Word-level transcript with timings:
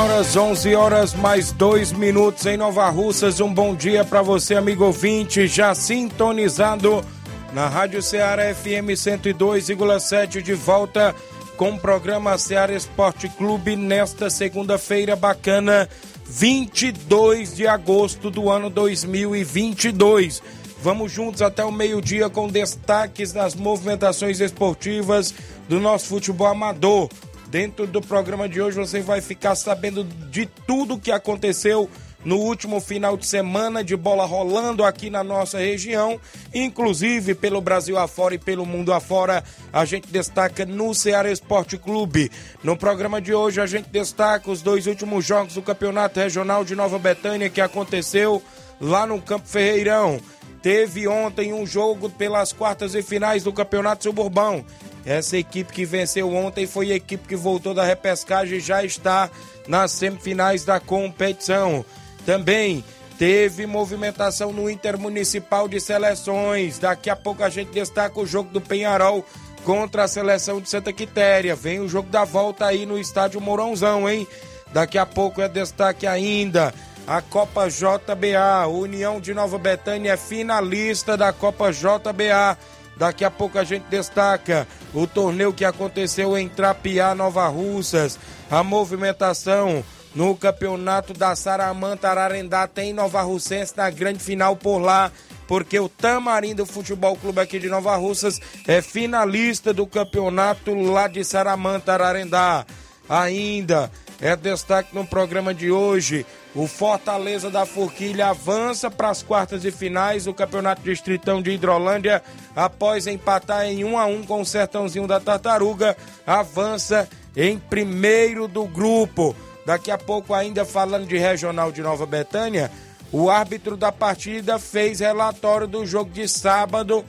Horas, 0.00 0.34
11 0.34 0.74
horas, 0.74 1.14
mais 1.14 1.52
dois 1.52 1.92
minutos 1.92 2.46
em 2.46 2.56
Nova 2.56 2.88
Russas. 2.88 3.38
Um 3.38 3.52
bom 3.52 3.74
dia 3.74 4.02
para 4.02 4.22
você, 4.22 4.54
amigo 4.54 4.84
ouvinte, 4.84 5.46
já 5.46 5.74
sintonizado 5.74 7.04
na 7.52 7.68
Rádio 7.68 8.00
Ceará 8.00 8.54
FM 8.54 8.96
102,7, 8.96 10.40
de 10.40 10.54
volta 10.54 11.14
com 11.54 11.72
o 11.72 11.78
programa 11.78 12.38
Ceará 12.38 12.72
Esporte 12.72 13.28
Clube 13.28 13.76
nesta 13.76 14.30
segunda-feira 14.30 15.14
bacana, 15.14 15.86
22 16.26 17.56
de 17.56 17.66
agosto 17.66 18.30
do 18.30 18.48
ano 18.48 18.70
2022. 18.70 20.42
Vamos 20.82 21.12
juntos 21.12 21.42
até 21.42 21.62
o 21.62 21.70
meio-dia 21.70 22.30
com 22.30 22.48
destaques 22.48 23.32
das 23.32 23.54
movimentações 23.54 24.40
esportivas 24.40 25.34
do 25.68 25.78
nosso 25.78 26.06
futebol 26.06 26.46
amador. 26.46 27.10
Dentro 27.50 27.84
do 27.84 28.00
programa 28.00 28.48
de 28.48 28.62
hoje 28.62 28.76
você 28.76 29.00
vai 29.00 29.20
ficar 29.20 29.56
sabendo 29.56 30.04
de 30.04 30.46
tudo 30.46 31.00
que 31.00 31.10
aconteceu 31.10 31.90
no 32.24 32.36
último 32.36 32.80
final 32.80 33.16
de 33.16 33.26
semana 33.26 33.82
de 33.82 33.96
bola 33.96 34.24
rolando 34.24 34.84
aqui 34.84 35.10
na 35.10 35.24
nossa 35.24 35.58
região, 35.58 36.20
inclusive 36.54 37.34
pelo 37.34 37.60
Brasil 37.60 37.98
afora 37.98 38.36
e 38.36 38.38
pelo 38.38 38.64
mundo 38.64 38.92
afora. 38.92 39.42
A 39.72 39.84
gente 39.84 40.06
destaca 40.06 40.64
no 40.64 40.94
Ceará 40.94 41.32
Esporte 41.32 41.76
Clube. 41.76 42.30
No 42.62 42.76
programa 42.76 43.20
de 43.20 43.34
hoje 43.34 43.60
a 43.60 43.66
gente 43.66 43.88
destaca 43.88 44.48
os 44.48 44.62
dois 44.62 44.86
últimos 44.86 45.24
jogos 45.24 45.54
do 45.54 45.62
Campeonato 45.62 46.20
Regional 46.20 46.64
de 46.64 46.76
Nova 46.76 47.00
Betânia 47.00 47.50
que 47.50 47.60
aconteceu 47.60 48.40
lá 48.80 49.04
no 49.06 49.20
Campo 49.20 49.48
Ferreirão. 49.48 50.20
Teve 50.62 51.08
ontem 51.08 51.52
um 51.52 51.66
jogo 51.66 52.10
pelas 52.10 52.52
quartas 52.52 52.94
e 52.94 53.02
finais 53.02 53.42
do 53.42 53.52
Campeonato 53.52 54.04
Suburbão. 54.04 54.64
Essa 55.04 55.38
equipe 55.38 55.72
que 55.72 55.86
venceu 55.86 56.34
ontem 56.34 56.66
foi 56.66 56.92
a 56.92 56.96
equipe 56.96 57.26
que 57.26 57.36
voltou 57.36 57.72
da 57.72 57.84
repescagem 57.84 58.58
e 58.58 58.60
já 58.60 58.84
está 58.84 59.30
nas 59.66 59.92
semifinais 59.92 60.64
da 60.64 60.78
competição. 60.78 61.84
Também 62.26 62.84
teve 63.18 63.66
movimentação 63.66 64.52
no 64.52 64.68
Intermunicipal 64.68 65.66
de 65.66 65.80
Seleções. 65.80 66.78
Daqui 66.78 67.08
a 67.08 67.16
pouco 67.16 67.42
a 67.42 67.48
gente 67.48 67.70
destaca 67.70 68.20
o 68.20 68.26
jogo 68.26 68.50
do 68.50 68.60
Penharol 68.60 69.24
contra 69.64 70.04
a 70.04 70.08
seleção 70.08 70.60
de 70.60 70.68
Santa 70.68 70.92
Quitéria. 70.92 71.56
Vem 71.56 71.80
o 71.80 71.88
jogo 71.88 72.10
da 72.10 72.24
volta 72.24 72.66
aí 72.66 72.84
no 72.84 72.98
estádio 72.98 73.40
Mourãozão, 73.40 74.06
hein? 74.06 74.28
Daqui 74.72 74.98
a 74.98 75.06
pouco 75.06 75.40
é 75.40 75.48
destaque 75.48 76.06
ainda 76.06 76.74
a 77.10 77.20
Copa 77.20 77.68
JBA. 77.68 78.68
União 78.68 79.20
de 79.20 79.34
Nova 79.34 79.58
Betânia 79.58 80.12
é 80.12 80.16
finalista 80.16 81.16
da 81.16 81.32
Copa 81.32 81.72
JBA. 81.72 82.56
Daqui 82.96 83.24
a 83.24 83.30
pouco 83.30 83.58
a 83.58 83.64
gente 83.64 83.82
destaca 83.90 84.64
o 84.94 85.08
torneio 85.08 85.52
que 85.52 85.64
aconteceu 85.64 86.38
em 86.38 86.48
Trapiá, 86.48 87.12
Nova 87.12 87.48
Russas. 87.48 88.16
A 88.48 88.62
movimentação 88.62 89.82
no 90.14 90.36
campeonato 90.36 91.12
da 91.12 91.34
Saramanta 91.34 92.08
Ararendá 92.08 92.68
tem 92.68 92.92
Nova 92.92 93.22
Russense 93.22 93.76
na 93.76 93.90
grande 93.90 94.20
final 94.20 94.54
por 94.54 94.78
lá, 94.78 95.10
porque 95.48 95.80
o 95.80 95.88
Tamarindo 95.88 96.64
Futebol 96.64 97.16
Clube 97.16 97.40
aqui 97.40 97.58
de 97.58 97.68
Nova 97.68 97.96
Russas 97.96 98.38
é 98.68 98.80
finalista 98.80 99.74
do 99.74 99.84
campeonato 99.84 100.72
lá 100.74 101.08
de 101.08 101.24
Saramanta 101.24 101.92
Ararendá. 101.92 102.64
Ainda 103.08 103.90
é 104.20 104.36
destaque 104.36 104.94
no 104.94 105.04
programa 105.04 105.52
de 105.52 105.72
hoje. 105.72 106.24
O 106.54 106.66
Fortaleza 106.66 107.48
da 107.48 107.64
Forquilha 107.64 108.28
avança 108.28 108.90
para 108.90 109.08
as 109.08 109.22
quartas 109.22 109.64
e 109.64 109.70
finais 109.70 110.24
do 110.24 110.34
Campeonato 110.34 110.82
Distritão 110.82 111.40
de 111.40 111.52
Hidrolândia 111.52 112.22
após 112.56 113.06
empatar 113.06 113.66
em 113.66 113.84
1 113.84 113.96
a 113.96 114.06
1 114.06 114.24
com 114.24 114.40
o 114.40 114.46
Sertãozinho 114.46 115.06
da 115.06 115.20
Tartaruga, 115.20 115.96
avança 116.26 117.08
em 117.36 117.56
primeiro 117.56 118.48
do 118.48 118.64
grupo. 118.64 119.34
Daqui 119.64 119.92
a 119.92 119.98
pouco 119.98 120.34
ainda 120.34 120.64
falando 120.64 121.06
de 121.06 121.16
Regional 121.16 121.70
de 121.70 121.82
Nova 121.82 122.04
Betânia, 122.04 122.68
o 123.12 123.30
árbitro 123.30 123.76
da 123.76 123.92
partida 123.92 124.58
fez 124.58 124.98
relatório 124.98 125.68
do 125.68 125.86
jogo 125.86 126.10
de 126.10 126.26
sábado 126.26 127.04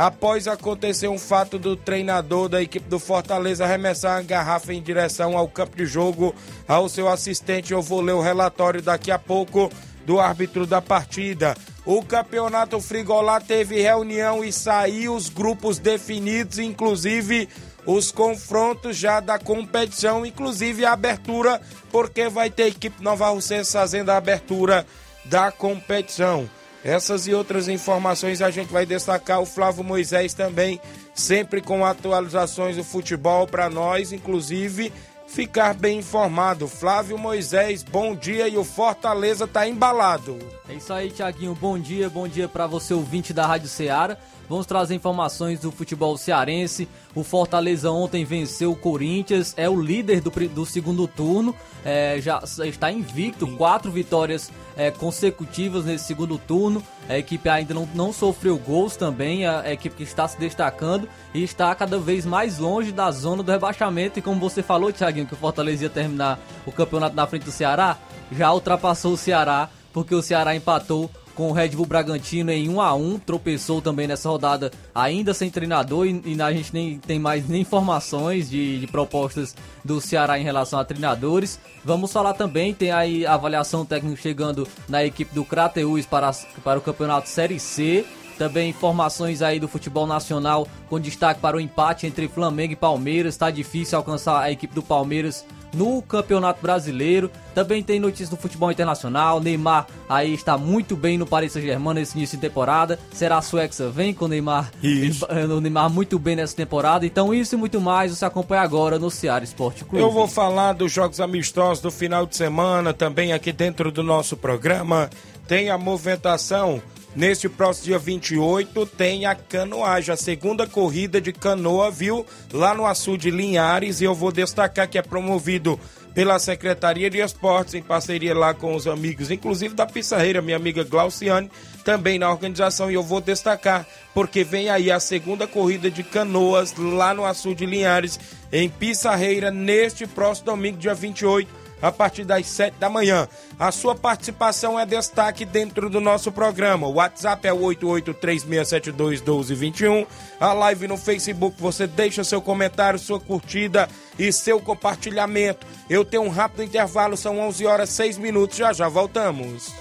após 0.00 0.48
acontecer 0.48 1.08
um 1.08 1.18
fato 1.18 1.58
do 1.58 1.76
treinador 1.76 2.48
da 2.48 2.62
equipe 2.62 2.88
do 2.88 2.98
Fortaleza 2.98 3.64
arremessar 3.64 4.16
a 4.16 4.22
garrafa 4.22 4.72
em 4.72 4.80
direção 4.80 5.36
ao 5.36 5.46
campo 5.46 5.76
de 5.76 5.84
jogo 5.84 6.34
ao 6.66 6.88
seu 6.88 7.06
assistente. 7.06 7.74
Eu 7.74 7.82
vou 7.82 8.00
ler 8.00 8.14
o 8.14 8.22
relatório 8.22 8.80
daqui 8.80 9.10
a 9.10 9.18
pouco 9.18 9.70
do 10.06 10.18
árbitro 10.18 10.66
da 10.66 10.80
partida. 10.80 11.54
O 11.84 12.02
campeonato 12.02 12.80
Frigolá 12.80 13.42
teve 13.42 13.82
reunião 13.82 14.42
e 14.42 14.50
saiu 14.50 15.14
os 15.14 15.28
grupos 15.28 15.78
definidos, 15.78 16.58
inclusive 16.58 17.46
os 17.84 18.10
confrontos 18.10 18.96
já 18.96 19.20
da 19.20 19.38
competição, 19.38 20.24
inclusive 20.24 20.82
a 20.82 20.94
abertura, 20.94 21.60
porque 21.92 22.26
vai 22.30 22.48
ter 22.48 22.68
equipe 22.68 23.02
Nova 23.02 23.28
Russense 23.28 23.72
fazendo 23.72 24.08
a 24.08 24.16
abertura 24.16 24.86
da 25.26 25.52
competição. 25.52 26.48
Essas 26.84 27.26
e 27.26 27.34
outras 27.34 27.68
informações 27.68 28.40
a 28.40 28.50
gente 28.50 28.72
vai 28.72 28.86
destacar 28.86 29.40
o 29.40 29.46
Flávio 29.46 29.84
Moisés 29.84 30.32
também, 30.32 30.80
sempre 31.14 31.60
com 31.60 31.84
atualizações 31.84 32.76
do 32.76 32.84
futebol 32.84 33.46
para 33.46 33.68
nós, 33.68 34.12
inclusive 34.12 34.92
ficar 35.26 35.74
bem 35.74 35.98
informado. 35.98 36.66
Flávio 36.66 37.16
Moisés, 37.16 37.82
bom 37.82 38.14
dia 38.14 38.48
e 38.48 38.56
o 38.56 38.64
Fortaleza 38.64 39.46
tá 39.46 39.66
embalado. 39.68 40.38
É 40.68 40.74
isso 40.74 40.92
aí, 40.92 41.10
Tiaguinho. 41.10 41.54
Bom 41.54 41.78
dia, 41.78 42.08
bom 42.10 42.26
dia 42.26 42.48
para 42.48 42.66
você 42.66 42.92
ouvinte 42.92 43.32
da 43.32 43.46
Rádio 43.46 43.68
Ceará. 43.68 44.16
Vamos 44.50 44.66
trazer 44.66 44.96
informações 44.96 45.60
do 45.60 45.70
futebol 45.70 46.16
cearense. 46.16 46.88
O 47.14 47.22
Fortaleza 47.22 47.88
ontem 47.88 48.24
venceu 48.24 48.72
o 48.72 48.76
Corinthians, 48.76 49.54
é 49.56 49.70
o 49.70 49.80
líder 49.80 50.20
do, 50.20 50.28
do 50.48 50.66
segundo 50.66 51.06
turno, 51.06 51.54
é, 51.84 52.20
já 52.20 52.42
está 52.64 52.90
invicto, 52.90 53.46
quatro 53.56 53.92
vitórias 53.92 54.50
é, 54.76 54.90
consecutivas 54.90 55.84
nesse 55.84 56.06
segundo 56.06 56.36
turno. 56.36 56.82
A 57.08 57.16
equipe 57.16 57.48
ainda 57.48 57.72
não, 57.72 57.88
não 57.94 58.12
sofreu 58.12 58.58
gols 58.58 58.96
também, 58.96 59.46
a, 59.46 59.60
a 59.60 59.72
equipe 59.72 59.94
que 59.94 60.02
está 60.02 60.26
se 60.26 60.36
destacando 60.36 61.08
e 61.32 61.44
está 61.44 61.72
cada 61.76 61.96
vez 61.96 62.26
mais 62.26 62.58
longe 62.58 62.90
da 62.90 63.08
zona 63.12 63.44
do 63.44 63.52
rebaixamento. 63.52 64.18
E 64.18 64.22
como 64.22 64.40
você 64.40 64.64
falou, 64.64 64.92
Thiaguinho, 64.92 65.28
que 65.28 65.34
o 65.34 65.36
Fortaleza 65.36 65.84
ia 65.84 65.90
terminar 65.90 66.40
o 66.66 66.72
campeonato 66.72 67.14
na 67.14 67.24
frente 67.24 67.44
do 67.44 67.52
Ceará, 67.52 67.96
já 68.32 68.52
ultrapassou 68.52 69.12
o 69.12 69.16
Ceará, 69.16 69.70
porque 69.92 70.12
o 70.12 70.20
Ceará 70.20 70.56
empatou 70.56 71.08
com 71.40 71.48
o 71.48 71.52
Red 71.52 71.70
Bull 71.70 71.86
Bragantino 71.86 72.50
em 72.50 72.68
1 72.68 72.82
a 72.82 72.94
1 72.94 73.18
tropeçou 73.20 73.80
também 73.80 74.06
nessa 74.06 74.28
rodada 74.28 74.70
ainda 74.94 75.32
sem 75.32 75.48
treinador 75.48 76.06
e, 76.06 76.22
e 76.26 76.42
a 76.42 76.52
gente 76.52 76.74
nem 76.74 76.98
tem 76.98 77.18
mais 77.18 77.48
nem 77.48 77.62
informações 77.62 78.50
de, 78.50 78.78
de, 78.78 78.86
propostas 78.86 79.56
do 79.82 80.02
Ceará 80.02 80.38
em 80.38 80.42
relação 80.42 80.78
a 80.78 80.84
treinadores. 80.84 81.58
Vamos 81.82 82.12
falar 82.12 82.34
também, 82.34 82.74
tem 82.74 82.92
aí 82.92 83.24
a 83.24 83.32
avaliação 83.32 83.86
técnica 83.86 84.20
chegando 84.20 84.68
na 84.86 85.02
equipe 85.02 85.34
do 85.34 85.42
Crateus 85.42 86.04
para, 86.04 86.30
para 86.62 86.78
o 86.78 86.82
campeonato 86.82 87.30
Série 87.30 87.58
C. 87.58 88.04
Também 88.36 88.68
informações 88.68 89.40
aí 89.40 89.58
do 89.58 89.66
futebol 89.66 90.06
nacional 90.06 90.68
com 90.90 91.00
destaque 91.00 91.40
para 91.40 91.56
o 91.56 91.60
empate 91.60 92.06
entre 92.06 92.28
Flamengo 92.28 92.74
e 92.74 92.76
Palmeiras. 92.76 93.32
Está 93.32 93.50
difícil 93.50 93.96
alcançar 93.96 94.42
a 94.42 94.52
equipe 94.52 94.74
do 94.74 94.82
Palmeiras 94.82 95.46
no 95.72 96.02
Campeonato 96.02 96.60
Brasileiro. 96.62 97.30
Também 97.54 97.82
tem 97.82 97.98
notícias 97.98 98.28
do 98.28 98.36
futebol 98.36 98.70
internacional. 98.70 99.40
Neymar 99.40 99.86
aí 100.08 100.34
está 100.34 100.56
muito 100.56 100.96
bem 100.96 101.18
no 101.18 101.26
Paris 101.26 101.52
Saint-Germain 101.52 101.94
nesse 101.94 102.16
início 102.16 102.36
de 102.36 102.42
temporada. 102.42 102.98
Será 103.12 103.38
a 103.38 103.42
Suexa 103.42 103.88
vem 103.88 104.14
com 104.14 104.26
o 104.26 104.28
Neymar, 104.28 104.70
Isso. 104.82 105.26
o 105.30 105.60
Neymar 105.60 105.90
muito 105.90 106.18
bem 106.18 106.36
nessa 106.36 106.56
temporada. 106.56 107.04
Então 107.06 107.34
isso 107.34 107.54
e 107.54 107.58
muito 107.58 107.80
mais 107.80 108.16
você 108.16 108.24
acompanha 108.24 108.62
agora 108.62 108.98
no 108.98 109.10
Ceará 109.10 109.44
Esporte 109.44 109.84
Clube. 109.84 110.02
Eu 110.02 110.10
vou 110.10 110.28
falar 110.28 110.72
dos 110.72 110.92
jogos 110.92 111.20
amistosos 111.20 111.82
do 111.82 111.90
final 111.90 112.26
de 112.26 112.36
semana 112.36 112.92
também 112.92 113.32
aqui 113.32 113.52
dentro 113.52 113.90
do 113.90 114.02
nosso 114.02 114.36
programa. 114.36 115.10
Tem 115.46 115.70
a 115.70 115.76
movimentação 115.76 116.80
Neste 117.14 117.48
próximo 117.48 117.86
dia 117.86 117.98
28 117.98 118.86
tem 118.86 119.26
a 119.26 119.34
canoagem, 119.34 120.14
a 120.14 120.16
segunda 120.16 120.64
corrida 120.64 121.20
de 121.20 121.32
canoa, 121.32 121.90
viu? 121.90 122.24
Lá 122.52 122.72
no 122.72 122.86
Açu 122.86 123.18
de 123.18 123.32
Linhares. 123.32 124.00
E 124.00 124.04
eu 124.04 124.14
vou 124.14 124.30
destacar 124.30 124.88
que 124.88 124.96
é 124.96 125.02
promovido 125.02 125.78
pela 126.14 126.38
Secretaria 126.38 127.10
de 127.10 127.18
Esportes, 127.18 127.74
em 127.74 127.82
parceria 127.82 128.34
lá 128.34 128.54
com 128.54 128.74
os 128.74 128.86
amigos, 128.86 129.30
inclusive 129.30 129.74
da 129.74 129.86
Pissarreira, 129.86 130.42
minha 130.42 130.56
amiga 130.56 130.84
Glauciane, 130.84 131.50
também 131.84 132.18
na 132.18 132.30
organização. 132.30 132.90
E 132.90 132.94
eu 132.94 133.02
vou 133.02 133.20
destacar, 133.20 133.86
porque 134.14 134.44
vem 134.44 134.68
aí 134.68 134.90
a 134.90 135.00
segunda 135.00 135.46
corrida 135.46 135.90
de 135.90 136.04
canoas 136.04 136.74
lá 136.76 137.12
no 137.12 137.24
Açu 137.24 137.54
de 137.54 137.66
Linhares, 137.66 138.20
em 138.52 138.68
Pissarreira, 138.68 139.50
neste 139.50 140.06
próximo 140.06 140.46
domingo, 140.46 140.78
dia 140.78 140.94
28 140.94 141.59
a 141.82 141.92
partir 141.92 142.24
das 142.24 142.46
7 142.46 142.78
da 142.78 142.88
manhã. 142.88 143.28
A 143.58 143.70
sua 143.72 143.94
participação 143.94 144.78
é 144.78 144.86
destaque 144.86 145.44
dentro 145.44 145.90
do 145.90 146.00
nosso 146.00 146.32
programa. 146.32 146.86
O 146.86 146.94
WhatsApp 146.94 147.46
é 147.46 147.52
o 147.52 147.60
8836721221. 147.60 150.06
A 150.38 150.52
live 150.52 150.86
no 150.88 150.96
Facebook, 150.96 151.60
você 151.60 151.86
deixa 151.86 152.24
seu 152.24 152.42
comentário, 152.42 152.98
sua 152.98 153.20
curtida 153.20 153.88
e 154.18 154.32
seu 154.32 154.60
compartilhamento. 154.60 155.66
Eu 155.88 156.04
tenho 156.04 156.24
um 156.24 156.28
rápido 156.28 156.62
intervalo, 156.62 157.16
são 157.16 157.38
11 157.40 157.66
horas 157.66 157.88
6 157.90 158.18
minutos, 158.18 158.56
já 158.56 158.72
já 158.72 158.88
voltamos. 158.88 159.72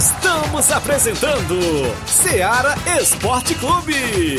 Estamos 0.00 0.70
apresentando 0.70 1.60
Seara 2.06 2.74
Esporte 2.98 3.54
Clube. 3.56 4.38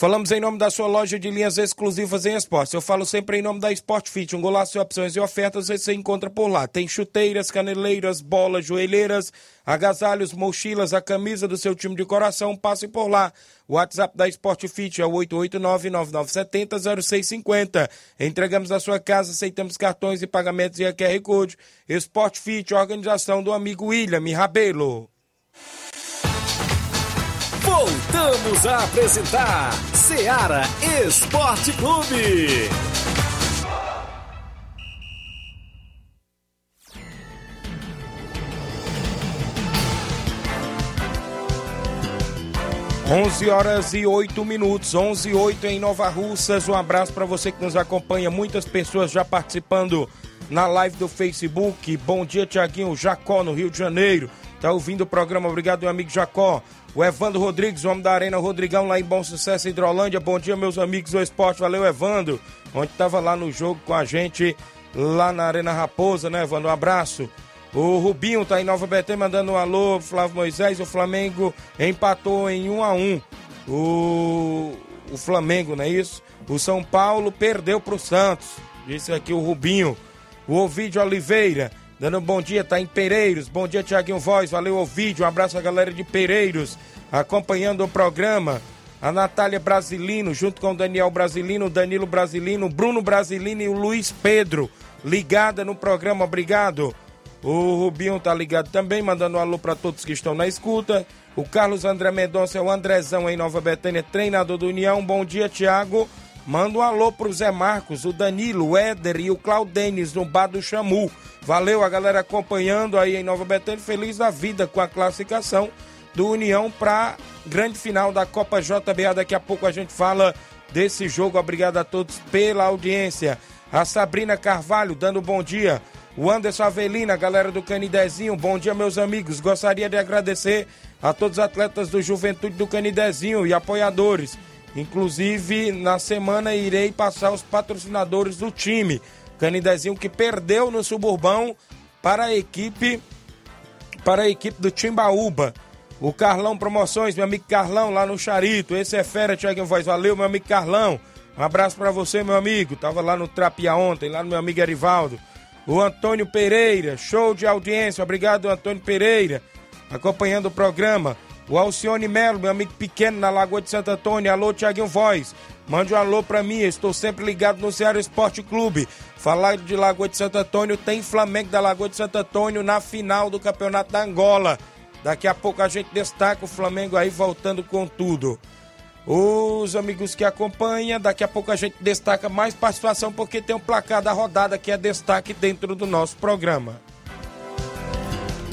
Falamos 0.00 0.32
em 0.32 0.40
nome 0.40 0.56
da 0.56 0.70
sua 0.70 0.86
loja 0.86 1.18
de 1.18 1.30
linhas 1.30 1.58
exclusivas 1.58 2.24
em 2.24 2.34
esportes. 2.34 2.72
Eu 2.72 2.80
falo 2.80 3.04
sempre 3.04 3.36
em 3.36 3.42
nome 3.42 3.60
da 3.60 3.70
Sport 3.70 4.08
Fit, 4.08 4.34
um 4.34 4.40
golaço 4.40 4.72
de 4.72 4.78
opções 4.78 5.14
e 5.14 5.20
ofertas 5.20 5.68
você 5.68 5.92
encontra 5.92 6.30
por 6.30 6.48
lá. 6.48 6.66
Tem 6.66 6.88
chuteiras, 6.88 7.50
caneleiras, 7.50 8.22
bolas, 8.22 8.64
joelheiras, 8.64 9.30
agasalhos, 9.66 10.32
mochilas, 10.32 10.94
a 10.94 11.02
camisa 11.02 11.46
do 11.46 11.58
seu 11.58 11.74
time 11.74 11.94
de 11.94 12.06
coração, 12.06 12.56
passe 12.56 12.88
por 12.88 13.08
lá. 13.08 13.30
O 13.68 13.74
WhatsApp 13.74 14.16
da 14.16 14.26
Sport 14.26 14.68
Fit 14.68 15.02
é 15.02 15.04
o 15.04 15.12
889-9970-0650. 15.12 17.86
Entregamos 18.18 18.70
na 18.70 18.80
sua 18.80 18.98
casa, 18.98 19.32
aceitamos 19.32 19.76
cartões 19.76 20.22
e 20.22 20.26
pagamentos 20.26 20.80
e 20.80 20.92
QR 20.94 21.20
Code. 21.22 21.58
Sport 21.86 22.38
Fit, 22.38 22.72
organização 22.72 23.42
do 23.42 23.52
amigo 23.52 23.88
William 23.88 24.34
Rabelo. 24.34 25.10
Voltamos 27.62 28.66
a 28.66 28.84
apresentar 28.84 29.72
Seara 29.94 30.62
Esporte 31.06 31.72
Clube. 31.72 32.70
11 43.10 43.50
horas 43.50 43.92
e 43.92 44.06
8 44.06 44.44
minutos, 44.44 44.94
11 44.94 45.30
e 45.30 45.34
8 45.34 45.66
em 45.66 45.80
Nova 45.80 46.08
Russas. 46.08 46.68
Um 46.68 46.74
abraço 46.74 47.12
para 47.12 47.24
você 47.24 47.50
que 47.50 47.60
nos 47.60 47.74
acompanha. 47.74 48.30
Muitas 48.30 48.64
pessoas 48.64 49.10
já 49.10 49.24
participando 49.24 50.08
na 50.48 50.68
live 50.68 50.96
do 50.96 51.08
Facebook. 51.08 51.96
Bom 51.96 52.24
dia, 52.24 52.46
Tiaguinho 52.46 52.94
Jacó, 52.94 53.42
no 53.42 53.52
Rio 53.52 53.68
de 53.68 53.76
Janeiro. 53.76 54.30
Tá 54.60 54.70
ouvindo 54.70 55.00
o 55.00 55.06
programa? 55.06 55.48
Obrigado, 55.48 55.80
meu 55.80 55.90
amigo 55.90 56.08
Jacó. 56.08 56.62
O 56.92 57.04
Evandro 57.04 57.40
Rodrigues, 57.40 57.84
homem 57.84 58.02
da 58.02 58.12
Arena 58.12 58.36
Rodrigão, 58.36 58.88
lá 58.88 58.98
em 58.98 59.04
Bom 59.04 59.22
Sucesso, 59.22 59.68
Hidrolândia. 59.68 60.18
Bom 60.18 60.40
dia, 60.40 60.56
meus 60.56 60.76
amigos 60.76 61.12
do 61.12 61.22
esporte. 61.22 61.60
Valeu, 61.60 61.84
Evandro. 61.84 62.40
Onde 62.74 62.92
tava 62.94 63.20
lá 63.20 63.36
no 63.36 63.52
jogo 63.52 63.80
com 63.86 63.94
a 63.94 64.04
gente, 64.04 64.56
lá 64.92 65.32
na 65.32 65.44
Arena 65.44 65.72
Raposa, 65.72 66.28
né, 66.28 66.42
Evandro? 66.42 66.68
Um 66.68 66.72
abraço. 66.72 67.30
O 67.72 67.98
Rubinho 67.98 68.44
tá 68.44 68.60
em 68.60 68.64
Nova 68.64 68.88
Betém 68.88 69.16
mandando 69.16 69.52
um 69.52 69.56
alô, 69.56 70.00
Flávio 70.00 70.34
Moisés. 70.34 70.80
O 70.80 70.84
Flamengo 70.84 71.54
empatou 71.78 72.50
em 72.50 72.68
1 72.68 72.82
a 72.82 72.92
1 72.92 73.20
O, 73.68 74.72
o 75.12 75.16
Flamengo, 75.16 75.76
não 75.76 75.84
é 75.84 75.88
isso? 75.88 76.20
O 76.48 76.58
São 76.58 76.82
Paulo 76.82 77.30
perdeu 77.30 77.80
pro 77.80 78.00
Santos. 78.00 78.48
Disse 78.84 79.12
aqui 79.12 79.32
o 79.32 79.38
Rubinho. 79.38 79.96
O 80.48 80.56
Ovidio 80.56 81.00
Oliveira, 81.00 81.70
dando 82.00 82.16
um 82.16 82.22
bom 82.22 82.40
dia, 82.40 82.64
tá 82.64 82.80
em 82.80 82.86
Pereiros. 82.86 83.46
Bom 83.46 83.68
dia, 83.68 83.82
Tiaguinho 83.82 84.18
Voz. 84.18 84.50
Valeu, 84.50 84.78
Ovidio. 84.78 85.24
Um 85.24 85.28
abraço 85.28 85.58
à 85.58 85.60
galera 85.60 85.92
de 85.92 86.02
Pereiros, 86.02 86.78
acompanhando 87.12 87.84
o 87.84 87.88
programa. 87.88 88.62
A 89.02 89.12
Natália 89.12 89.60
Brasilino, 89.60 90.34
junto 90.34 90.60
com 90.60 90.72
o 90.72 90.76
Daniel 90.76 91.10
Brasilino, 91.10 91.66
o 91.66 91.70
Danilo 91.70 92.06
Brasilino, 92.06 92.66
o 92.66 92.70
Bruno 92.70 93.00
Brasilino 93.00 93.62
e 93.62 93.68
o 93.68 93.72
Luiz 93.72 94.10
Pedro, 94.10 94.70
ligada 95.04 95.64
no 95.64 95.74
programa. 95.74 96.24
Obrigado. 96.24 96.94
O 97.42 97.76
Rubinho 97.76 98.20
tá 98.20 98.34
ligado 98.34 98.70
também, 98.70 99.00
mandando 99.00 99.38
um 99.38 99.40
alô 99.40 99.58
para 99.58 99.74
todos 99.74 100.04
que 100.04 100.12
estão 100.12 100.34
na 100.34 100.46
escuta. 100.46 101.06
O 101.34 101.44
Carlos 101.44 101.86
André 101.86 102.10
Mendonça 102.10 102.58
é 102.58 102.60
o 102.60 102.70
Andrezão 102.70 103.28
em 103.28 103.36
Nova 103.36 103.60
Betânia, 103.60 104.02
treinador 104.02 104.58
do 104.58 104.66
União. 104.66 105.02
Bom 105.04 105.24
dia, 105.24 105.48
Tiago. 105.48 106.06
Manda 106.46 106.78
um 106.78 106.82
alô 106.82 107.12
pro 107.12 107.32
Zé 107.32 107.50
Marcos, 107.50 108.04
o 108.04 108.12
Danilo, 108.12 108.70
o 108.70 108.76
Éder 108.76 109.20
e 109.20 109.30
o 109.30 109.36
Claudenis 109.36 110.14
no 110.14 110.24
Bar 110.24 110.48
do 110.48 110.62
Chamu. 110.62 111.10
Valeu 111.42 111.84
a 111.84 111.88
galera 111.88 112.20
acompanhando 112.20 112.98
aí 112.98 113.16
em 113.16 113.22
Nova 113.22 113.44
Betânia, 113.44 113.80
feliz 113.80 114.16
da 114.16 114.30
vida 114.30 114.66
com 114.66 114.80
a 114.80 114.88
classificação 114.88 115.70
do 116.14 116.28
União 116.28 116.70
para 116.70 117.16
grande 117.46 117.78
final 117.78 118.12
da 118.12 118.26
Copa 118.26 118.60
JBA. 118.60 119.14
Daqui 119.14 119.34
a 119.34 119.40
pouco 119.40 119.66
a 119.66 119.72
gente 119.72 119.92
fala 119.92 120.34
desse 120.72 121.08
jogo. 121.08 121.38
Obrigado 121.38 121.76
a 121.76 121.84
todos 121.84 122.18
pela 122.30 122.64
audiência. 122.64 123.38
A 123.72 123.84
Sabrina 123.84 124.36
Carvalho 124.36 124.94
dando 124.94 125.20
bom 125.20 125.42
dia. 125.42 125.80
O 126.16 126.28
Anderson 126.28 126.64
Avelina, 126.64 127.16
galera 127.16 127.52
do 127.52 127.62
Canidezinho, 127.62 128.34
bom 128.34 128.58
dia, 128.58 128.74
meus 128.74 128.98
amigos. 128.98 129.38
Gostaria 129.40 129.88
de 129.88 129.96
agradecer 129.96 130.66
a 131.00 131.12
todos 131.12 131.38
os 131.38 131.44
atletas 131.44 131.88
do 131.88 132.02
Juventude 132.02 132.56
do 132.56 132.66
Canidezinho 132.66 133.46
e 133.46 133.54
apoiadores. 133.54 134.36
Inclusive, 134.74 135.72
na 135.72 135.98
semana 135.98 136.54
irei 136.54 136.92
passar 136.92 137.30
os 137.32 137.42
patrocinadores 137.42 138.36
do 138.36 138.50
time. 138.50 139.02
Canidezinho 139.38 139.96
que 139.96 140.08
perdeu 140.08 140.70
no 140.70 140.84
Suburbão 140.84 141.56
para 142.02 142.24
a 142.24 142.34
equipe 142.34 143.00
para 144.04 144.22
a 144.22 144.28
equipe 144.28 144.60
do 144.60 144.70
Timbaúba. 144.70 145.52
O 146.00 146.12
Carlão 146.12 146.56
Promoções, 146.56 147.14
meu 147.14 147.24
amigo 147.24 147.44
Carlão, 147.46 147.90
lá 147.90 148.06
no 148.06 148.18
Charito. 148.18 148.74
Esse 148.74 148.96
é 148.96 149.04
fera, 149.04 149.36
Tiaguinho 149.36 149.66
Voz. 149.66 149.84
Valeu, 149.84 150.16
meu 150.16 150.24
amigo 150.24 150.48
Carlão. 150.48 150.98
Um 151.36 151.42
abraço 151.42 151.76
para 151.76 151.90
você, 151.90 152.22
meu 152.22 152.36
amigo. 152.36 152.76
Tava 152.76 153.00
lá 153.00 153.16
no 153.16 153.28
Trapia 153.28 153.74
ontem, 153.74 154.08
lá 154.08 154.22
no 154.22 154.30
meu 154.30 154.38
amigo 154.38 154.60
Erivaldo. 154.60 155.18
O 155.66 155.80
Antônio 155.80 156.26
Pereira, 156.26 156.96
show 156.96 157.34
de 157.34 157.46
audiência. 157.46 158.02
Obrigado, 158.02 158.48
Antônio 158.48 158.82
Pereira, 158.82 159.42
acompanhando 159.90 160.46
o 160.46 160.50
programa. 160.50 161.16
O 161.50 161.58
Alcione 161.58 162.06
Melo, 162.06 162.38
meu 162.38 162.48
amigo 162.48 162.72
pequeno 162.74 163.18
na 163.18 163.28
Lagoa 163.28 163.60
de 163.60 163.68
Santo 163.68 163.90
Antônio. 163.90 164.30
Alô, 164.30 164.52
Tiaguinho 164.52 164.86
Voz. 164.86 165.34
Mande 165.66 165.92
um 165.92 165.96
alô 165.96 166.22
pra 166.22 166.44
mim, 166.44 166.60
estou 166.60 166.92
sempre 166.92 167.24
ligado 167.24 167.60
no 167.60 167.72
Ceará 167.72 167.98
Esporte 167.98 168.40
Clube. 168.40 168.86
Falar 169.16 169.56
de 169.56 169.74
Lagoa 169.74 170.08
de 170.08 170.16
Santo 170.16 170.38
Antônio, 170.38 170.76
tem 170.76 171.02
Flamengo 171.02 171.50
da 171.50 171.60
Lagoa 171.60 171.88
de 171.88 171.96
Santo 171.96 172.16
Antônio 172.18 172.62
na 172.62 172.80
final 172.80 173.28
do 173.28 173.40
Campeonato 173.40 173.90
da 173.90 174.00
Angola. 174.00 174.60
Daqui 175.02 175.26
a 175.26 175.34
pouco 175.34 175.60
a 175.60 175.66
gente 175.66 175.88
destaca 175.92 176.44
o 176.44 176.48
Flamengo 176.48 176.96
aí 176.96 177.10
voltando 177.10 177.64
com 177.64 177.84
tudo. 177.84 178.38
Os 179.04 179.74
amigos 179.74 180.14
que 180.14 180.24
acompanham, 180.24 181.00
daqui 181.00 181.24
a 181.24 181.28
pouco 181.28 181.50
a 181.50 181.56
gente 181.56 181.74
destaca 181.80 182.28
mais 182.28 182.54
participação 182.54 183.12
porque 183.12 183.42
tem 183.42 183.56
um 183.56 183.60
placar 183.60 184.00
da 184.00 184.12
rodada 184.12 184.56
que 184.56 184.70
é 184.70 184.76
destaque 184.76 185.34
dentro 185.34 185.74
do 185.74 185.84
nosso 185.84 186.16
programa. 186.16 186.80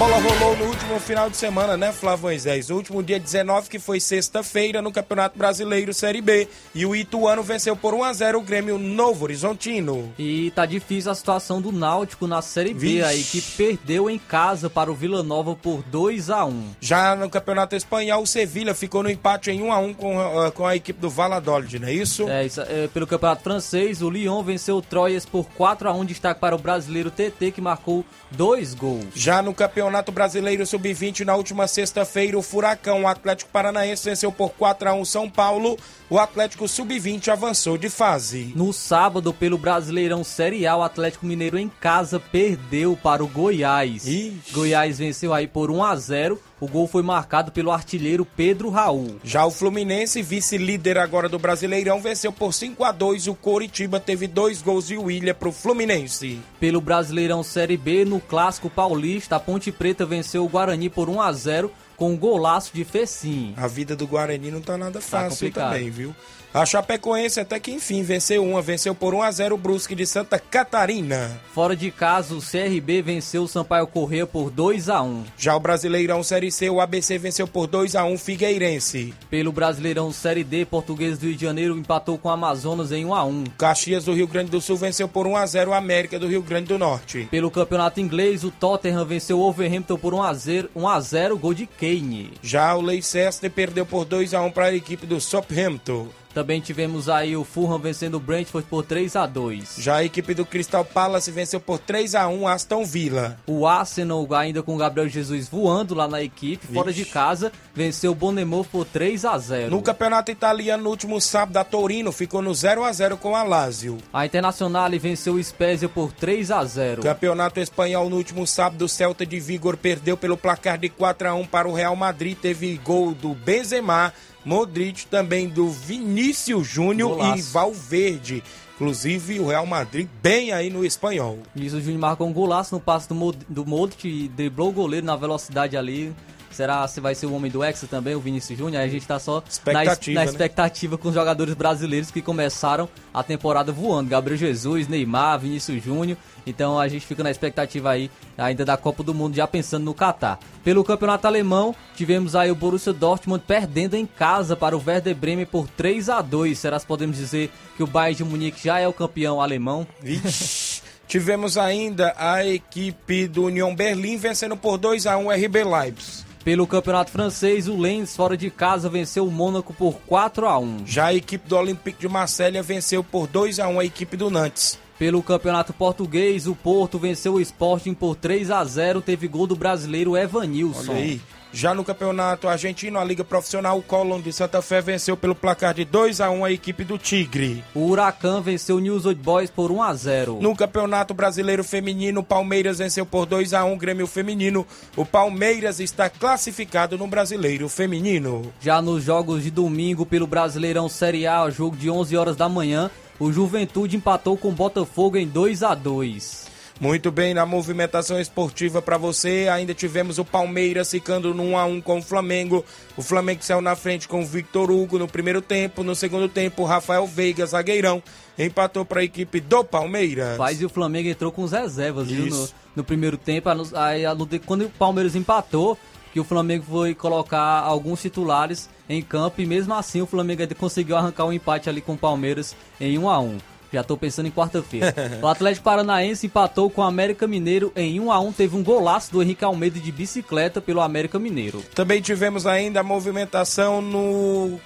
Bola 0.00 0.16
rolou 0.16 0.56
no 0.56 0.69
último 0.90 1.00
final 1.00 1.30
de 1.30 1.36
semana, 1.36 1.76
né, 1.76 1.92
Flávio 1.92 2.22
Moisés? 2.22 2.68
O 2.68 2.74
último 2.74 3.02
dia 3.02 3.20
19, 3.20 3.68
que 3.68 3.78
foi 3.78 4.00
sexta-feira, 4.00 4.82
no 4.82 4.90
Campeonato 4.90 5.38
Brasileiro 5.38 5.94
Série 5.94 6.20
B. 6.20 6.48
E 6.74 6.84
o 6.84 6.96
Ituano 6.96 7.44
venceu 7.44 7.76
por 7.76 7.94
1x0 7.94 8.36
o 8.36 8.40
Grêmio 8.40 8.76
Novo 8.76 9.24
Horizontino. 9.24 10.12
E 10.18 10.50
tá 10.50 10.66
difícil 10.66 11.12
a 11.12 11.14
situação 11.14 11.60
do 11.60 11.70
Náutico 11.70 12.26
na 12.26 12.42
Série 12.42 12.74
B. 12.74 12.80
Vixe. 12.80 13.04
A 13.04 13.14
equipe 13.14 13.50
perdeu 13.56 14.10
em 14.10 14.18
casa 14.18 14.68
para 14.68 14.90
o 14.90 14.94
Vila 14.94 15.22
Nova 15.22 15.54
por 15.54 15.84
2x1. 15.92 16.60
Já 16.80 17.14
no 17.14 17.30
Campeonato 17.30 17.76
Espanhol, 17.76 18.22
o 18.22 18.26
Sevilha 18.26 18.74
ficou 18.74 19.02
no 19.02 19.10
empate 19.10 19.50
em 19.52 19.60
1x1 19.60 19.94
com, 19.94 20.18
uh, 20.18 20.50
com 20.50 20.66
a 20.66 20.74
equipe 20.74 21.00
do 21.00 21.08
Valladolid, 21.10 21.78
não 21.78 21.88
é 21.88 21.92
isso? 21.92 22.28
É, 22.28 22.46
isso, 22.46 22.62
é, 22.62 22.88
pelo 22.88 23.06
Campeonato 23.06 23.44
Francês, 23.44 24.02
o 24.02 24.10
Lyon 24.10 24.42
venceu 24.42 24.76
o 24.76 24.82
Troyes 24.82 25.24
por 25.24 25.46
4x1, 25.56 26.04
destaque 26.04 26.40
para 26.40 26.56
o 26.56 26.58
brasileiro 26.58 27.10
TT, 27.10 27.52
que 27.52 27.60
marcou 27.60 28.04
dois 28.32 28.74
gols. 28.74 29.06
Já 29.14 29.40
no 29.40 29.54
Campeonato 29.54 30.00
Campeonato 30.00 30.12
Brasileiro 30.12 30.66
Sub-20 30.80 31.26
na 31.26 31.36
última 31.36 31.68
sexta-feira, 31.68 32.38
o 32.38 32.42
Furacão, 32.42 33.02
o 33.02 33.06
Atlético 33.06 33.50
Paranaense 33.50 34.08
venceu 34.08 34.32
por 34.32 34.50
4 34.52 34.88
a 34.88 34.94
1 34.94 35.04
São 35.04 35.28
Paulo. 35.28 35.76
O 36.08 36.18
Atlético 36.18 36.66
Sub-20 36.66 37.28
avançou 37.28 37.76
de 37.76 37.90
fase. 37.90 38.52
No 38.56 38.72
sábado, 38.72 39.32
pelo 39.34 39.58
Brasileirão 39.58 40.24
Série 40.24 40.66
A, 40.66 40.76
o 40.76 40.82
Atlético 40.82 41.26
Mineiro 41.26 41.58
em 41.58 41.68
casa 41.68 42.18
perdeu 42.18 42.98
para 43.00 43.22
o 43.22 43.28
Goiás. 43.28 44.06
Ixi. 44.06 44.40
Goiás 44.52 44.98
venceu 44.98 45.34
aí 45.34 45.46
por 45.46 45.70
1 45.70 45.84
a 45.84 45.96
0. 45.96 46.40
O 46.60 46.68
gol 46.68 46.86
foi 46.86 47.02
marcado 47.02 47.50
pelo 47.50 47.72
artilheiro 47.72 48.24
Pedro 48.24 48.68
Raul. 48.68 49.18
Já 49.24 49.46
o 49.46 49.50
Fluminense, 49.50 50.20
vice-líder 50.20 50.98
agora 50.98 51.26
do 51.26 51.38
Brasileirão, 51.38 52.02
venceu 52.02 52.30
por 52.30 52.52
5 52.52 52.84
a 52.84 52.92
2 52.92 53.28
O 53.28 53.34
Coritiba 53.34 53.98
teve 53.98 54.26
dois 54.26 54.60
gols 54.60 54.88
de 54.88 54.98
William 54.98 55.34
para 55.34 55.48
o 55.48 55.52
Fluminense. 55.52 56.38
Pelo 56.60 56.80
Brasileirão 56.80 57.42
Série 57.42 57.78
B, 57.78 58.04
no 58.04 58.20
Clássico 58.20 58.68
Paulista, 58.68 59.36
a 59.36 59.40
Ponte 59.40 59.72
Preta 59.72 60.04
venceu 60.04 60.44
o 60.44 60.48
Guarani 60.48 60.90
por 60.90 61.08
1 61.08 61.22
a 61.22 61.32
0 61.32 61.72
com 61.96 62.12
um 62.12 62.16
golaço 62.16 62.72
de 62.74 62.84
Fecim. 62.84 63.52
A 63.56 63.66
vida 63.66 63.94
do 63.94 64.06
Guarani 64.06 64.50
não 64.50 64.60
tá 64.60 64.76
nada 64.76 65.00
tá 65.00 65.00
fácil 65.00 65.52
tá 65.52 65.68
também, 65.68 65.90
viu? 65.90 66.14
A 66.52 66.66
Chapecoense 66.66 67.38
até 67.38 67.60
que 67.60 67.70
enfim 67.70 68.02
venceu 68.02 68.44
uma, 68.44 68.60
venceu 68.60 68.92
por 68.92 69.14
1 69.14 69.22
a 69.22 69.30
0 69.30 69.54
o 69.54 69.58
Brusque 69.58 69.94
de 69.94 70.04
Santa 70.04 70.36
Catarina. 70.36 71.40
Fora 71.54 71.76
de 71.76 71.92
casa, 71.92 72.34
o 72.34 72.40
CRB 72.40 73.02
venceu 73.02 73.44
o 73.44 73.48
Sampaio 73.48 73.86
Corrêa 73.86 74.26
por 74.26 74.50
2 74.50 74.88
a 74.88 75.00
1. 75.00 75.24
Já 75.38 75.54
o 75.54 75.60
Brasileirão 75.60 76.24
Série 76.24 76.50
C, 76.50 76.68
o 76.68 76.80
ABC 76.80 77.18
venceu 77.18 77.46
por 77.46 77.68
2 77.68 77.94
a 77.94 78.04
1 78.04 78.18
Figueirense. 78.18 79.14
Pelo 79.30 79.52
Brasileirão 79.52 80.10
Série 80.10 80.42
D, 80.42 80.64
Português 80.64 81.18
do 81.18 81.26
Rio 81.26 81.36
de 81.36 81.44
Janeiro 81.44 81.78
empatou 81.78 82.18
com 82.18 82.28
o 82.28 82.32
Amazonas 82.32 82.90
em 82.90 83.04
1 83.04 83.14
a 83.14 83.24
1. 83.24 83.44
Caxias 83.56 84.04
do 84.04 84.12
Rio 84.12 84.26
Grande 84.26 84.50
do 84.50 84.60
Sul 84.60 84.76
venceu 84.76 85.06
por 85.06 85.28
1 85.28 85.36
a 85.36 85.46
0 85.46 85.70
o 85.70 85.74
América 85.74 86.18
do 86.18 86.26
Rio 86.26 86.42
Grande 86.42 86.66
do 86.66 86.78
Norte. 86.78 87.28
Pelo 87.30 87.48
Campeonato 87.48 88.00
Inglês, 88.00 88.42
o 88.42 88.50
Tottenham 88.50 89.04
venceu 89.04 89.38
o 89.38 89.42
Wolverhampton 89.42 89.96
por 89.96 90.12
1 90.12 90.22
a 90.24 90.34
0, 90.34 90.70
1 90.74 90.88
a 90.88 91.00
0 91.00 91.38
gol 91.38 91.54
de 91.54 91.66
Kane. 91.66 92.32
Já 92.42 92.74
o 92.74 92.80
Leicester 92.80 93.48
perdeu 93.52 93.86
por 93.86 94.04
2 94.04 94.34
a 94.34 94.42
1 94.42 94.50
para 94.50 94.66
a 94.66 94.74
equipe 94.74 95.06
do 95.06 95.20
Southampton. 95.20 96.08
Também 96.34 96.60
tivemos 96.60 97.08
aí 97.08 97.36
o 97.36 97.44
Fulham 97.44 97.78
vencendo 97.78 98.14
o 98.14 98.20
Brentford 98.20 98.66
por 98.68 98.84
3 98.84 99.16
a 99.16 99.26
2. 99.26 99.76
Já 99.78 99.96
a 99.96 100.04
equipe 100.04 100.34
do 100.34 100.46
Crystal 100.46 100.84
Palace 100.84 101.30
venceu 101.30 101.60
por 101.60 101.78
3 101.78 102.14
a 102.14 102.28
1 102.28 102.48
Aston 102.48 102.84
Villa. 102.84 103.38
O 103.46 103.66
Arsenal 103.66 104.26
ainda 104.34 104.62
com 104.62 104.74
o 104.74 104.78
Gabriel 104.78 105.08
Jesus 105.08 105.48
voando 105.48 105.94
lá 105.94 106.06
na 106.06 106.22
equipe, 106.22 106.66
Vixe. 106.66 106.74
fora 106.74 106.92
de 106.92 107.04
casa, 107.04 107.52
venceu 107.74 108.12
o 108.12 108.14
Bonemor 108.14 108.64
por 108.66 108.84
3 108.84 109.24
a 109.24 109.36
0. 109.38 109.70
No 109.70 109.82
Campeonato 109.82 110.30
Italiano 110.30 110.84
no 110.84 110.90
último 110.90 111.20
sábado 111.20 111.56
a 111.56 111.64
Torino 111.64 112.12
ficou 112.12 112.40
no 112.40 112.54
0 112.54 112.84
a 112.84 112.92
0 112.92 113.16
com 113.16 113.34
a 113.34 113.42
Lazio. 113.42 113.98
A 114.12 114.24
Internacional 114.24 114.90
venceu 114.98 115.34
o 115.34 115.42
Spezia 115.42 115.88
por 115.88 116.12
3 116.12 116.50
a 116.50 116.64
0. 116.64 117.02
Campeonato 117.02 117.60
Espanhol 117.60 118.08
no 118.08 118.16
último 118.16 118.46
sábado 118.46 118.84
o 118.84 118.88
Celta 118.88 119.26
de 119.26 119.38
Vigor 119.40 119.76
perdeu 119.76 120.16
pelo 120.16 120.36
placar 120.36 120.78
de 120.78 120.88
4 120.88 121.28
a 121.28 121.34
1 121.34 121.46
para 121.46 121.68
o 121.68 121.74
Real 121.74 121.96
Madrid, 121.96 122.36
teve 122.36 122.76
gol 122.78 123.12
do 123.12 123.34
Benzema 123.34 124.12
Modric, 124.44 125.06
também 125.06 125.48
do 125.48 125.68
Vinícius 125.68 126.66
Júnior 126.66 127.36
e 127.36 127.42
Valverde. 127.42 128.42
Inclusive 128.74 129.40
o 129.40 129.46
Real 129.46 129.66
Madrid 129.66 130.08
bem 130.22 130.52
aí 130.52 130.70
no 130.70 130.84
espanhol. 130.84 131.38
Vinícius 131.54 131.84
Júnior 131.84 132.00
marcou 132.00 132.26
um 132.26 132.32
golaço 132.32 132.74
no 132.74 132.80
passe 132.80 133.06
do, 133.08 133.14
Mod 133.14 133.38
do 133.46 133.66
Modric, 133.66 134.28
driblou 134.28 134.70
o 134.70 134.72
goleiro 134.72 135.04
na 135.04 135.16
velocidade 135.16 135.76
ali. 135.76 136.14
Será 136.50 136.86
se 136.88 137.00
vai 137.00 137.14
ser 137.14 137.26
o 137.26 137.32
homem 137.32 137.50
do 137.50 137.62
Hexa 137.62 137.86
também, 137.86 138.14
o 138.14 138.20
Vinícius 138.20 138.58
Júnior? 138.58 138.82
A 138.82 138.88
gente 138.88 139.02
está 139.02 139.18
só 139.18 139.42
na, 139.66 139.84
na 139.84 139.84
né? 139.84 140.24
expectativa 140.24 140.98
com 140.98 141.08
os 141.08 141.14
jogadores 141.14 141.54
brasileiros 141.54 142.10
que 142.10 142.20
começaram 142.20 142.88
a 143.14 143.22
temporada 143.22 143.70
voando. 143.70 144.10
Gabriel 144.10 144.36
Jesus, 144.36 144.88
Neymar, 144.88 145.38
Vinícius 145.38 145.82
Júnior. 145.82 146.18
Então 146.46 146.78
a 146.78 146.88
gente 146.88 147.06
fica 147.06 147.22
na 147.22 147.30
expectativa 147.30 147.90
aí 147.90 148.10
ainda 148.36 148.64
da 148.64 148.76
Copa 148.76 149.02
do 149.02 149.14
Mundo, 149.14 149.36
já 149.36 149.46
pensando 149.46 149.84
no 149.84 149.94
Catar. 149.94 150.38
Pelo 150.64 150.82
campeonato 150.82 151.26
alemão, 151.26 151.74
tivemos 151.94 152.34
aí 152.34 152.50
o 152.50 152.54
Borussia 152.54 152.92
Dortmund 152.92 153.44
perdendo 153.46 153.94
em 153.94 154.04
casa 154.06 154.56
para 154.56 154.76
o 154.76 154.82
Werder 154.84 155.14
Bremen 155.14 155.46
por 155.46 155.68
3 155.68 156.08
a 156.08 156.20
2 156.20 156.58
Será 156.58 156.80
que 156.80 156.86
podemos 156.86 157.16
dizer 157.16 157.50
que 157.76 157.82
o 157.82 157.86
Bayern 157.86 158.16
de 158.16 158.24
Munique 158.24 158.64
já 158.64 158.80
é 158.80 158.88
o 158.88 158.92
campeão 158.92 159.40
alemão? 159.40 159.86
Vixe. 160.00 160.82
Tivemos 161.06 161.58
ainda 161.58 162.14
a 162.16 162.46
equipe 162.46 163.26
do 163.26 163.44
União 163.44 163.74
Berlim 163.74 164.16
vencendo 164.16 164.56
por 164.56 164.78
2 164.78 165.06
a 165.06 165.16
1 165.18 165.30
RB 165.30 165.64
Leipzig. 165.64 166.29
Pelo 166.42 166.66
Campeonato 166.66 167.10
Francês, 167.10 167.68
o 167.68 167.76
Lens, 167.76 168.16
fora 168.16 168.34
de 168.34 168.50
casa, 168.50 168.88
venceu 168.88 169.26
o 169.26 169.30
Mônaco 169.30 169.74
por 169.74 170.00
4 170.06 170.48
a 170.48 170.58
1 170.58 170.86
Já 170.86 171.06
a 171.06 171.14
equipe 171.14 171.46
do 171.46 171.54
Olympique 171.54 172.00
de 172.00 172.08
Marselha 172.08 172.62
venceu 172.62 173.04
por 173.04 173.26
2 173.26 173.60
a 173.60 173.68
1 173.68 173.80
a 173.80 173.84
equipe 173.84 174.16
do 174.16 174.30
Nantes. 174.30 174.78
Pelo 174.98 175.22
Campeonato 175.22 175.74
Português, 175.74 176.46
o 176.46 176.54
Porto 176.54 176.98
venceu 176.98 177.34
o 177.34 177.40
Sporting 177.40 177.92
por 177.92 178.16
3 178.16 178.50
a 178.50 178.64
0 178.64 179.02
teve 179.02 179.28
gol 179.28 179.46
do 179.46 179.54
brasileiro 179.54 180.16
Evanilson. 180.16 180.92
Olha 180.92 181.00
aí. 181.00 181.20
Já 181.52 181.74
no 181.74 181.84
campeonato 181.84 182.48
argentino, 182.48 182.98
a 182.98 183.04
Liga 183.04 183.24
Profissional, 183.24 183.78
o 183.78 183.82
Colón 183.82 184.20
de 184.20 184.32
Santa 184.32 184.62
Fé 184.62 184.80
venceu 184.80 185.16
pelo 185.16 185.34
placar 185.34 185.74
de 185.74 185.84
2 185.84 186.20
a 186.20 186.30
1 186.30 186.44
a 186.44 186.52
equipe 186.52 186.84
do 186.84 186.96
Tigre. 186.96 187.64
O 187.74 187.86
Huracan 187.86 188.40
venceu 188.40 188.76
o 188.76 188.80
News 188.80 189.04
Old 189.04 189.20
Boys 189.20 189.50
por 189.50 189.72
1 189.72 189.82
a 189.82 189.94
0. 189.94 190.38
No 190.40 190.54
Campeonato 190.54 191.12
Brasileiro 191.12 191.64
Feminino, 191.64 192.20
o 192.20 192.24
Palmeiras 192.24 192.78
venceu 192.78 193.04
por 193.04 193.26
2 193.26 193.52
a 193.52 193.64
1 193.64 193.72
o 193.72 193.76
Grêmio 193.76 194.06
Feminino. 194.06 194.66
O 194.96 195.04
Palmeiras 195.04 195.80
está 195.80 196.08
classificado 196.08 196.96
no 196.96 197.08
Brasileiro 197.08 197.68
Feminino. 197.68 198.52
Já 198.60 198.80
nos 198.80 199.04
jogos 199.04 199.42
de 199.42 199.50
domingo 199.50 200.06
pelo 200.06 200.26
Brasileirão 200.26 200.88
Série 200.88 201.26
A, 201.26 201.50
jogo 201.50 201.76
de 201.76 201.90
11 201.90 202.16
horas 202.16 202.36
da 202.36 202.48
manhã, 202.48 202.90
o 203.18 203.32
Juventude 203.32 203.96
empatou 203.96 204.36
com 204.36 204.48
o 204.48 204.52
Botafogo 204.52 205.16
em 205.16 205.26
2 205.26 205.62
a 205.62 205.74
2. 205.74 206.49
Muito 206.80 207.10
bem, 207.10 207.34
na 207.34 207.44
movimentação 207.44 208.18
esportiva 208.18 208.80
para 208.80 208.96
você, 208.96 209.48
ainda 209.52 209.74
tivemos 209.74 210.18
o 210.18 210.24
Palmeiras 210.24 210.90
ficando 210.90 211.34
no 211.34 211.42
1 211.42 211.58
a 211.58 211.64
1 211.66 211.80
com 211.82 211.98
o 211.98 212.02
Flamengo. 212.02 212.64
O 212.96 213.02
Flamengo 213.02 213.44
saiu 213.44 213.60
na 213.60 213.76
frente 213.76 214.08
com 214.08 214.22
o 214.22 214.24
Victor 214.24 214.70
Hugo 214.70 214.98
no 214.98 215.06
primeiro 215.06 215.42
tempo, 215.42 215.84
no 215.84 215.94
segundo 215.94 216.26
tempo, 216.26 216.62
o 216.62 216.64
Rafael 216.64 217.06
Veiga, 217.06 217.44
zagueirão, 217.44 218.02
empatou 218.38 218.86
para 218.86 219.00
a 219.00 219.04
equipe 219.04 219.40
do 219.40 219.62
Palmeiras. 219.62 220.38
Faz 220.38 220.58
e 220.62 220.64
o 220.64 220.70
Flamengo 220.70 221.10
entrou 221.10 221.30
com 221.30 221.42
os 221.42 221.52
reservas, 221.52 222.08
viu, 222.08 222.24
no, 222.34 222.48
no, 222.76 222.82
primeiro 222.82 223.18
tempo. 223.18 223.50
Aí, 223.74 224.04
quando 224.46 224.64
o 224.64 224.70
Palmeiras 224.70 225.14
empatou, 225.14 225.76
que 226.14 226.18
o 226.18 226.24
Flamengo 226.24 226.64
foi 226.66 226.94
colocar 226.94 227.60
alguns 227.60 228.00
titulares 228.00 228.70
em 228.88 229.02
campo 229.02 229.42
e 229.42 229.46
mesmo 229.46 229.74
assim 229.74 230.00
o 230.00 230.06
Flamengo 230.06 230.42
conseguiu 230.54 230.96
arrancar 230.96 231.26
um 231.26 231.32
empate 231.32 231.68
ali 231.68 231.82
com 231.82 231.92
o 231.92 231.98
Palmeiras 231.98 232.56
em 232.80 232.96
1 232.96 233.10
a 233.10 233.20
1. 233.20 233.38
Já 233.72 233.84
tô 233.84 233.96
pensando 233.96 234.26
em 234.26 234.30
quarta-feira. 234.30 234.94
o 235.22 235.26
Atlético 235.26 235.64
Paranaense 235.64 236.26
empatou 236.26 236.68
com 236.68 236.80
o 236.80 236.84
América 236.84 237.26
Mineiro 237.26 237.72
em 237.76 238.00
1 238.00 238.10
a 238.10 238.20
1 238.20 238.32
Teve 238.32 238.56
um 238.56 238.64
golaço 238.64 239.12
do 239.12 239.22
Henrique 239.22 239.44
Almeida 239.44 239.78
de 239.78 239.92
bicicleta 239.92 240.60
pelo 240.60 240.80
América 240.80 241.18
Mineiro. 241.18 241.62
Também 241.74 242.00
tivemos 242.00 242.46
ainda 242.46 242.80
a 242.80 242.82
movimentação 242.84 243.80
no 243.80 244.58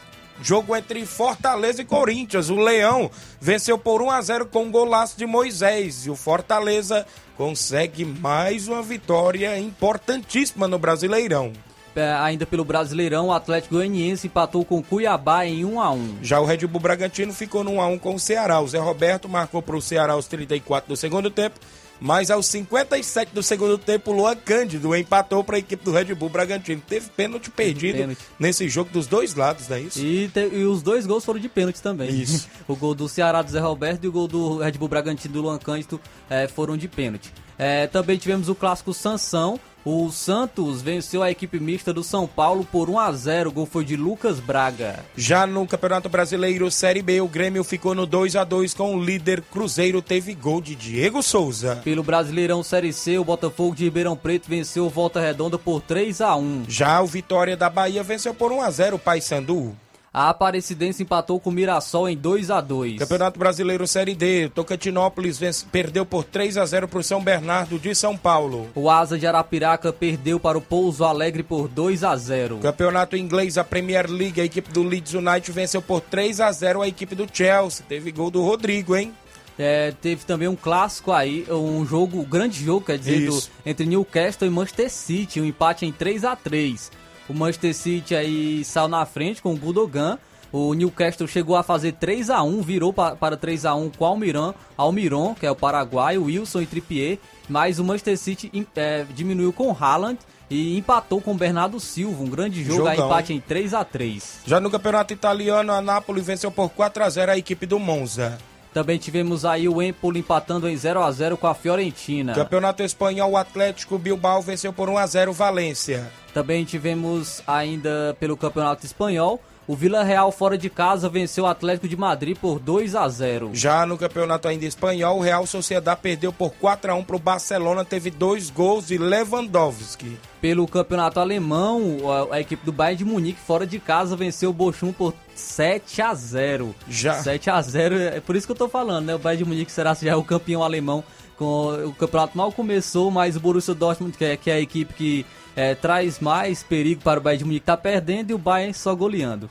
jogo 0.42 0.74
entre 0.74 1.04
Fortaleza 1.06 1.82
e 1.82 1.84
Corinthians. 1.84 2.50
O 2.50 2.56
Leão 2.56 3.10
venceu 3.40 3.78
por 3.78 4.02
1 4.02 4.10
a 4.10 4.22
0 4.22 4.46
com 4.46 4.64
um 4.64 4.70
golaço 4.70 5.16
de 5.16 5.26
Moisés. 5.26 6.06
E 6.06 6.10
o 6.10 6.16
Fortaleza 6.16 7.06
consegue 7.36 8.04
mais 8.04 8.68
uma 8.68 8.82
vitória 8.82 9.58
importantíssima 9.58 10.66
no 10.66 10.78
Brasileirão. 10.78 11.52
É, 11.96 12.12
ainda 12.14 12.44
pelo 12.46 12.64
Brasileirão, 12.64 13.26
o 13.28 13.32
Atlético 13.32 13.74
Goianiense 13.76 14.26
empatou 14.26 14.64
com 14.64 14.78
o 14.78 14.82
Cuiabá 14.82 15.46
em 15.46 15.64
1 15.64 15.80
a 15.80 15.90
1 15.92 16.18
Já 16.22 16.40
o 16.40 16.44
Red 16.44 16.66
Bull 16.66 16.80
Bragantino 16.80 17.32
ficou 17.32 17.62
no 17.64 17.72
1 17.72 17.80
a 17.80 17.86
1 17.86 17.98
com 17.98 18.14
o 18.14 18.18
Ceará. 18.20 18.60
O 18.60 18.68
Zé 18.68 18.78
Roberto 18.78 19.28
marcou 19.28 19.62
para 19.62 19.76
o 19.76 19.82
Ceará 19.82 20.14
aos 20.14 20.26
34 20.26 20.88
do 20.88 20.96
segundo 20.96 21.30
tempo, 21.30 21.58
mas 22.00 22.30
aos 22.30 22.46
57 22.46 23.32
do 23.32 23.42
segundo 23.42 23.78
tempo, 23.78 24.10
o 24.10 24.14
Luan 24.14 24.34
Cândido 24.36 24.94
empatou 24.96 25.42
para 25.44 25.56
a 25.56 25.58
equipe 25.60 25.84
do 25.84 25.92
Red 25.92 26.12
Bull 26.14 26.28
Bragantino. 26.28 26.82
Teve 26.86 27.08
pênalti 27.10 27.50
perdido 27.50 27.96
pênalti. 27.98 28.20
nesse 28.38 28.68
jogo 28.68 28.90
dos 28.90 29.06
dois 29.06 29.34
lados, 29.34 29.68
não 29.68 29.76
é 29.76 29.80
isso? 29.82 30.00
E, 30.00 30.28
te- 30.28 30.50
e 30.52 30.64
os 30.64 30.82
dois 30.82 31.06
gols 31.06 31.24
foram 31.24 31.38
de 31.40 31.48
pênalti 31.48 31.80
também. 31.80 32.10
Isso. 32.10 32.48
o 32.66 32.74
gol 32.74 32.94
do 32.94 33.08
Ceará 33.08 33.40
do 33.42 33.50
Zé 33.50 33.60
Roberto 33.60 34.04
e 34.04 34.08
o 34.08 34.12
gol 34.12 34.26
do 34.26 34.58
Red 34.58 34.72
Bull 34.72 34.88
Bragantino 34.88 35.32
do 35.32 35.40
Luan 35.42 35.58
Cândido 35.58 36.00
eh, 36.28 36.48
foram 36.48 36.76
de 36.76 36.88
pênalti. 36.88 37.32
Eh, 37.58 37.86
também 37.86 38.18
tivemos 38.18 38.48
o 38.48 38.54
clássico 38.54 38.92
Sansão. 38.92 39.58
O 39.84 40.10
Santos 40.10 40.80
venceu 40.80 41.22
a 41.22 41.30
equipe 41.30 41.60
mista 41.60 41.92
do 41.92 42.02
São 42.02 42.26
Paulo 42.26 42.66
por 42.72 42.88
1 42.88 42.98
a 42.98 43.12
0 43.12 43.50
O 43.50 43.52
gol 43.52 43.66
foi 43.66 43.84
de 43.84 43.96
Lucas 43.96 44.40
Braga. 44.40 45.04
Já 45.14 45.46
no 45.46 45.66
Campeonato 45.66 46.08
Brasileiro 46.08 46.70
Série 46.70 47.02
B, 47.02 47.20
o 47.20 47.28
Grêmio 47.28 47.62
ficou 47.62 47.94
no 47.94 48.06
2 48.06 48.34
a 48.34 48.44
2 48.44 48.72
com 48.72 48.96
o 48.96 49.04
líder 49.04 49.42
Cruzeiro, 49.42 50.00
teve 50.00 50.34
gol 50.34 50.62
de 50.62 50.74
Diego 50.74 51.22
Souza. 51.22 51.82
Pelo 51.84 52.02
Brasileirão 52.02 52.62
Série 52.62 52.94
C, 52.94 53.18
o 53.18 53.24
Botafogo 53.24 53.74
de 53.74 53.84
Ribeirão 53.84 54.16
Preto 54.16 54.48
venceu 54.48 54.86
o 54.86 54.90
Volta 54.90 55.20
Redonda 55.20 55.58
por 55.58 55.82
3 55.82 56.22
a 56.22 56.34
1 56.34 56.64
Já 56.66 57.02
o 57.02 57.06
Vitória 57.06 57.54
da 57.54 57.68
Bahia 57.68 58.02
venceu 58.02 58.32
por 58.32 58.52
1 58.52 58.62
a 58.62 58.70
0 58.70 58.96
o 58.96 58.98
Paysandu. 58.98 59.76
A 60.16 60.28
Aparecidense 60.28 61.02
empatou 61.02 61.40
com 61.40 61.50
o 61.50 61.52
Mirassol 61.52 62.08
em 62.08 62.16
2 62.16 62.48
a 62.48 62.60
2 62.60 63.00
Campeonato 63.00 63.36
Brasileiro 63.36 63.84
Série 63.84 64.14
D, 64.14 64.48
Tocantinópolis 64.48 65.36
vence- 65.38 65.66
perdeu 65.72 66.06
por 66.06 66.22
3 66.22 66.56
a 66.56 66.64
0 66.64 66.86
para 66.86 67.00
o 67.00 67.02
São 67.02 67.20
Bernardo 67.20 67.80
de 67.80 67.92
São 67.96 68.16
Paulo. 68.16 68.68
O 68.76 68.88
Asa 68.88 69.18
de 69.18 69.26
Arapiraca 69.26 69.92
perdeu 69.92 70.38
para 70.38 70.56
o 70.56 70.60
Pouso 70.60 71.02
Alegre 71.04 71.42
por 71.42 71.66
2 71.66 72.04
a 72.04 72.14
0 72.16 72.58
Campeonato 72.58 73.16
inglês, 73.16 73.58
a 73.58 73.64
Premier 73.64 74.08
League, 74.08 74.40
a 74.40 74.44
equipe 74.44 74.70
do 74.72 74.84
Leeds 74.84 75.14
United 75.14 75.50
venceu 75.50 75.82
por 75.82 76.00
3 76.00 76.40
a 76.40 76.52
0 76.52 76.80
a 76.82 76.86
equipe 76.86 77.16
do 77.16 77.26
Chelsea. 77.32 77.84
Teve 77.88 78.12
gol 78.12 78.30
do 78.30 78.40
Rodrigo, 78.40 78.94
hein? 78.94 79.12
É, 79.58 79.92
teve 80.00 80.24
também 80.24 80.46
um 80.48 80.56
clássico 80.56 81.10
aí, 81.12 81.44
um 81.50 81.84
jogo, 81.84 82.20
um 82.20 82.24
grande 82.24 82.64
jogo, 82.64 82.86
quer 82.86 82.98
dizer, 82.98 83.26
do- 83.26 83.42
entre 83.66 83.84
Newcastle 83.86 84.46
e 84.46 84.50
Manchester 84.50 84.90
City, 84.90 85.40
um 85.40 85.44
empate 85.44 85.84
em 85.86 85.90
3 85.92 86.24
a 86.24 86.36
3 86.36 86.90
O 87.28 87.34
Manchester 87.34 87.74
City 87.74 88.14
aí 88.14 88.64
saiu 88.64 88.88
na 88.88 89.04
frente 89.06 89.40
com 89.42 89.52
o 89.52 89.56
Gudogan. 89.56 90.18
O 90.52 90.72
Newcastle 90.72 91.26
chegou 91.26 91.56
a 91.56 91.64
fazer 91.64 91.92
3 91.94 92.30
a 92.30 92.40
1 92.42 92.62
virou 92.62 92.92
pa- 92.92 93.16
para 93.16 93.36
3 93.36 93.64
a 93.64 93.74
1 93.74 93.90
com 93.90 94.04
o 94.04 94.06
Almiron, 94.06 94.54
Almiron, 94.76 95.34
que 95.34 95.44
é 95.44 95.50
o 95.50 95.56
Paraguai, 95.56 96.16
o 96.16 96.24
Wilson 96.26 96.60
e 96.60 96.66
Trippier, 96.66 97.18
mas 97.48 97.80
o 97.80 97.84
Manchester 97.84 98.16
City 98.16 98.68
é, 98.76 99.04
diminuiu 99.16 99.52
com 99.52 99.68
o 99.72 99.76
Haaland 99.76 100.16
e 100.48 100.78
empatou 100.78 101.20
com 101.20 101.32
o 101.32 101.34
Bernardo 101.36 101.80
Silva, 101.80 102.22
um 102.22 102.28
grande 102.28 102.62
jogo, 102.62 102.86
aí 102.86 102.94
Jogão, 102.96 103.10
empate 103.10 103.32
em 103.32 103.40
3 103.40 103.74
a 103.74 103.84
3 103.84 104.40
Já 104.46 104.60
no 104.60 104.70
Campeonato 104.70 105.12
Italiano, 105.12 105.72
a 105.72 105.80
Napoli 105.80 106.20
venceu 106.20 106.52
por 106.52 106.68
4 106.70 107.02
a 107.02 107.08
0 107.10 107.32
a 107.32 107.38
equipe 107.38 107.66
do 107.66 107.80
Monza. 107.80 108.38
Também 108.74 108.98
tivemos 108.98 109.44
aí 109.44 109.68
o 109.68 109.80
Empoli 109.80 110.18
empatando 110.18 110.68
em 110.68 110.76
0 110.76 111.00
a 111.00 111.12
0 111.12 111.36
com 111.36 111.46
a 111.46 111.54
Fiorentina. 111.54 112.34
Campeonato 112.34 112.82
Espanhol, 112.82 113.30
o 113.30 113.36
Atlético 113.36 113.96
Bilbao 113.96 114.42
venceu 114.42 114.72
por 114.72 114.90
1 114.90 114.98
a 114.98 115.06
0 115.06 115.32
Valência. 115.32 116.10
Também 116.34 116.64
tivemos 116.64 117.40
ainda 117.46 118.16
pelo 118.18 118.36
Campeonato 118.36 118.84
Espanhol, 118.84 119.40
o 119.66 119.74
Vila 119.74 120.02
Real 120.02 120.30
fora 120.30 120.58
de 120.58 120.68
casa 120.68 121.08
venceu 121.08 121.44
o 121.44 121.46
Atlético 121.46 121.88
de 121.88 121.96
Madrid 121.96 122.36
por 122.36 122.58
2 122.58 122.94
a 122.94 123.08
0. 123.08 123.50
Já 123.54 123.86
no 123.86 123.96
campeonato 123.96 124.46
ainda 124.46 124.64
espanhol, 124.64 125.18
o 125.18 125.22
Real 125.22 125.46
Sociedade 125.46 126.00
perdeu 126.02 126.32
por 126.32 126.50
4 126.52 126.92
a 126.92 126.94
1 126.94 127.04
para 127.04 127.16
o 127.16 127.18
Barcelona, 127.18 127.84
teve 127.84 128.10
dois 128.10 128.50
gols 128.50 128.88
de 128.88 128.98
Lewandowski. 128.98 130.18
Pelo 130.40 130.68
Campeonato 130.68 131.18
Alemão, 131.18 131.98
a, 132.30 132.36
a 132.36 132.40
equipe 132.40 132.64
do 132.64 132.72
Bayern 132.72 132.98
de 132.98 133.04
Munique 133.04 133.40
fora 133.40 133.66
de 133.66 133.78
casa 133.78 134.14
venceu 134.14 134.50
o 134.50 134.52
Bochum 134.52 134.92
por 134.92 135.14
7 135.34 136.02
a 136.02 136.14
0. 136.14 136.74
Já. 136.88 137.14
7 137.14 137.48
a 137.48 137.62
0, 137.62 137.94
é 137.96 138.20
por 138.20 138.36
isso 138.36 138.46
que 138.46 138.52
eu 138.52 138.56
tô 138.56 138.68
falando, 138.68 139.06
né? 139.06 139.14
O 139.14 139.18
Bayern 139.18 139.44
de 139.44 139.48
Munique 139.48 139.72
será 139.72 139.94
já 139.94 140.16
o 140.16 140.24
campeão 140.24 140.62
alemão. 140.62 141.02
Com, 141.38 141.86
o 141.86 141.92
campeonato 141.94 142.36
mal 142.36 142.52
começou, 142.52 143.10
mas 143.10 143.36
o 143.36 143.40
Borussia 143.40 143.74
Dortmund, 143.74 144.16
que 144.16 144.24
é, 144.24 144.36
que 144.36 144.50
é 144.50 144.54
a 144.54 144.60
equipe 144.60 144.94
que 144.94 145.26
é, 145.56 145.74
traz 145.74 146.20
mais 146.20 146.62
perigo 146.62 147.02
para 147.02 147.20
o 147.20 147.22
Bayern 147.22 147.38
de 147.38 147.44
Munique, 147.44 147.66
tá 147.66 147.76
perdendo 147.76 148.30
e 148.30 148.34
o 148.34 148.38
Bayern 148.38 148.74
só 148.74 148.94
goleando. 148.94 149.48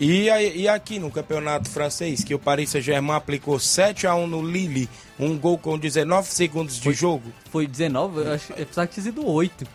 E, 0.00 0.28
e 0.54 0.68
aqui 0.68 1.00
no 1.00 1.10
campeonato 1.10 1.68
francês, 1.68 2.22
que 2.22 2.32
o 2.32 2.38
Paris 2.38 2.70
Saint-Germain 2.70 3.16
aplicou 3.16 3.58
7 3.58 4.06
a 4.06 4.14
1 4.14 4.28
no 4.28 4.46
Lille, 4.46 4.88
um 5.18 5.36
gol 5.36 5.58
com 5.58 5.76
19 5.76 6.28
segundos 6.28 6.78
de 6.78 6.92
jogo. 6.92 7.32
Foi 7.50 7.66
19, 7.66 8.20
eu 8.20 8.32
acho 8.32 8.52
eu 8.52 8.64
pensava 8.64 8.86
que 8.86 8.94
tinha 8.94 9.04
sido 9.04 9.26
8. 9.26 9.66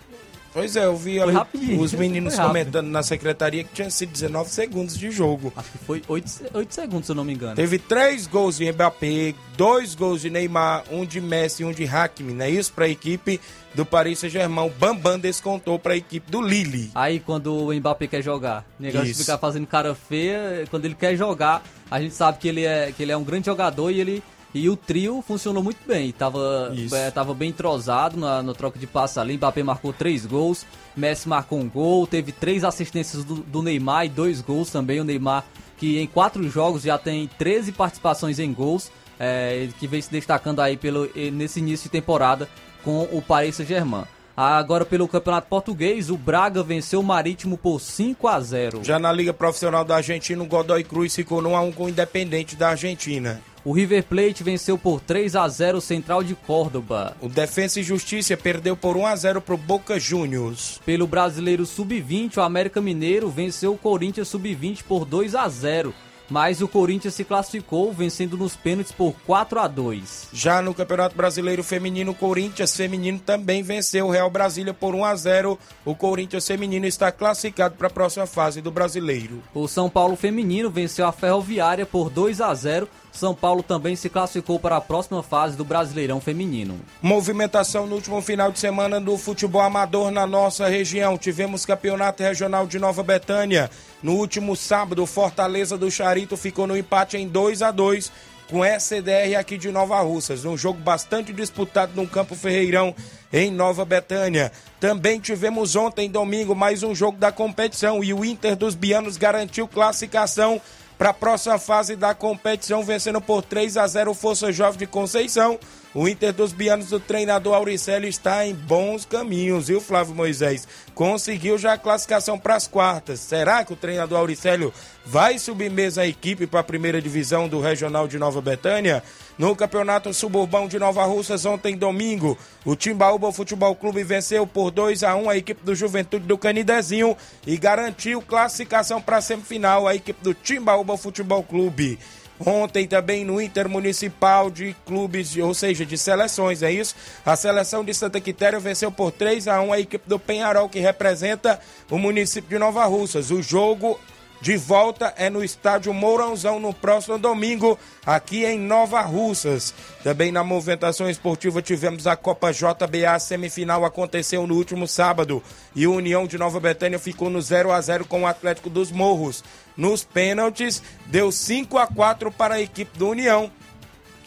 Pois 0.53 0.75
é, 0.75 0.85
eu 0.85 0.95
vi 0.95 1.19
ali 1.19 1.35
os 1.79 1.93
meninos 1.93 2.35
comentando 2.35 2.87
na 2.87 3.01
secretaria 3.01 3.63
que 3.63 3.73
tinha 3.73 3.89
sido 3.89 4.11
19 4.11 4.49
segundos 4.49 4.97
de 4.97 5.09
jogo. 5.09 5.51
Acho 5.55 5.71
que 5.71 5.77
foi 5.79 6.01
8, 6.07 6.29
segundos, 6.69 7.07
se 7.07 7.11
eu 7.11 7.15
não 7.15 7.25
me 7.25 7.33
engano. 7.33 7.55
Teve 7.55 7.79
três 7.79 8.27
gols 8.27 8.57
de 8.57 8.71
Mbappé, 8.71 9.33
dois 9.57 9.95
gols 9.95 10.21
de 10.21 10.29
Neymar, 10.29 10.83
um 10.91 11.05
de 11.05 11.19
Messi 11.19 11.63
e 11.63 11.65
um 11.65 11.71
de 11.71 11.85
Hakimi, 11.85 12.33
não 12.33 12.45
é 12.45 12.51
isso? 12.51 12.71
Para 12.71 12.85
a 12.85 12.89
equipe 12.89 13.41
do 13.73 13.85
Paris 13.85 14.19
Saint-Germain. 14.19 14.67
O 14.67 14.69
Bambam 14.69 15.19
descontou 15.19 15.79
para 15.79 15.93
a 15.93 15.97
equipe 15.97 16.29
do 16.29 16.41
Lille. 16.41 16.91
Aí 16.93 17.19
quando 17.19 17.55
o 17.55 17.73
Mbappé 17.73 18.07
quer 18.07 18.21
jogar, 18.21 18.65
o 18.79 18.83
negócio 18.83 19.07
de 19.07 19.13
ficar 19.15 19.37
fazendo 19.37 19.65
cara 19.65 19.95
feia, 19.95 20.65
quando 20.69 20.85
ele 20.85 20.95
quer 20.95 21.15
jogar, 21.15 21.63
a 21.89 21.99
gente 21.99 22.13
sabe 22.13 22.37
que 22.37 22.47
ele 22.47 22.63
é, 22.63 22.91
que 22.91 23.01
ele 23.01 23.11
é 23.11 23.17
um 23.17 23.23
grande 23.23 23.47
jogador 23.47 23.89
e 23.89 23.99
ele 23.99 24.23
e 24.53 24.69
o 24.69 24.75
trio 24.77 25.23
funcionou 25.25 25.63
muito 25.63 25.79
bem. 25.87 26.11
Tava, 26.11 26.73
é, 26.91 27.09
tava 27.09 27.33
bem 27.33 27.49
entrosado 27.49 28.17
na, 28.17 28.43
no 28.43 28.53
troca 28.53 28.77
de 28.77 28.85
passe 28.85 29.19
ali. 29.19 29.35
Mbappé 29.35 29.63
marcou 29.63 29.91
três 29.91 30.25
gols, 30.25 30.65
Messi 30.95 31.27
marcou 31.27 31.59
um 31.59 31.67
gol, 31.67 32.05
teve 32.05 32.31
três 32.31 32.63
assistências 32.63 33.23
do, 33.23 33.35
do 33.35 33.61
Neymar 33.63 34.05
e 34.05 34.09
dois 34.09 34.41
gols 34.41 34.69
também. 34.69 34.99
O 34.99 35.03
Neymar, 35.03 35.43
que 35.77 35.99
em 35.99 36.05
quatro 36.05 36.47
jogos 36.49 36.83
já 36.83 36.97
tem 36.97 37.27
13 37.37 37.71
participações 37.71 38.37
em 38.39 38.53
gols, 38.53 38.91
é, 39.19 39.69
que 39.79 39.87
vem 39.87 40.01
se 40.01 40.11
destacando 40.11 40.59
aí 40.59 40.77
pelo, 40.77 41.09
nesse 41.31 41.59
início 41.59 41.85
de 41.85 41.89
temporada 41.89 42.47
com 42.83 43.03
o 43.11 43.21
Paris 43.21 43.55
Saint-Germain. 43.55 44.03
Agora 44.35 44.83
pelo 44.83 45.07
Campeonato 45.07 45.47
Português, 45.47 46.09
o 46.09 46.17
Braga 46.17 46.63
venceu 46.63 47.01
o 47.01 47.03
Marítimo 47.03 47.55
por 47.55 47.79
5 47.79 48.27
a 48.27 48.39
0. 48.39 48.83
Já 48.83 48.97
na 48.97 49.11
Liga 49.11 49.31
Profissional 49.31 49.85
da 49.85 49.97
Argentina, 49.97 50.41
o 50.41 50.47
Godoy 50.47 50.83
Cruz 50.83 51.15
ficou 51.15 51.39
no 51.39 51.51
1x1 51.51 51.73
com 51.73 51.85
o 51.85 51.89
Independente 51.89 52.55
da 52.55 52.69
Argentina. 52.69 53.39
O 53.63 53.71
River 53.71 54.03
Plate 54.03 54.43
venceu 54.43 54.77
por 54.77 54.99
3 54.99 55.35
a 55.35 55.47
0 55.47 55.77
o 55.77 55.81
Central 55.81 56.23
de 56.23 56.35
Córdoba. 56.35 57.15
O 57.21 57.29
Defensa 57.29 57.79
e 57.79 57.83
Justiça 57.83 58.35
perdeu 58.35 58.75
por 58.75 58.97
1x0 58.97 59.39
para 59.39 59.53
o 59.53 59.57
Boca 59.57 59.99
Juniors. 59.99 60.81
Pelo 60.85 61.07
Brasileiro 61.07 61.65
Sub-20, 61.65 62.37
o 62.37 62.41
América 62.41 62.81
Mineiro 62.81 63.29
venceu 63.29 63.73
o 63.73 63.77
Corinthians 63.77 64.27
Sub-20 64.27 64.83
por 64.83 65.05
2 65.05 65.35
a 65.35 65.47
0. 65.47 65.93
Mas 66.33 66.63
o 66.63 66.67
Corinthians 66.67 67.13
se 67.13 67.23
classificou 67.23 67.93
vencendo 67.93 68.35
nos 68.35 68.55
pênaltis 68.55 68.91
por 68.91 69.13
4 69.23 69.59
a 69.59 69.67
2. 69.67 70.29
Já 70.33 70.63
no 70.63 70.73
Campeonato 70.73 71.15
Brasileiro 71.15 71.63
Feminino, 71.63 72.11
o 72.11 72.15
Corinthians 72.15 72.75
Feminino 72.75 73.19
também 73.19 73.61
venceu 73.61 74.07
o 74.07 74.09
Real 74.09 74.31
Brasília 74.31 74.73
por 74.73 74.95
1 74.95 75.05
a 75.05 75.15
0. 75.15 75.59
O 75.85 75.93
Corinthians 75.93 76.47
Feminino 76.47 76.87
está 76.87 77.11
classificado 77.11 77.75
para 77.75 77.85
a 77.85 77.91
próxima 77.91 78.25
fase 78.25 78.61
do 78.61 78.71
Brasileiro. 78.71 79.43
O 79.53 79.67
São 79.67 79.87
Paulo 79.87 80.15
Feminino 80.15 80.71
venceu 80.71 81.05
a 81.05 81.11
Ferroviária 81.11 81.85
por 81.85 82.09
2 82.09 82.41
a 82.41 82.51
0. 82.51 82.89
São 83.13 83.35
Paulo 83.35 83.61
também 83.61 83.95
se 83.95 84.09
classificou 84.09 84.59
para 84.59 84.77
a 84.77 84.81
próxima 84.81 85.21
fase 85.21 85.55
do 85.55 85.63
Brasileirão 85.63 86.19
Feminino. 86.19 86.79
Movimentação 87.01 87.85
no 87.85 87.95
último 87.95 88.19
final 88.21 88.51
de 88.51 88.59
semana 88.59 88.99
do 88.99 89.17
futebol 89.17 89.61
amador 89.61 90.09
na 90.09 90.25
nossa 90.25 90.67
região. 90.67 91.17
Tivemos 91.17 91.65
campeonato 91.65 92.23
regional 92.23 92.65
de 92.65 92.79
Nova 92.79 93.03
Betânia. 93.03 93.69
No 94.01 94.13
último 94.13 94.55
sábado, 94.55 95.05
Fortaleza 95.05 95.77
do 95.77 95.91
Charito 95.91 96.35
ficou 96.35 96.65
no 96.65 96.75
empate 96.75 97.15
em 97.15 97.27
2 97.27 97.61
a 97.61 97.69
2 97.69 98.11
com 98.49 98.63
SDR 98.63 99.37
aqui 99.39 99.57
de 99.57 99.71
Nova 99.71 99.99
Russas. 100.01 100.43
Um 100.43 100.57
jogo 100.57 100.79
bastante 100.79 101.31
disputado 101.31 101.93
no 101.95 102.07
Campo 102.07 102.35
Ferreirão 102.35 102.95
em 103.31 103.49
Nova 103.49 103.85
Betânia. 103.85 104.51
Também 104.79 105.19
tivemos 105.19 105.75
ontem, 105.75 106.09
domingo, 106.09 106.53
mais 106.53 106.83
um 106.83 106.93
jogo 106.93 107.17
da 107.17 107.31
competição 107.31 108.03
e 108.03 108.13
o 108.13 108.25
Inter 108.25 108.55
dos 108.55 108.75
Bianos 108.75 109.17
garantiu 109.17 109.67
classificação 109.67 110.61
para 111.03 111.09
a 111.09 111.13
próxima 111.13 111.59
fase 111.59 111.97
da 111.97 112.15
competição, 112.15 112.81
vencendo 112.81 113.19
por 113.19 113.41
3 113.41 113.75
a 113.75 113.85
0 113.85 114.11
o 114.11 114.13
Força 114.13 114.53
Jovem 114.53 114.79
de 114.79 114.87
Conceição. 114.87 115.59
O 115.93 116.07
Inter 116.07 116.31
dos 116.31 116.53
Bianos 116.53 116.87
do 116.87 116.97
treinador 116.97 117.55
Auricélio 117.55 118.07
está 118.07 118.47
em 118.47 118.55
bons 118.55 119.03
caminhos, 119.03 119.67
viu, 119.67 119.81
Flávio 119.81 120.15
Moisés? 120.15 120.65
Conseguiu 120.95 121.57
já 121.57 121.73
a 121.73 121.77
classificação 121.77 122.39
para 122.39 122.55
as 122.55 122.67
quartas. 122.67 123.19
Será 123.19 123.65
que 123.65 123.73
o 123.73 123.75
treinador 123.75 124.17
Auricélio 124.17 124.73
vai 125.05 125.37
subir 125.37 125.69
mesmo 125.69 126.01
a 126.01 126.07
equipe 126.07 126.47
para 126.47 126.61
a 126.61 126.63
primeira 126.63 127.01
divisão 127.01 127.49
do 127.49 127.59
Regional 127.59 128.07
de 128.07 128.17
Nova 128.17 128.39
Betânia? 128.39 129.03
No 129.35 129.55
Campeonato 129.55 130.13
Suburbão 130.13 130.67
de 130.67 130.77
Nova 130.77 131.03
Russas, 131.05 131.43
ontem 131.43 131.75
domingo, 131.75 132.37
o 132.63 132.75
Timbaúba 132.75 133.31
Futebol 133.31 133.75
Clube 133.75 134.03
venceu 134.03 134.45
por 134.45 134.69
2 134.69 135.03
a 135.03 135.15
1 135.15 135.27
a 135.27 135.35
equipe 135.35 135.65
do 135.65 135.73
Juventude 135.73 136.27
do 136.27 136.37
Canidezinho 136.37 137.17
e 137.47 137.57
garantiu 137.57 138.21
classificação 138.21 139.01
para 139.01 139.17
a 139.17 139.21
semifinal 139.21 139.87
a 139.87 139.95
equipe 139.95 140.23
do 140.23 140.35
Timbaúba 140.35 140.95
Futebol 140.97 141.41
Clube. 141.41 141.97
Ontem 142.45 142.87
também 142.87 143.25
no 143.25 143.41
Intermunicipal 143.41 144.51
de 144.51 144.75
Clubes, 144.85 145.35
ou 145.37 145.53
seja, 145.53 145.83
de 145.83 145.97
seleções, 145.97 146.61
é 146.61 146.71
isso? 146.71 146.95
A 147.25 147.35
seleção 147.35 147.83
de 147.83 147.93
Santa 147.93 148.21
Quitéria 148.21 148.59
venceu 148.59 148.91
por 148.91 149.11
3 149.11 149.47
a 149.47 149.61
1 149.61 149.73
a 149.73 149.79
equipe 149.79 150.07
do 150.07 150.19
Penharol, 150.19 150.69
que 150.69 150.79
representa 150.79 151.59
o 151.89 151.97
município 151.97 152.49
de 152.49 152.59
Nova 152.59 152.85
Russas. 152.85 153.31
O 153.31 153.41
jogo 153.41 153.99
de 154.43 154.57
volta 154.57 155.13
é 155.15 155.29
no 155.29 155.41
estádio 155.41 155.93
Mourãozão 155.93 156.59
no 156.59 156.73
próximo 156.73 157.17
domingo, 157.17 157.79
aqui 158.05 158.43
em 158.43 158.59
Nova 158.59 158.99
Russas. 158.99 159.73
Também 160.03 160.33
na 160.33 160.43
movimentação 160.43 161.09
esportiva 161.09 161.61
tivemos 161.61 162.05
a 162.07 162.17
Copa 162.17 162.51
JBA, 162.51 163.09
a 163.09 163.19
semifinal 163.19 163.85
aconteceu 163.85 164.45
no 164.45 164.55
último 164.55 164.85
sábado 164.85 165.41
e 165.73 165.87
o 165.87 165.93
União 165.93 166.27
de 166.27 166.37
Nova 166.37 166.59
Betânia 166.59 166.99
ficou 166.99 167.29
no 167.29 167.41
0 167.41 167.71
a 167.71 167.79
0 167.79 168.03
com 168.03 168.23
o 168.23 168.27
Atlético 168.27 168.69
dos 168.69 168.91
Morros. 168.91 169.41
Nos 169.77 170.03
pênaltis, 170.03 170.83
deu 171.05 171.31
5 171.31 171.77
a 171.77 171.87
4 171.87 172.29
para 172.29 172.55
a 172.55 172.61
equipe 172.61 172.99
do 172.99 173.07
União. 173.07 173.49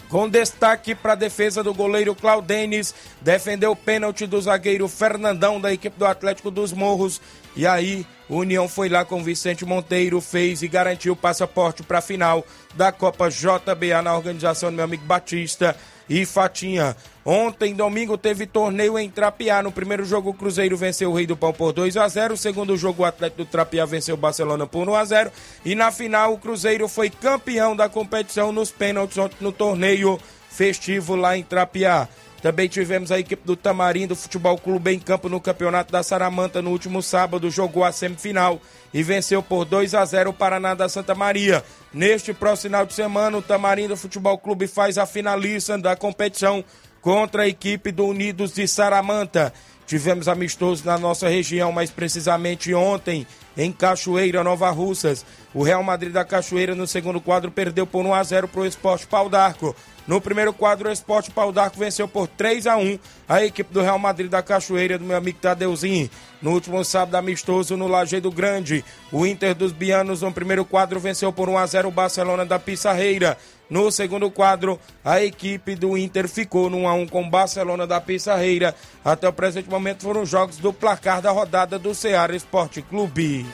Com 0.09 0.31
destaque 0.31 0.95
para 0.95 1.13
a 1.13 1.17
defesa 1.17 1.63
do 1.63 1.75
goleiro 1.75 2.15
Claudenes, 2.15 2.95
defendeu 3.21 3.73
o 3.73 3.77
pênalti 3.77 4.27
do 4.27 4.41
zagueiro 4.41 4.89
Fernandão 4.89 5.61
da 5.61 5.73
equipe 5.75 5.99
do 5.99 6.07
Atlético 6.07 6.51
dos 6.51 6.73
Morros. 6.73 7.21
E 7.57 7.67
aí, 7.67 8.07
União 8.29 8.69
foi 8.69 8.89
lá 8.89 9.05
com 9.05 9.25
Vicente 9.25 9.65
Monteiro, 9.65 10.21
fez 10.21 10.63
e 10.63 10.69
garantiu 10.69 11.15
o 11.15 11.17
passaporte 11.17 11.83
para 11.83 11.99
a 11.99 12.03
final 12.03 12.45
da 12.75 12.93
Copa 12.93 13.31
JBA 13.31 14.03
na 14.03 14.15
organização 14.15 14.71
do 14.71 14.77
meu 14.77 14.85
amigo 14.85 15.05
Batista 15.07 15.75
e 16.09 16.27
Fatinha. 16.27 16.95
Ontem, 17.25 17.75
domingo, 17.75 18.17
teve 18.17 18.47
torneio 18.47 18.99
em 18.99 19.11
Trapiá. 19.11 19.63
No 19.63 19.73
primeiro 19.73 20.05
jogo, 20.05 20.31
o 20.31 20.35
Cruzeiro 20.35 20.77
venceu 20.77 21.11
o 21.11 21.15
Rei 21.15 21.27
do 21.27 21.37
Pão 21.37 21.53
por 21.53 21.73
2 21.73 21.97
a 21.97 22.07
0 22.07 22.35
No 22.35 22.37
segundo 22.37 22.77
jogo, 22.77 23.03
o 23.03 23.07
Atlético 23.07 23.45
do 23.45 23.51
Trapiá 23.51 23.85
venceu 23.85 24.15
o 24.15 24.19
Barcelona 24.19 24.67
por 24.67 24.89
1 24.89 24.95
a 24.95 25.05
0 25.05 25.33
E 25.65 25.75
na 25.75 25.91
final, 25.91 26.35
o 26.35 26.39
Cruzeiro 26.39 26.87
foi 26.87 27.11
campeão 27.11 27.75
da 27.75 27.89
competição 27.89 28.53
nos 28.53 28.71
pênaltis 28.71 29.19
ontem 29.19 29.37
no 29.41 29.51
torneio 29.51 30.21
festivo 30.49 31.17
lá 31.17 31.37
em 31.37 31.43
Trapiá. 31.43 32.09
Também 32.43 32.69
tivemos 32.69 33.11
a 33.11 33.19
equipe 33.19 33.43
do 33.45 33.57
Tamarindo 33.57 34.15
Futebol 34.15 34.57
Clube 34.59 34.93
em 34.93 34.99
campo 34.99 35.29
no 35.29 35.41
Campeonato 35.41 35.91
da 35.91 36.03
Saramanta 36.03 36.63
no 36.63 36.71
último 36.71 37.03
sábado, 37.03 37.51
jogou 37.51 37.83
a 37.83 37.93
semifinal 37.93 38.61
e 38.93 39.03
venceu 39.03 39.43
por 39.43 39.65
2 39.65 39.95
a 39.95 40.05
0 40.05 40.31
o 40.31 40.35
Paraná 40.35 40.75
da 40.75 40.89
Santa 40.89 41.15
Maria. 41.15 41.65
Neste 41.93 42.33
próximo 42.33 42.71
final 42.71 42.87
de 42.87 42.95
semana, 42.95 43.39
o 43.39 43.43
Tamarindo 43.43 43.97
Futebol 43.97 44.39
Clube 44.39 44.67
faz 44.67 44.99
a 44.99 45.07
finalista 45.07 45.79
da 45.79 45.97
competição 45.97 46.65
contra 47.01 47.45
a 47.45 47.49
equipe 47.49 47.91
do 47.93 48.07
Unidos 48.07 48.53
de 48.53 48.67
Saramanta. 48.67 49.53
Tivemos 49.87 50.27
amistosos 50.27 50.85
na 50.85 50.99
nossa 50.99 51.29
região, 51.29 51.71
mais 51.71 51.91
precisamente 51.91 52.75
ontem, 52.75 53.25
em 53.57 53.71
Cachoeira, 53.71 54.43
Nova 54.43 54.69
Russas. 54.71 55.25
O 55.55 55.63
Real 55.63 55.83
Madrid 55.83 56.13
da 56.13 56.25
Cachoeira, 56.25 56.75
no 56.75 56.87
segundo 56.87 57.21
quadro, 57.21 57.53
perdeu 57.53 57.87
por 57.87 58.05
1 58.05 58.13
a 58.13 58.23
0 58.25 58.49
para 58.49 58.63
o 58.63 58.67
Esporte 58.67 59.07
Pau 59.07 59.29
d'Arco. 59.29 59.77
No 60.07 60.21
primeiro 60.21 60.53
quadro, 60.53 60.89
o 60.89 60.93
Esporte 60.93 61.31
Pau 61.31 61.51
d'Arco 61.51 61.79
venceu 61.79 62.07
por 62.07 62.29
3 62.29 62.67
a 62.69 62.77
1 62.77 62.99
a 63.29 63.45
equipe 63.45 63.73
do 63.73 63.83
Real 63.83 63.99
Madrid 63.99 64.31
da 64.31 64.43
Cachoeira, 64.43 64.99
do 64.99 65.05
meu 65.05 65.17
amigo 65.17 65.39
Tadeuzinho. 65.41 66.09
No 66.41 66.53
último 66.53 66.85
sábado, 66.85 67.17
amistoso 67.17 67.77
no 67.77 67.89
Lajeado 67.89 68.31
Grande, 68.31 68.85
o 69.11 69.27
Inter 69.27 69.55
dos 69.55 69.73
Bianos, 69.73 70.23
no 70.23 70.33
primeiro 70.33 70.65
quadro, 70.65 71.01
venceu 71.01 71.33
por 71.33 71.49
1 71.49 71.59
a 71.59 71.67
0 71.67 71.89
o 71.89 71.91
Barcelona 71.93 72.47
da 72.47 72.59
Pissarreira. 72.59 73.37
No 73.69 73.91
segundo 73.91 74.31
quadro, 74.31 74.79
a 75.05 75.21
equipe 75.21 75.75
do 75.75 75.99
Inter 75.99 76.29
ficou 76.29 76.71
no 76.71 76.83
1x1 76.83 77.11
com 77.11 77.25
o 77.25 77.31
Barcelona 77.31 77.85
da 77.85 78.01
Pissarreira. 78.01 78.77
Até 79.05 79.29
o 79.29 79.33
presente 79.33 79.69
momento 79.69 80.05
foram 80.05 80.23
os 80.23 80.29
jogos 80.29 80.59
do 80.59 80.73
placar 80.73 81.21
da 81.21 81.33
rodada 81.33 81.79
do 81.79 81.93
Ceará 81.93 82.35
Esporte 82.37 82.81
Clube. 82.81 83.45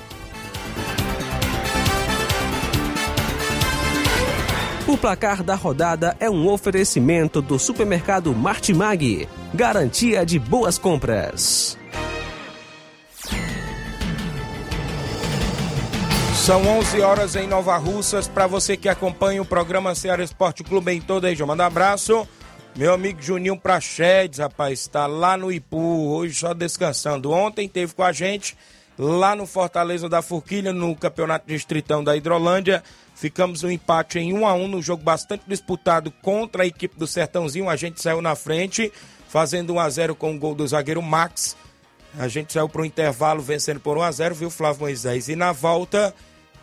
O 4.85 4.97
placar 4.97 5.45
da 5.45 5.55
rodada 5.55 6.16
é 6.18 6.29
um 6.29 6.49
oferecimento 6.49 7.40
do 7.40 7.57
supermercado 7.57 8.35
Martimag. 8.35 9.29
Garantia 9.55 10.27
de 10.27 10.40
boas 10.40 10.77
compras. 10.77 11.79
São 16.35 16.66
11 16.66 17.01
horas 17.01 17.37
em 17.37 17.47
Nova 17.47 17.77
Russas. 17.77 18.27
Para 18.27 18.49
você 18.49 18.77
que 18.77 18.88
acompanha 18.88 19.40
o 19.40 19.47
programa 19.47 19.95
Ceará 19.95 20.25
Esporte 20.25 20.64
Clube 20.64 20.90
em 20.90 21.01
toda 21.01 21.29
a 21.29 21.31
região, 21.31 21.47
manda 21.47 21.62
um 21.62 21.66
abraço. 21.66 22.27
Meu 22.75 22.92
amigo 22.92 23.23
Juninho 23.23 23.57
Prachedes, 23.57 24.40
rapaz, 24.40 24.81
está 24.81 25.07
lá 25.07 25.37
no 25.37 25.53
Ipu, 25.53 26.09
hoje 26.09 26.35
só 26.35 26.53
descansando. 26.53 27.31
Ontem 27.31 27.68
teve 27.68 27.95
com 27.95 28.03
a 28.03 28.11
gente 28.11 28.57
lá 28.98 29.35
no 29.35 29.46
Fortaleza 29.46 30.09
da 30.09 30.22
Forquilha, 30.22 30.72
no 30.72 30.94
Campeonato 30.94 31.46
Distritão 31.46 32.02
da 32.02 32.16
Hidrolândia. 32.16 32.83
Ficamos 33.14 33.62
no 33.62 33.70
empate 33.70 34.18
em 34.18 34.33
1 34.33 34.46
a 34.46 34.55
1 34.55 34.68
no 34.68 34.83
jogo 34.83 35.02
bastante 35.02 35.44
disputado 35.46 36.11
contra 36.11 36.62
a 36.62 36.66
equipe 36.66 36.98
do 36.98 37.07
Sertãozinho. 37.07 37.68
A 37.68 37.76
gente 37.76 38.00
saiu 38.00 38.20
na 38.20 38.35
frente, 38.35 38.92
fazendo 39.28 39.74
1 39.74 39.81
a 39.81 39.90
0 39.90 40.14
com 40.14 40.35
o 40.35 40.38
gol 40.38 40.55
do 40.55 40.66
zagueiro 40.66 41.02
Max. 41.02 41.57
A 42.18 42.28
gente 42.28 42.52
saiu 42.52 42.68
para 42.68 42.83
o 42.83 42.85
intervalo 42.85 43.40
vencendo 43.40 43.81
por 43.81 43.96
1 43.96 44.02
a 44.02 44.12
0 44.12 44.35
viu, 44.35 44.50
Flávio 44.50 44.83
Moisés? 44.83 45.28
E 45.28 45.37
na 45.37 45.52
volta 45.52 46.14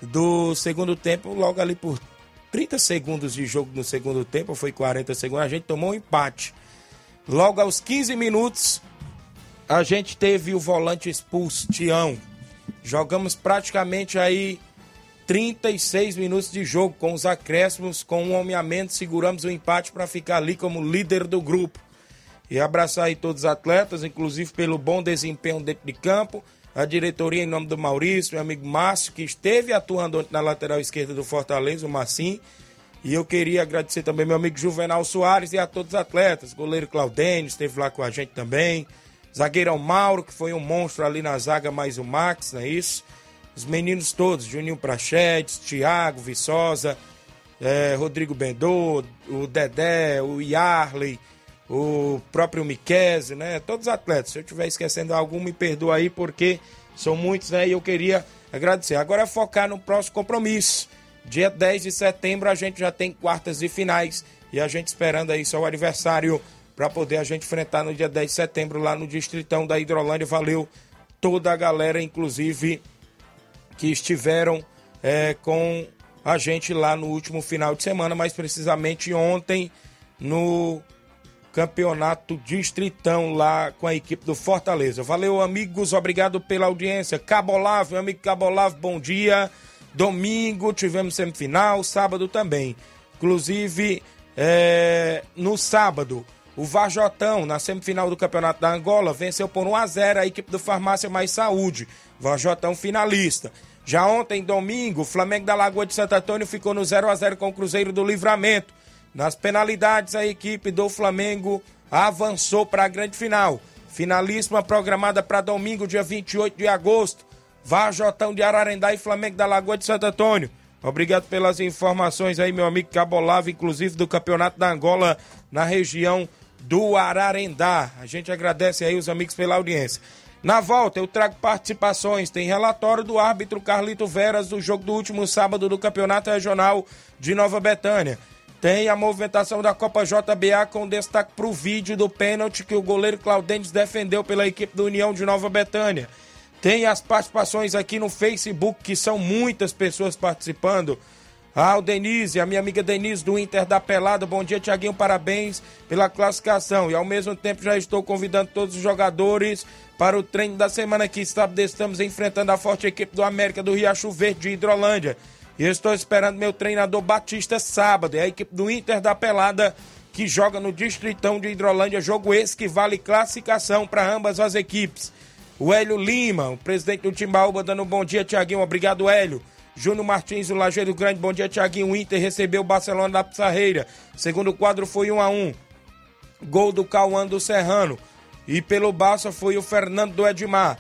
do 0.02 0.54
segundo 0.56 0.96
tempo, 0.96 1.34
logo 1.34 1.62
ali 1.62 1.76
por 1.76 2.00
30 2.52 2.80
segundos 2.80 3.34
de 3.34 3.46
jogo 3.46 3.72
no 3.74 3.84
segundo 3.84 4.26
tempo, 4.26 4.56
foi 4.56 4.72
40 4.72 5.14
segundos, 5.14 5.46
a 5.46 5.50
gente 5.50 5.64
tomou 5.64 5.92
um 5.92 5.94
empate. 5.94 6.54
Logo 7.28 7.62
aos 7.62 7.80
15 7.80 8.16
minutos, 8.16 8.82
a 9.70 9.84
gente 9.84 10.18
teve 10.18 10.56
o 10.56 10.60
volante 10.60 11.12
expulso, 11.12 11.68
Tião. 11.72 12.18
Jogamos 12.84 13.36
praticamente 13.36 14.18
aí 14.18 14.60
36 15.28 16.18
minutos 16.18 16.52
de 16.52 16.66
jogo 16.66 16.96
com 16.98 17.14
os 17.14 17.24
acréscimos, 17.24 18.02
com 18.02 18.24
um 18.24 18.34
homem 18.34 18.56
a 18.56 18.64
menos, 18.64 18.94
seguramos 18.94 19.44
o 19.44 19.52
empate 19.52 19.92
para 19.92 20.08
ficar 20.08 20.38
ali 20.38 20.56
como 20.56 20.84
líder 20.84 21.28
do 21.28 21.40
grupo. 21.40 21.80
E 22.50 22.60
abraçar 22.60 23.06
aí 23.06 23.16
todos 23.16 23.44
os 23.44 23.46
atletas, 23.46 24.04
inclusive 24.04 24.52
pelo 24.54 24.76
bom 24.76 25.04
desempenho 25.04 25.60
dentro 25.60 25.86
de 25.86 25.94
campo, 25.94 26.44
a 26.74 26.84
diretoria 26.84 27.44
em 27.44 27.46
nome 27.46 27.68
do 27.68 27.78
Maurício, 27.78 28.34
meu 28.34 28.42
amigo 28.42 28.66
Márcio, 28.66 29.14
que 29.14 29.22
esteve 29.22 29.72
atuando 29.72 30.26
na 30.32 30.42
lateral 30.42 30.80
esquerda 30.80 31.14
do 31.14 31.24
Fortaleza, 31.24 31.86
o 31.86 31.90
Massim. 31.90 32.40
E 33.04 33.14
eu 33.14 33.24
queria 33.24 33.62
agradecer 33.62 34.02
também 34.02 34.26
meu 34.26 34.36
amigo 34.36 34.58
Juvenal 34.58 35.06
Soares 35.06 35.54
e 35.54 35.60
a 35.60 35.68
todos 35.68 35.94
os 35.94 36.00
atletas. 36.00 36.56
Goleiro 36.56 36.88
Claudênio 36.88 37.48
esteve 37.48 37.80
lá 37.80 37.92
com 37.92 38.02
a 38.02 38.10
gente 38.10 38.30
também. 38.30 38.88
Zagueirão 39.40 39.78
Mauro, 39.78 40.24
que 40.24 40.34
foi 40.34 40.54
um 40.54 40.60
monstro 40.60 41.06
ali 41.06 41.22
na 41.22 41.38
zaga, 41.38 41.72
mais 41.72 41.98
o 41.98 42.04
Max, 42.04 42.54
não 42.54 42.62
é 42.62 42.68
isso? 42.68 43.04
os 43.60 43.66
meninos 43.66 44.14
todos, 44.14 44.46
Juninho 44.46 44.78
Prachetes, 44.78 45.60
Thiago 45.60 46.22
Viçosa, 46.22 46.98
é, 47.60 47.94
Rodrigo 47.96 48.34
Bendô, 48.34 49.04
o 49.28 49.48
Dedé, 49.48 50.22
o 50.22 50.42
Yarley, 50.42 51.20
o 51.70 52.22
próprio 52.32 52.64
Miquese, 52.64 53.36
né? 53.36 53.60
Todos 53.60 53.88
os 53.88 53.94
atletas. 53.94 54.32
Se 54.32 54.40
eu 54.40 54.44
estiver 54.44 54.66
esquecendo 54.66 55.14
algum, 55.14 55.42
me 55.42 55.52
perdoa 55.52 55.96
aí, 55.96 56.10
porque 56.10 56.58
são 56.96 57.18
muitos, 57.18 57.50
né? 57.50 57.68
E 57.68 57.74
eu 57.74 57.82
queria 57.82 58.26
agradecer. 58.52 58.96
Agora 58.96 59.24
é 59.24 59.28
focar 59.28 59.68
no 59.68 59.78
próximo 59.78 60.16
compromisso. 60.16 60.90
Dia 61.26 61.50
10 61.50 61.84
de 61.84 61.92
setembro 61.92 62.50
a 62.50 62.56
gente 62.56 62.80
já 62.80 62.94
tem 62.94 63.12
quartas 63.12 63.62
e 63.62 63.68
finais. 63.68 64.24
E 64.54 64.60
a 64.60 64.70
gente 64.70 64.88
esperando 64.88 65.32
aí 65.32 65.44
só 65.44 65.60
o 65.60 65.66
aniversário 65.66 66.42
para 66.80 66.90
poder 66.90 67.18
a 67.18 67.26
gente 67.26 67.44
enfrentar 67.44 67.84
no 67.84 67.94
dia 67.94 68.08
10 68.08 68.28
de 68.28 68.34
setembro 68.34 68.80
lá 68.80 68.96
no 68.96 69.06
Distritão 69.06 69.68
da 69.68 69.78
Hidrolândia. 69.78 70.26
Valeu 70.26 70.66
toda 71.20 71.52
a 71.52 71.56
galera, 71.58 72.02
inclusive 72.02 72.82
que 73.78 73.92
estiveram 73.92 74.64
é, 75.04 75.34
com 75.34 75.86
a 76.24 76.38
gente 76.38 76.74
lá 76.74 76.96
no 76.96 77.08
último 77.08 77.42
final 77.42 77.76
de 77.76 77.84
semana, 77.84 78.16
mais 78.16 78.32
precisamente 78.32 79.14
ontem 79.14 79.70
no 80.18 80.82
campeonato 81.52 82.38
distritão 82.46 83.34
lá 83.34 83.74
com 83.74 83.86
a 83.86 83.94
equipe 83.94 84.26
do 84.26 84.34
Fortaleza. 84.34 85.04
Valeu, 85.04 85.42
amigos, 85.42 85.92
obrigado 85.92 86.40
pela 86.40 86.68
audiência. 86.68 87.20
Cabolavo, 87.20 87.92
meu 87.92 88.00
amigo 88.00 88.20
Cabolavo, 88.22 88.78
bom 88.78 89.02
dia. 89.02 89.52
Domingo 89.94 90.72
tivemos 90.72 91.14
semifinal, 91.14 91.84
sábado 91.84 92.30
também. 92.30 92.74
Inclusive, 93.18 94.02
é, 94.38 95.26
no 95.36 95.58
sábado, 95.58 96.26
o 96.60 96.66
Vajotão, 96.66 97.46
na 97.46 97.58
semifinal 97.58 98.10
do 98.10 98.18
Campeonato 98.18 98.60
da 98.60 98.74
Angola, 98.74 99.14
venceu 99.14 99.48
por 99.48 99.66
1 99.66 99.78
a 99.78 99.88
0 99.88 100.20
a 100.20 100.26
equipe 100.26 100.52
do 100.52 100.60
Farmácia 100.60 101.10
Mais 101.10 101.32
Saúde. 101.32 101.88
Vajotão 102.20 102.76
finalista. 102.76 103.50
Já 103.86 104.06
ontem, 104.06 104.44
domingo, 104.44 105.04
o 105.04 105.06
Flamengo 105.06 105.46
da 105.46 105.56
Lagoa 105.56 105.86
de 105.86 105.94
Santo 105.94 106.16
Antônio 106.16 106.46
ficou 106.46 106.74
no 106.74 106.84
0 106.84 107.10
a 107.10 107.16
0 107.16 107.38
com 107.38 107.48
o 107.48 107.54
Cruzeiro 107.54 107.94
do 107.94 108.04
Livramento. 108.04 108.74
Nas 109.16 109.36
penalidades, 109.36 110.16
a 110.16 110.26
equipe 110.26 110.70
do 110.70 110.90
Flamengo 110.90 111.64
avançou 111.90 112.66
para 112.66 112.84
a 112.84 112.90
grande 112.90 113.16
final. 113.16 113.62
Finalíssima 113.88 114.62
programada 114.62 115.24
para 115.24 115.40
domingo, 115.40 115.88
dia 115.88 116.04
28 116.04 116.58
de 116.58 116.68
agosto. 116.68 117.26
Vajotão 117.64 118.34
de 118.34 118.44
Ararendá 118.44 118.94
e 118.94 118.98
Flamengo 118.98 119.38
da 119.38 119.46
Lagoa 119.46 119.78
de 119.78 119.86
Santo 119.86 120.06
Antônio. 120.06 120.52
Obrigado 120.84 121.24
pelas 121.24 121.62
informações 121.62 122.38
aí, 122.38 122.52
meu 122.52 122.66
amigo 122.66 122.90
Cabolavo, 122.90 123.50
inclusive 123.50 123.96
do 123.96 124.06
Campeonato 124.06 124.60
da 124.60 124.70
Angola 124.70 125.18
na 125.50 125.64
região 125.64 126.28
do 126.60 126.96
Ararendá. 126.96 127.92
A 128.00 128.06
gente 128.06 128.32
agradece 128.32 128.84
aí 128.84 128.96
os 128.96 129.10
amigos 129.10 129.36
pela 129.36 129.56
audiência. 129.56 130.02
Na 130.42 130.62
volta, 130.62 131.00
eu 131.00 131.08
trago 131.08 131.36
participações. 131.36 132.30
Tem 132.30 132.48
relatório 132.48 133.04
do 133.04 133.20
árbitro 133.20 133.60
Carlito 133.60 134.08
Veras 134.08 134.48
do 134.48 134.62
jogo 134.62 134.84
do 134.84 134.94
último 134.94 135.28
sábado 135.28 135.68
do 135.68 135.78
Campeonato 135.78 136.30
Regional 136.30 136.86
de 137.20 137.36
Nova 137.36 137.60
Betânia. 137.60 138.18
Tem 138.62 138.90
a 138.90 138.96
movimentação 138.96 139.62
da 139.62 139.74
Copa 139.74 140.04
JBA 140.04 140.66
com 140.70 140.88
destaque 140.88 141.32
para 141.36 141.46
o 141.46 141.54
vídeo 141.54 141.96
do 141.96 142.10
pênalti 142.10 142.66
que 142.66 142.76
o 142.76 142.82
goleiro 142.82 143.18
Claudentes 143.18 143.72
defendeu 143.72 144.24
pela 144.24 144.48
equipe 144.48 144.76
do 144.76 144.86
União 144.86 145.14
de 145.14 145.26
Nova 145.26 145.50
Betânia. 145.50 146.10
Tem 146.62 146.86
as 146.86 147.00
participações 147.00 147.74
aqui 147.74 148.00
no 148.00 148.10
Facebook, 148.10 148.84
que 148.84 148.96
são 148.96 149.18
muitas 149.18 149.72
pessoas 149.72 150.18
participando. 150.18 151.00
Ah, 151.56 151.78
o 151.78 151.82
Denise, 151.82 152.40
a 152.40 152.46
minha 152.46 152.60
amiga 152.60 152.84
Denise 152.84 153.26
do 153.26 153.38
Inter 153.38 153.66
da 153.66 153.80
Pelada. 153.80 154.26
Bom 154.26 154.44
dia, 154.44 154.60
Tiaguinho. 154.60 154.94
Parabéns 154.94 155.64
pela 155.88 156.10
classificação. 156.10 156.92
E 156.92 156.96
ao 156.96 157.04
mesmo 157.04 157.36
tempo 157.36 157.64
já 157.64 157.76
estou 157.76 158.04
convidando 158.04 158.52
todos 158.54 158.76
os 158.76 158.82
jogadores 158.82 159.66
para 159.98 160.18
o 160.18 160.24
treino 160.24 160.56
da 160.56 160.70
semana 160.70 161.08
que 161.08 161.26
sábado 161.26 161.60
estamos 161.60 162.00
enfrentando 162.00 162.52
a 162.52 162.58
forte 162.58 162.88
equipe 162.88 163.16
do 163.16 163.24
América 163.24 163.64
do 163.64 163.74
Riacho 163.74 164.12
Verde 164.12 164.42
de 164.42 164.50
Hidrolândia. 164.50 165.18
E 165.58 165.64
estou 165.66 165.94
esperando 165.94 166.38
meu 166.38 166.54
treinador 166.54 167.02
Batista 167.02 167.60
sábado. 167.60 168.16
É 168.16 168.22
a 168.22 168.28
equipe 168.28 168.56
do 168.56 168.70
Inter 168.70 169.02
da 169.02 169.16
Pelada 169.16 169.76
que 170.14 170.28
joga 170.28 170.60
no 170.60 170.72
Distritão 170.72 171.40
de 171.40 171.50
Hidrolândia. 171.50 172.00
Jogo 172.00 172.34
esse 172.34 172.56
que 172.56 172.68
vale 172.68 172.98
classificação 172.98 173.88
para 173.88 174.10
ambas 174.10 174.40
as 174.40 174.54
equipes. 174.54 175.12
O 175.58 175.74
Hélio 175.74 175.98
Lima, 175.98 176.52
o 176.52 176.58
presidente 176.58 177.02
do 177.02 177.12
Timbaúba, 177.12 177.64
dando 177.64 177.84
um 177.84 177.86
bom 177.86 178.06
dia, 178.06 178.24
Tiaguinho. 178.24 178.62
Obrigado, 178.62 179.10
Hélio. 179.10 179.42
Júnior 179.80 180.06
Martins, 180.06 180.50
o 180.50 180.56
Lajeiro 180.56 180.94
Grande, 180.94 181.22
bom 181.22 181.32
dia, 181.32 181.48
Tiaguinho. 181.48 181.92
O 181.92 181.96
Inter 181.96 182.20
recebeu 182.20 182.60
o 182.60 182.66
Barcelona 182.66 183.14
da 183.14 183.24
Pissarreira. 183.24 183.88
Segundo 184.14 184.52
quadro 184.52 184.86
foi 184.86 185.10
1 185.10 185.22
a 185.22 185.30
1 185.30 185.54
Gol 186.44 186.74
do 186.74 186.84
Cauã 186.84 187.26
do 187.26 187.40
Serrano. 187.40 187.98
E 188.46 188.62
pelo 188.62 188.92
Barça 188.92 189.32
foi 189.32 189.56
o 189.56 189.62
Fernando 189.62 190.14
do 190.14 190.28
Edmar. 190.28 190.78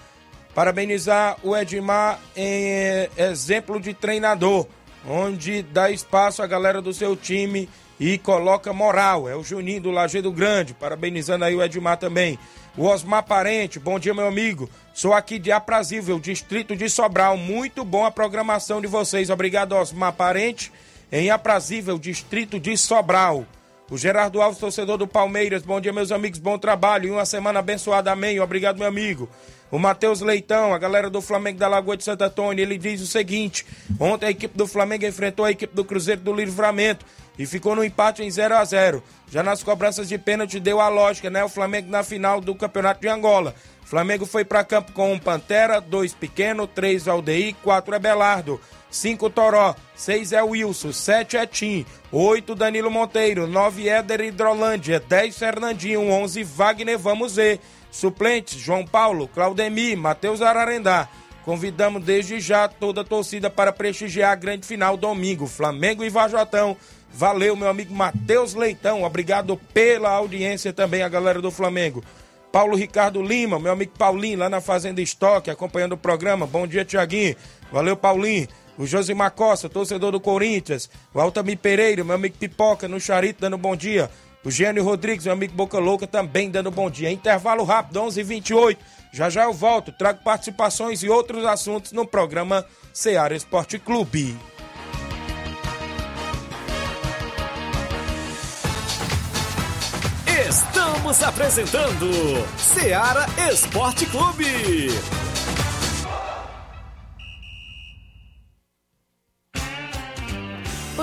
Parabenizar 0.53 1.37
o 1.41 1.55
Edmar 1.55 2.19
em 2.35 2.65
eh, 2.65 3.09
exemplo 3.15 3.79
de 3.79 3.93
treinador, 3.93 4.67
onde 5.07 5.63
dá 5.63 5.89
espaço 5.89 6.43
à 6.43 6.47
galera 6.47 6.81
do 6.81 6.93
seu 6.93 7.15
time 7.15 7.69
e 7.97 8.17
coloca 8.17 8.73
moral. 8.73 9.29
É 9.29 9.35
o 9.35 9.43
Juninho 9.43 9.79
do 9.79 9.91
Lajeiro 9.91 10.29
Grande, 10.29 10.73
parabenizando 10.73 11.45
aí 11.45 11.55
o 11.55 11.63
Edmar 11.63 11.95
também. 11.95 12.37
O 12.75 12.85
Osmar 12.85 13.23
Parente, 13.23 13.79
bom 13.79 13.97
dia, 13.97 14.13
meu 14.13 14.27
amigo. 14.27 14.69
Sou 14.99 15.13
aqui 15.13 15.39
de 15.39 15.49
Aprazível, 15.49 16.19
distrito 16.19 16.75
de 16.75 16.89
Sobral. 16.89 17.37
Muito 17.37 17.85
bom 17.85 18.03
a 18.03 18.11
programação 18.11 18.81
de 18.81 18.87
vocês. 18.87 19.29
Obrigado, 19.29 19.71
Osmar 19.71 20.11
Parente, 20.11 20.73
em 21.09 21.29
Aprazível, 21.29 21.97
distrito 21.97 22.59
de 22.59 22.75
Sobral. 22.75 23.45
O 23.89 23.97
Gerardo 23.97 24.41
Alves, 24.41 24.59
torcedor 24.59 24.97
do 24.97 25.07
Palmeiras. 25.07 25.63
Bom 25.63 25.79
dia, 25.79 25.93
meus 25.93 26.11
amigos. 26.11 26.37
Bom 26.37 26.59
trabalho 26.59 27.07
e 27.07 27.11
uma 27.11 27.23
semana 27.23 27.59
abençoada. 27.59 28.11
Amém. 28.11 28.41
Obrigado, 28.41 28.77
meu 28.77 28.89
amigo. 28.89 29.29
O 29.71 29.77
Matheus 29.77 30.21
Leitão, 30.21 30.73
a 30.73 30.79
galera 30.79 31.09
do 31.09 31.21
Flamengo 31.21 31.59
da 31.59 31.67
Lagoa 31.67 31.95
de 31.95 32.03
Santo 32.03 32.23
Antônio, 32.23 32.61
ele 32.61 32.77
diz 32.77 33.01
o 33.01 33.07
seguinte: 33.07 33.65
ontem 33.99 34.25
a 34.25 34.31
equipe 34.31 34.57
do 34.57 34.65
Flamengo 34.65 35.05
enfrentou 35.05 35.45
a 35.45 35.51
equipe 35.51 35.75
do 35.75 35.85
Cruzeiro 35.85 36.21
do 36.21 36.33
Livramento 36.33 37.05
e 37.37 37.45
ficou 37.45 37.75
no 37.75 37.83
empate 37.83 38.23
em 38.23 38.29
0 38.29 38.57
a 38.57 38.65
0 38.65 39.03
Já 39.31 39.43
nas 39.43 39.63
cobranças 39.63 40.09
de 40.09 40.17
pênalti 40.17 40.59
deu 40.59 40.81
a 40.81 40.89
lógica, 40.89 41.29
né? 41.29 41.43
O 41.43 41.49
Flamengo 41.49 41.89
na 41.89 42.03
final 42.03 42.41
do 42.41 42.55
Campeonato 42.55 42.99
de 42.99 43.07
Angola. 43.07 43.53
Flamengo 43.85 44.25
foi 44.25 44.45
para 44.45 44.63
campo 44.63 44.91
com 44.91 45.11
um 45.13 45.17
Pantera, 45.17 45.79
dois 45.79 46.13
Pequeno, 46.13 46.67
três 46.67 47.07
Aldeir, 47.07 47.55
quatro 47.63 47.95
Abelardo, 47.95 48.61
cinco 48.91 49.31
Toró, 49.31 49.75
seis 49.95 50.31
é 50.31 50.43
Wilson, 50.43 50.91
sete 50.91 51.37
é 51.37 51.45
Tim, 51.47 51.85
oito 52.11 52.53
Danilo 52.53 52.91
Monteiro, 52.91 53.47
nove 53.47 53.87
Éder 53.89 54.21
Hidrolândia, 54.21 54.99
dez 54.99 55.37
Fernandinho, 55.37 56.07
onze 56.09 56.43
Wagner 56.43 56.99
Vamos 56.99 57.37
ver. 57.37 57.59
Suplentes 57.91 58.59
João 58.59 58.85
Paulo, 58.85 59.27
Claudemir, 59.27 59.97
Matheus 59.97 60.41
Ararendá. 60.41 61.07
Convidamos 61.43 62.03
desde 62.03 62.39
já 62.39 62.67
toda 62.67 63.01
a 63.01 63.03
torcida 63.03 63.49
para 63.49 63.71
prestigiar 63.71 64.31
a 64.31 64.35
grande 64.35 64.67
final 64.67 64.95
domingo, 64.95 65.47
Flamengo 65.47 66.03
e 66.03 66.09
Vajotão. 66.09 66.77
Valeu, 67.11 67.55
meu 67.55 67.67
amigo 67.67 67.93
Matheus 67.93 68.53
Leitão. 68.53 69.03
Obrigado 69.03 69.57
pela 69.73 70.11
audiência 70.11 70.71
também, 70.71 71.01
a 71.01 71.09
galera 71.09 71.41
do 71.41 71.49
Flamengo. 71.49 72.03
Paulo 72.51 72.75
Ricardo 72.75 73.21
Lima, 73.21 73.59
meu 73.59 73.71
amigo 73.71 73.93
Paulinho, 73.97 74.39
lá 74.39 74.49
na 74.49 74.61
Fazenda 74.61 75.01
Estoque, 75.01 75.51
acompanhando 75.51 75.93
o 75.93 75.97
programa. 75.97 76.47
Bom 76.47 76.65
dia, 76.65 76.85
Tiaguinho. 76.85 77.35
Valeu, 77.71 77.95
Paulinho. 77.95 78.47
O 78.77 78.85
Josimar 78.85 79.31
Costa, 79.31 79.67
torcedor 79.67 80.11
do 80.11 80.19
Corinthians. 80.19 80.89
O 81.13 81.19
Altamir 81.19 81.57
Pereira, 81.57 82.03
meu 82.03 82.15
amigo 82.15 82.37
Pipoca, 82.37 82.87
no 82.87 82.99
Charito, 82.99 83.41
dando 83.41 83.57
bom 83.57 83.75
dia. 83.75 84.09
O 84.43 84.49
Gênio 84.49 84.83
Rodrigues, 84.83 85.25
meu 85.25 85.33
amigo 85.33 85.53
Boca 85.53 85.77
Louca, 85.79 86.07
também 86.07 86.49
dando 86.49 86.71
bom 86.71 86.89
dia. 86.89 87.11
Intervalo 87.11 87.63
rápido, 87.63 88.01
11 88.01 88.21
h 88.21 88.27
28 88.27 88.85
Já 89.11 89.29
já 89.29 89.43
eu 89.43 89.53
volto, 89.53 89.91
trago 89.91 90.23
participações 90.23 91.03
e 91.03 91.09
outros 91.09 91.45
assuntos 91.45 91.91
no 91.91 92.05
programa 92.05 92.65
Seara 92.93 93.35
Esporte 93.35 93.77
Clube. 93.77 94.37
Estamos 100.47 101.21
apresentando 101.21 102.09
Seara 102.57 103.25
Esporte 103.51 104.05
Clube. 104.05 104.89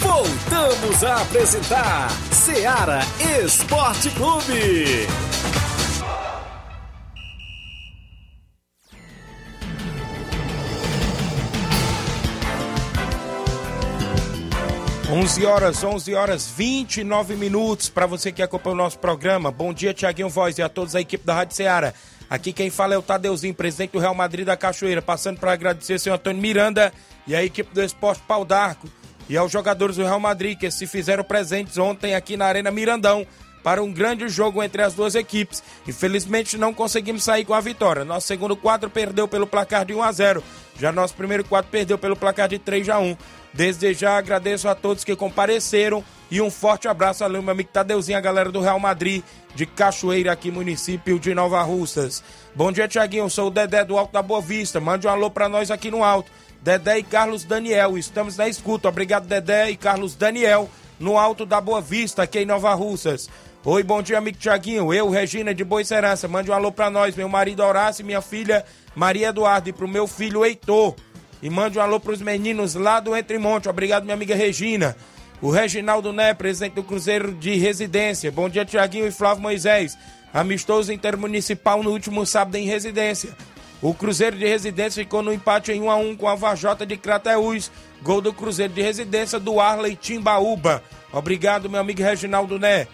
Voltamos 0.00 1.04
a 1.04 1.22
apresentar 1.22 2.10
Seara 2.30 3.00
Esporte 3.42 4.10
Clube. 4.10 5.06
11 15.08 15.46
horas, 15.46 15.84
11 15.84 16.14
horas 16.14 16.50
29 16.56 17.36
minutos 17.36 17.88
para 17.88 18.06
você 18.06 18.32
que 18.32 18.42
acompanha 18.42 18.74
o 18.74 18.76
nosso 18.76 18.98
programa. 18.98 19.52
Bom 19.52 19.72
dia, 19.72 19.94
Tiaguinho 19.94 20.28
Voz 20.28 20.58
e 20.58 20.62
a 20.62 20.68
todos 20.68 20.96
a 20.96 21.00
equipe 21.00 21.24
da 21.24 21.32
Rádio 21.32 21.54
Ceará. 21.54 21.94
Aqui 22.28 22.52
quem 22.52 22.70
fala 22.70 22.94
é 22.94 22.98
o 22.98 23.02
Tadeuzinho, 23.02 23.54
presidente 23.54 23.92
do 23.92 24.00
Real 24.00 24.14
Madrid 24.14 24.44
da 24.44 24.56
Cachoeira, 24.56 25.00
passando 25.00 25.38
para 25.38 25.52
agradecer 25.52 25.98
senhor 25.98 26.16
Antônio 26.16 26.42
Miranda 26.42 26.92
e 27.26 27.36
a 27.36 27.44
equipe 27.44 27.72
do 27.72 27.82
Esporte 27.82 28.22
Pau 28.26 28.44
d'Arco 28.44 28.88
e 29.28 29.36
aos 29.36 29.50
jogadores 29.52 29.96
do 29.96 30.02
Real 30.02 30.20
Madrid 30.20 30.58
que 30.58 30.70
se 30.70 30.86
fizeram 30.86 31.22
presentes 31.22 31.78
ontem 31.78 32.14
aqui 32.14 32.36
na 32.36 32.46
Arena 32.46 32.70
Mirandão 32.70 33.26
para 33.62 33.82
um 33.82 33.92
grande 33.92 34.28
jogo 34.28 34.62
entre 34.62 34.82
as 34.82 34.94
duas 34.94 35.14
equipes. 35.14 35.62
Infelizmente 35.88 36.56
não 36.56 36.72
conseguimos 36.72 37.24
sair 37.24 37.44
com 37.44 37.54
a 37.54 37.60
vitória. 37.60 38.04
Nosso 38.04 38.26
segundo 38.26 38.56
quadro 38.56 38.88
perdeu 38.90 39.26
pelo 39.26 39.46
placar 39.46 39.84
de 39.84 39.94
1 39.94 40.02
a 40.02 40.12
0. 40.12 40.42
Já 40.78 40.92
nosso 40.92 41.14
primeiro 41.14 41.44
quadro 41.44 41.70
perdeu 41.70 41.98
pelo 41.98 42.16
placar 42.16 42.48
de 42.48 42.58
3 42.58 42.88
a 42.88 42.98
1. 42.98 43.16
Desde 43.56 43.94
já 43.94 44.18
agradeço 44.18 44.68
a 44.68 44.74
todos 44.74 45.02
que 45.02 45.16
compareceram 45.16 46.04
e 46.30 46.42
um 46.42 46.50
forte 46.50 46.86
abraço 46.88 47.24
ali, 47.24 47.40
meu 47.40 47.50
amigo 47.50 47.70
Tadeuzinho, 47.72 48.18
a 48.18 48.20
galera 48.20 48.52
do 48.52 48.60
Real 48.60 48.78
Madrid 48.78 49.22
de 49.54 49.64
Cachoeira, 49.64 50.30
aqui 50.30 50.50
município 50.50 51.18
de 51.18 51.34
Nova 51.34 51.62
Russas. 51.62 52.22
Bom 52.54 52.70
dia, 52.70 52.86
Tiaguinho. 52.86 53.30
Sou 53.30 53.48
o 53.48 53.50
Dedé 53.50 53.82
do 53.82 53.96
Alto 53.96 54.12
da 54.12 54.20
Boa 54.20 54.42
Vista. 54.42 54.78
Mande 54.78 55.06
um 55.06 55.10
alô 55.10 55.30
pra 55.30 55.48
nós 55.48 55.70
aqui 55.70 55.90
no 55.90 56.04
Alto. 56.04 56.30
Dedé 56.60 56.98
e 56.98 57.02
Carlos 57.02 57.44
Daniel. 57.44 57.96
Estamos 57.96 58.36
na 58.36 58.46
escuta. 58.46 58.88
Obrigado, 58.88 59.26
Dedé 59.26 59.70
e 59.70 59.76
Carlos 59.76 60.14
Daniel, 60.14 60.68
no 61.00 61.16
Alto 61.16 61.46
da 61.46 61.58
Boa 61.58 61.80
Vista, 61.80 62.24
aqui 62.24 62.40
em 62.40 62.46
Nova 62.46 62.74
Russas. 62.74 63.30
Oi, 63.64 63.82
bom 63.82 64.02
dia, 64.02 64.18
amigo 64.18 64.36
Tiaguinho. 64.36 64.92
Eu, 64.92 65.08
Regina 65.08 65.54
de 65.54 65.64
Boicerança. 65.64 66.28
Mande 66.28 66.50
um 66.50 66.54
alô 66.54 66.70
pra 66.70 66.90
nós, 66.90 67.16
meu 67.16 67.28
marido 67.28 67.62
Horácio 67.62 68.02
e 68.02 68.04
minha 68.04 68.20
filha 68.20 68.64
Maria 68.94 69.28
Eduardo. 69.28 69.70
E 69.70 69.72
pro 69.72 69.88
meu 69.88 70.06
filho 70.06 70.44
Heitor. 70.44 70.94
E 71.42 71.50
mande 71.50 71.78
um 71.78 71.82
alô 71.82 72.00
pros 72.00 72.20
meninos 72.20 72.74
lá 72.74 73.00
do 73.00 73.16
Entre 73.16 73.38
Monte. 73.38 73.68
Obrigado, 73.68 74.04
minha 74.04 74.14
amiga 74.14 74.34
Regina. 74.34 74.96
O 75.40 75.50
Reginaldo 75.50 76.12
Né, 76.12 76.32
presidente 76.32 76.74
do 76.74 76.82
Cruzeiro 76.82 77.32
de 77.32 77.56
Residência. 77.56 78.32
Bom 78.32 78.48
dia, 78.48 78.64
Tiaguinho 78.64 79.06
e 79.06 79.12
Flávio 79.12 79.42
Moisés. 79.42 79.96
Amistoso 80.32 80.92
intermunicipal 80.92 81.82
no 81.82 81.90
último 81.90 82.24
sábado 82.26 82.56
em 82.56 82.66
residência. 82.66 83.34
O 83.82 83.92
Cruzeiro 83.92 84.36
de 84.36 84.46
Residência 84.46 85.02
ficou 85.02 85.22
no 85.22 85.32
empate 85.32 85.72
em 85.72 85.82
1 85.82 85.90
a 85.90 85.96
1 85.96 86.16
com 86.16 86.28
a 86.28 86.34
Vajota 86.34 86.86
de 86.86 86.96
Crateús. 86.96 87.70
Gol 88.02 88.20
do 88.20 88.32
Cruzeiro 88.32 88.72
de 88.72 88.82
Residência 88.82 89.38
do 89.38 89.60
Arley 89.60 89.94
Timbaúba. 89.96 90.82
Obrigado, 91.12 91.68
meu 91.68 91.80
amigo 91.80 92.02
Reginaldo 92.02 92.58
Né. 92.58 92.86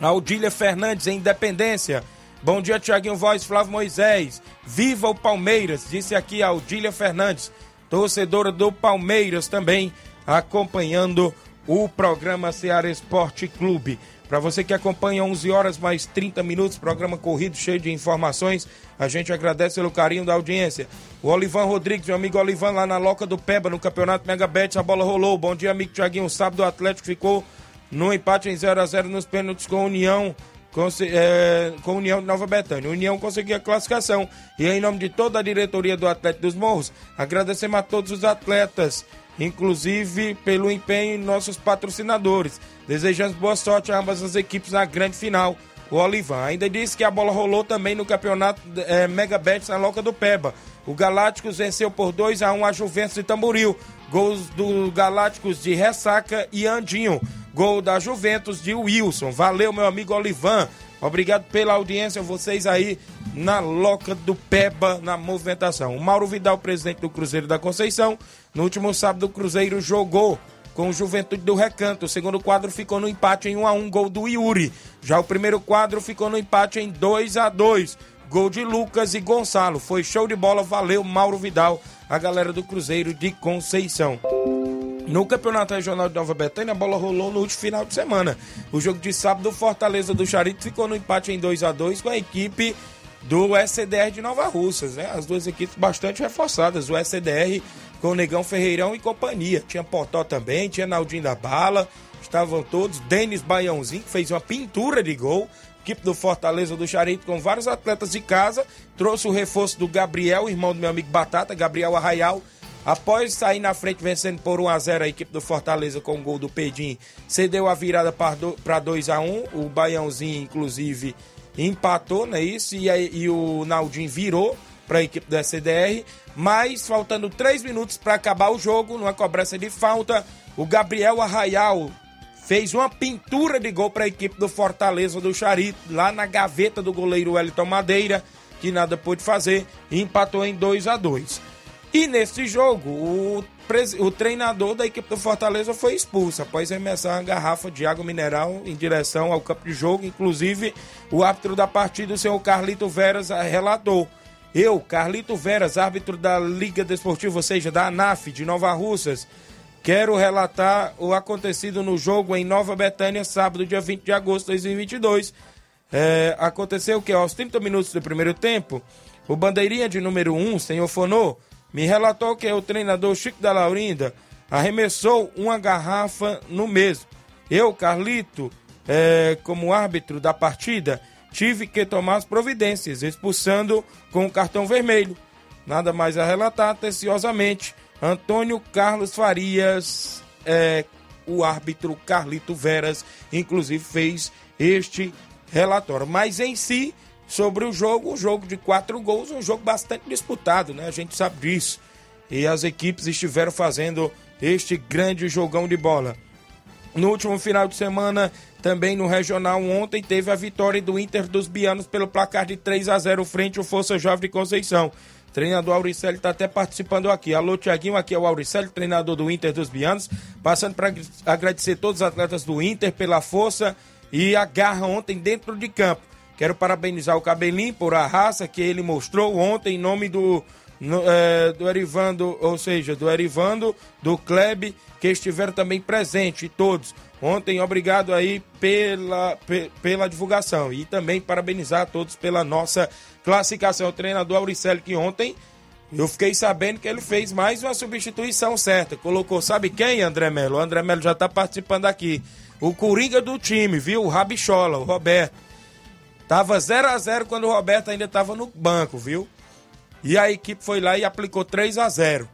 Aldília 0.00 0.50
Fernandes, 0.50 1.06
em 1.06 1.16
Independência. 1.16 2.04
Bom 2.42 2.60
dia, 2.60 2.78
Tiaguinho 2.78 3.16
Voz, 3.16 3.44
Flávio 3.44 3.72
Moisés. 3.72 4.42
Viva 4.64 5.08
o 5.08 5.14
Palmeiras, 5.14 5.86
disse 5.90 6.14
aqui 6.14 6.42
a 6.42 6.48
Aldília 6.48 6.92
Fernandes, 6.92 7.50
torcedora 7.88 8.52
do 8.52 8.70
Palmeiras 8.70 9.48
também, 9.48 9.92
acompanhando 10.26 11.34
o 11.66 11.88
programa 11.88 12.52
Ceará 12.52 12.88
Esporte 12.88 13.48
Clube. 13.48 13.98
Para 14.28 14.38
você 14.38 14.64
que 14.64 14.74
acompanha 14.74 15.24
11 15.24 15.50
horas 15.50 15.78
mais 15.78 16.04
30 16.04 16.42
minutos, 16.42 16.78
programa 16.78 17.16
corrido 17.16 17.56
cheio 17.56 17.80
de 17.80 17.92
informações, 17.92 18.66
a 18.98 19.08
gente 19.08 19.32
agradece 19.32 19.76
pelo 19.76 19.90
carinho 19.90 20.24
da 20.24 20.34
audiência. 20.34 20.88
O 21.22 21.28
Olivan 21.28 21.64
Rodrigues, 21.64 22.06
meu 22.06 22.16
amigo 22.16 22.38
Olivan, 22.38 22.72
lá 22.72 22.86
na 22.86 22.98
Loca 22.98 23.24
do 23.24 23.38
Peba, 23.38 23.70
no 23.70 23.78
Campeonato 23.78 24.26
Mega 24.26 24.46
Bet, 24.46 24.78
a 24.78 24.82
bola 24.82 25.04
rolou. 25.04 25.38
Bom 25.38 25.54
dia, 25.54 25.70
amigo 25.70 25.92
Tiaguinho. 25.92 26.28
Sábado 26.28 26.60
o 26.60 26.64
Atlético 26.64 27.06
ficou 27.06 27.44
no 27.90 28.12
empate 28.12 28.48
em 28.48 28.56
0 28.56 28.80
a 28.80 28.86
0 28.86 29.08
nos 29.08 29.24
pênaltis 29.24 29.66
com 29.66 29.76
a 29.76 29.84
União. 29.84 30.34
Com, 30.76 30.88
é, 31.00 31.72
com 31.82 31.92
a 31.92 31.94
União 31.94 32.20
de 32.20 32.26
Nova 32.26 32.46
Betânia. 32.46 32.90
A 32.90 32.92
União 32.92 33.18
conseguiu 33.18 33.56
a 33.56 33.60
classificação. 33.60 34.28
E 34.58 34.66
em 34.66 34.78
nome 34.78 34.98
de 34.98 35.08
toda 35.08 35.38
a 35.38 35.42
diretoria 35.42 35.96
do 35.96 36.06
Atlético 36.06 36.42
dos 36.42 36.54
Morros, 36.54 36.92
agradecemos 37.16 37.78
a 37.80 37.82
todos 37.82 38.12
os 38.12 38.24
atletas 38.24 39.06
inclusive 39.38 40.34
pelo 40.34 40.70
empenho 40.70 41.14
em 41.14 41.18
nossos 41.18 41.56
patrocinadores. 41.56 42.60
Desejamos 42.86 43.36
boa 43.36 43.56
sorte 43.56 43.92
a 43.92 43.98
ambas 43.98 44.22
as 44.22 44.34
equipes 44.34 44.72
na 44.72 44.84
grande 44.84 45.16
final. 45.16 45.56
O 45.90 45.96
Olivan 45.96 46.44
ainda 46.44 46.68
disse 46.68 46.96
que 46.96 47.04
a 47.04 47.10
bola 47.10 47.32
rolou 47.32 47.62
também 47.62 47.94
no 47.94 48.04
campeonato 48.04 48.60
é, 48.86 49.06
Mega 49.06 49.38
Bet 49.38 49.68
na 49.68 49.76
Loca 49.76 50.02
do 50.02 50.12
Peba. 50.12 50.52
O 50.84 50.94
Galácticos 50.94 51.58
venceu 51.58 51.90
por 51.90 52.12
2 52.12 52.42
a 52.42 52.52
1 52.52 52.64
a 52.64 52.72
Juventus 52.72 53.14
de 53.14 53.22
Tamboril. 53.22 53.76
Gols 54.10 54.48
do 54.50 54.90
Galácticos 54.90 55.62
de 55.62 55.74
Ressaca 55.74 56.48
e 56.52 56.66
Andinho. 56.66 57.20
Gol 57.56 57.80
da 57.80 57.98
Juventus 57.98 58.62
de 58.62 58.74
Wilson. 58.74 59.30
Valeu, 59.30 59.72
meu 59.72 59.86
amigo 59.86 60.12
Olivan. 60.12 60.68
Obrigado 61.00 61.44
pela 61.44 61.72
audiência, 61.72 62.20
vocês 62.20 62.66
aí 62.66 62.98
na 63.32 63.60
Loca 63.60 64.14
do 64.14 64.34
Peba, 64.34 65.00
na 65.02 65.16
movimentação. 65.16 65.96
O 65.96 66.00
Mauro 66.00 66.26
Vidal, 66.26 66.58
presidente 66.58 67.00
do 67.00 67.08
Cruzeiro 67.08 67.46
da 67.46 67.58
Conceição, 67.58 68.18
no 68.54 68.62
último 68.62 68.92
sábado 68.92 69.24
o 69.24 69.30
Cruzeiro 69.30 69.80
jogou 69.80 70.38
com 70.74 70.90
o 70.90 70.92
Juventude 70.92 71.40
do 71.40 71.54
Recanto. 71.54 72.04
O 72.04 72.08
segundo 72.10 72.38
quadro 72.38 72.70
ficou 72.70 73.00
no 73.00 73.08
empate 73.08 73.48
em 73.48 73.56
1 73.56 73.66
a 73.66 73.72
1 73.72 73.88
gol 73.88 74.10
do 74.10 74.28
Yuri. 74.28 74.70
Já 75.00 75.18
o 75.18 75.24
primeiro 75.24 75.58
quadro 75.58 75.98
ficou 76.02 76.28
no 76.28 76.36
empate 76.36 76.78
em 76.78 76.90
2 76.90 77.38
a 77.38 77.48
2 77.48 77.96
gol 78.28 78.50
de 78.50 78.62
Lucas 78.64 79.14
e 79.14 79.20
Gonçalo. 79.20 79.78
Foi 79.78 80.04
show 80.04 80.28
de 80.28 80.36
bola, 80.36 80.62
valeu 80.62 81.02
Mauro 81.02 81.38
Vidal, 81.38 81.80
a 82.06 82.18
galera 82.18 82.52
do 82.52 82.62
Cruzeiro 82.62 83.14
de 83.14 83.30
Conceição. 83.30 84.20
No 85.06 85.24
Campeonato 85.24 85.72
Regional 85.72 86.08
de 86.08 86.16
Nova 86.16 86.34
Betânia, 86.34 86.72
a 86.72 86.74
bola 86.74 86.96
rolou 86.96 87.32
no 87.32 87.38
último 87.38 87.60
final 87.60 87.84
de 87.84 87.94
semana. 87.94 88.36
O 88.72 88.80
jogo 88.80 88.98
de 88.98 89.12
sábado, 89.12 89.48
o 89.48 89.52
Fortaleza 89.52 90.12
do 90.12 90.26
Charito 90.26 90.64
ficou 90.64 90.88
no 90.88 90.96
empate 90.96 91.30
em 91.30 91.38
2 91.38 91.62
a 91.62 91.70
2 91.70 92.02
com 92.02 92.08
a 92.08 92.16
equipe 92.16 92.74
do 93.22 93.56
SCDR 93.56 94.10
de 94.10 94.20
Nova 94.20 94.48
Russas, 94.48 94.96
né? 94.96 95.08
As 95.14 95.24
duas 95.24 95.46
equipes 95.46 95.76
bastante 95.76 96.22
reforçadas. 96.22 96.90
O 96.90 96.98
SCDR 96.98 97.62
com 98.00 98.08
o 98.08 98.14
Negão 98.16 98.42
Ferreirão 98.42 98.96
e 98.96 98.98
companhia. 98.98 99.62
Tinha 99.66 99.84
Potó 99.84 100.24
também, 100.24 100.68
tinha 100.68 100.88
Naldinho 100.88 101.22
da 101.22 101.36
Bala, 101.36 101.88
estavam 102.20 102.64
todos. 102.64 102.98
Denis 103.00 103.42
Baiãozinho, 103.42 104.02
que 104.02 104.10
fez 104.10 104.32
uma 104.32 104.40
pintura 104.40 105.04
de 105.04 105.14
gol. 105.14 105.48
Equipe 105.82 106.02
do 106.02 106.14
Fortaleza 106.14 106.74
do 106.74 106.84
Charito 106.84 107.24
com 107.24 107.38
vários 107.38 107.68
atletas 107.68 108.10
de 108.10 108.20
casa. 108.20 108.66
Trouxe 108.96 109.28
o 109.28 109.30
reforço 109.30 109.78
do 109.78 109.86
Gabriel, 109.86 110.48
irmão 110.48 110.74
do 110.74 110.80
meu 110.80 110.90
amigo 110.90 111.08
Batata, 111.10 111.54
Gabriel 111.54 111.94
Arraial 111.94 112.42
Após 112.86 113.34
sair 113.34 113.58
na 113.58 113.74
frente 113.74 114.00
vencendo 114.00 114.40
por 114.40 114.60
1 114.60 114.68
a 114.68 114.78
0 114.78 115.04
a 115.04 115.08
equipe 115.08 115.32
do 115.32 115.40
Fortaleza 115.40 116.00
com 116.00 116.14
o 116.14 116.22
gol 116.22 116.38
do 116.38 116.48
Pedim, 116.48 116.96
cedeu 117.26 117.66
a 117.66 117.74
virada 117.74 118.12
para 118.12 118.78
2 118.78 119.08
a 119.08 119.18
1 119.18 119.44
O 119.54 119.68
Baiãozinho, 119.68 120.40
inclusive, 120.40 121.12
empatou, 121.58 122.26
não 122.26 122.36
é 122.36 122.42
isso? 122.42 122.76
E, 122.76 122.88
e 122.88 123.28
o 123.28 123.64
Naldinho 123.64 124.08
virou 124.08 124.56
para 124.86 124.98
a 124.98 125.02
equipe 125.02 125.28
da 125.28 125.42
CDR. 125.42 126.04
Mas 126.36 126.86
faltando 126.86 127.28
3 127.28 127.64
minutos 127.64 127.96
para 127.96 128.14
acabar 128.14 128.50
o 128.50 128.58
jogo, 128.58 128.96
numa 128.96 129.12
cobrança 129.12 129.58
de 129.58 129.68
falta, 129.68 130.24
o 130.56 130.64
Gabriel 130.64 131.20
Arraial 131.20 131.90
fez 132.44 132.72
uma 132.72 132.88
pintura 132.88 133.58
de 133.58 133.72
gol 133.72 133.90
para 133.90 134.04
a 134.04 134.08
equipe 134.08 134.38
do 134.38 134.48
Fortaleza 134.48 135.20
do 135.20 135.34
Charito, 135.34 135.76
lá 135.90 136.12
na 136.12 136.24
gaveta 136.24 136.80
do 136.80 136.92
goleiro 136.92 137.32
Wellington 137.32 137.64
Madeira, 137.64 138.22
que 138.60 138.70
nada 138.70 138.96
pôde 138.96 139.24
fazer, 139.24 139.66
e 139.90 140.00
empatou 140.00 140.46
em 140.46 140.54
2 140.54 140.86
a 140.86 140.96
2 140.96 141.55
e 141.96 142.06
nesse 142.06 142.46
jogo, 142.46 142.90
o, 142.90 143.44
o 144.00 144.10
treinador 144.10 144.74
da 144.74 144.84
equipe 144.84 145.08
do 145.08 145.16
Fortaleza 145.16 145.72
foi 145.72 145.94
expulso 145.94 146.42
após 146.42 146.70
arremessar 146.70 147.16
uma 147.16 147.22
garrafa 147.22 147.70
de 147.70 147.86
água 147.86 148.04
mineral 148.04 148.60
em 148.66 148.76
direção 148.76 149.32
ao 149.32 149.40
campo 149.40 149.64
de 149.64 149.72
jogo. 149.72 150.04
Inclusive, 150.04 150.74
o 151.10 151.24
árbitro 151.24 151.56
da 151.56 151.66
partida, 151.66 152.12
o 152.12 152.18
senhor 152.18 152.38
Carlito 152.40 152.86
Veras, 152.86 153.30
relatou. 153.30 154.06
Eu, 154.54 154.78
Carlito 154.78 155.34
Veras, 155.36 155.78
árbitro 155.78 156.18
da 156.18 156.38
Liga 156.38 156.84
Desportiva, 156.84 157.36
ou 157.36 157.42
seja, 157.42 157.70
da 157.70 157.86
ANAF 157.86 158.30
de 158.30 158.44
Nova 158.44 158.70
Russas, 158.74 159.26
quero 159.82 160.16
relatar 160.16 160.92
o 160.98 161.14
acontecido 161.14 161.82
no 161.82 161.96
jogo 161.96 162.36
em 162.36 162.44
Nova 162.44 162.76
Betânia, 162.76 163.24
sábado, 163.24 163.64
dia 163.64 163.80
20 163.80 164.02
de 164.02 164.12
agosto 164.12 164.46
de 164.48 164.52
2022. 164.52 165.32
É, 165.90 166.36
aconteceu 166.38 167.00
que 167.00 167.10
aos 167.10 167.32
30 167.32 167.58
minutos 167.58 167.90
do 167.90 168.02
primeiro 168.02 168.34
tempo, 168.34 168.82
o 169.26 169.34
bandeirinha 169.34 169.88
de 169.88 169.98
número 169.98 170.34
1, 170.34 170.58
senhor 170.58 170.88
Fonô, 170.88 171.38
me 171.72 171.84
relatou 171.86 172.36
que 172.36 172.50
o 172.50 172.62
treinador 172.62 173.14
Chico 173.14 173.40
da 173.40 173.52
Laurinda 173.52 174.14
arremessou 174.50 175.32
uma 175.36 175.58
garrafa 175.58 176.40
no 176.48 176.66
mesmo. 176.66 177.06
Eu, 177.50 177.72
Carlito, 177.74 178.50
é, 178.86 179.36
como 179.42 179.72
árbitro 179.72 180.20
da 180.20 180.32
partida, 180.32 181.00
tive 181.32 181.66
que 181.66 181.84
tomar 181.84 182.16
as 182.16 182.24
providências, 182.24 183.02
expulsando 183.02 183.84
com 184.10 184.26
o 184.26 184.30
cartão 184.30 184.66
vermelho. 184.66 185.16
Nada 185.66 185.92
mais 185.92 186.16
a 186.16 186.24
relatar, 186.24 186.70
atenciosamente. 186.70 187.74
Antônio 188.00 188.60
Carlos 188.72 189.14
Farias, 189.14 190.22
é, 190.44 190.84
o 191.26 191.42
árbitro 191.42 191.98
Carlito 192.06 192.54
Veras, 192.54 193.04
inclusive 193.32 193.82
fez 193.82 194.32
este 194.58 195.12
relatório. 195.50 196.06
Mas 196.06 196.38
em 196.40 196.54
si, 196.54 196.94
sobre 197.26 197.64
o 197.64 197.72
jogo, 197.72 198.12
um 198.12 198.16
jogo 198.16 198.46
de 198.46 198.56
quatro 198.56 199.00
gols, 199.00 199.30
um 199.30 199.42
jogo 199.42 199.62
bastante 199.62 200.08
disputado, 200.08 200.72
né? 200.72 200.86
A 200.86 200.90
gente 200.90 201.16
sabe 201.16 201.36
disso. 201.40 201.80
E 202.30 202.46
as 202.46 202.64
equipes 202.64 203.06
estiveram 203.06 203.52
fazendo 203.52 204.12
este 204.40 204.76
grande 204.76 205.28
jogão 205.28 205.66
de 205.68 205.76
bola. 205.76 206.16
No 206.94 207.10
último 207.10 207.38
final 207.38 207.68
de 207.68 207.76
semana, 207.76 208.32
também 208.62 208.96
no 208.96 209.06
Regional, 209.06 209.62
ontem 209.62 210.02
teve 210.02 210.30
a 210.30 210.34
vitória 210.34 210.80
do 210.80 210.98
Inter 210.98 211.28
dos 211.28 211.46
Bianos 211.46 211.86
pelo 211.86 212.08
placar 212.08 212.46
de 212.46 212.56
3 212.56 212.88
a 212.88 212.98
0 212.98 213.24
frente 213.24 213.58
ao 213.58 213.64
Força 213.64 213.98
Jovem 213.98 214.22
de 214.22 214.28
Conceição. 214.28 214.90
Treinador 215.32 215.74
Auricelli 215.74 216.16
está 216.16 216.30
até 216.30 216.48
participando 216.48 217.10
aqui. 217.10 217.34
Alô, 217.34 217.58
Tiaguinho, 217.58 217.94
aqui 217.94 218.14
é 218.14 218.18
o 218.18 218.26
Auricelli, 218.26 218.70
treinador 218.70 219.14
do 219.14 219.30
Inter 219.30 219.52
dos 219.52 219.68
Bianos. 219.68 220.08
Passando 220.42 220.74
para 220.74 220.94
agradecer 221.26 221.76
todos 221.76 222.00
os 222.00 222.06
atletas 222.06 222.42
do 222.42 222.62
Inter 222.62 222.90
pela 222.90 223.20
força 223.20 223.76
e 224.10 224.34
a 224.34 224.46
garra 224.46 224.86
ontem 224.86 225.18
dentro 225.18 225.54
de 225.54 225.68
campo. 225.68 226.00
Quero 226.36 226.54
parabenizar 226.54 227.16
o 227.16 227.20
Cabelinho 227.20 227.72
por 227.72 227.94
a 227.94 228.06
raça 228.06 228.46
que 228.46 228.60
ele 228.60 228.82
mostrou 228.82 229.36
ontem 229.36 229.76
em 229.76 229.78
nome 229.78 230.08
do, 230.08 230.44
no, 230.80 231.02
é, 231.06 231.52
do 231.52 231.68
Erivando, 231.68 232.36
ou 232.40 232.58
seja, 232.58 232.94
do 232.94 233.10
Erivando, 233.10 233.74
do 234.02 234.18
Kleb, 234.18 234.74
que 235.00 235.08
estiveram 235.08 235.52
também 235.52 235.80
presentes, 235.80 236.50
todos. 236.56 236.94
Ontem, 237.20 237.60
obrigado 237.60 238.12
aí 238.12 238.42
pela, 238.60 239.38
pela 239.80 240.08
divulgação 240.08 240.72
e 240.72 240.84
também 240.84 241.20
parabenizar 241.20 241.82
a 241.82 241.86
todos 241.86 242.14
pela 242.14 242.44
nossa 242.44 242.88
classificação. 243.24 243.88
O 243.88 243.92
treinador 243.92 244.36
Auricelli, 244.36 244.82
que 244.82 244.94
ontem 244.94 245.34
eu 245.96 246.06
fiquei 246.08 246.34
sabendo 246.34 246.80
que 246.80 246.88
ele 246.88 247.00
fez 247.00 247.32
mais 247.32 247.62
uma 247.62 247.72
substituição 247.72 248.56
certa. 248.56 248.96
Colocou, 248.96 249.40
sabe 249.40 249.70
quem, 249.70 250.02
André 250.02 250.28
Melo? 250.28 250.56
O 250.56 250.60
André 250.60 250.82
Melo 250.82 251.00
já 251.00 251.12
está 251.12 251.28
participando 251.28 251.86
aqui. 251.86 252.22
O 252.60 252.74
Coringa 252.74 253.22
do 253.22 253.38
time, 253.38 253.78
viu? 253.78 254.04
O 254.04 254.08
Rabichola, 254.08 254.78
o 254.78 254.84
Roberto. 254.84 255.45
Tava 256.28 256.58
0 256.58 256.88
a 256.88 256.98
0 256.98 257.26
quando 257.26 257.44
o 257.44 257.52
Roberto 257.52 257.90
ainda 257.90 258.04
estava 258.04 258.34
no 258.34 258.46
banco, 258.46 258.98
viu? 258.98 259.28
E 260.02 260.18
a 260.18 260.30
equipe 260.30 260.62
foi 260.62 260.80
lá 260.80 260.98
e 260.98 261.04
aplicou 261.04 261.44
3 261.44 261.78
a 261.78 261.88
0 261.88 262.28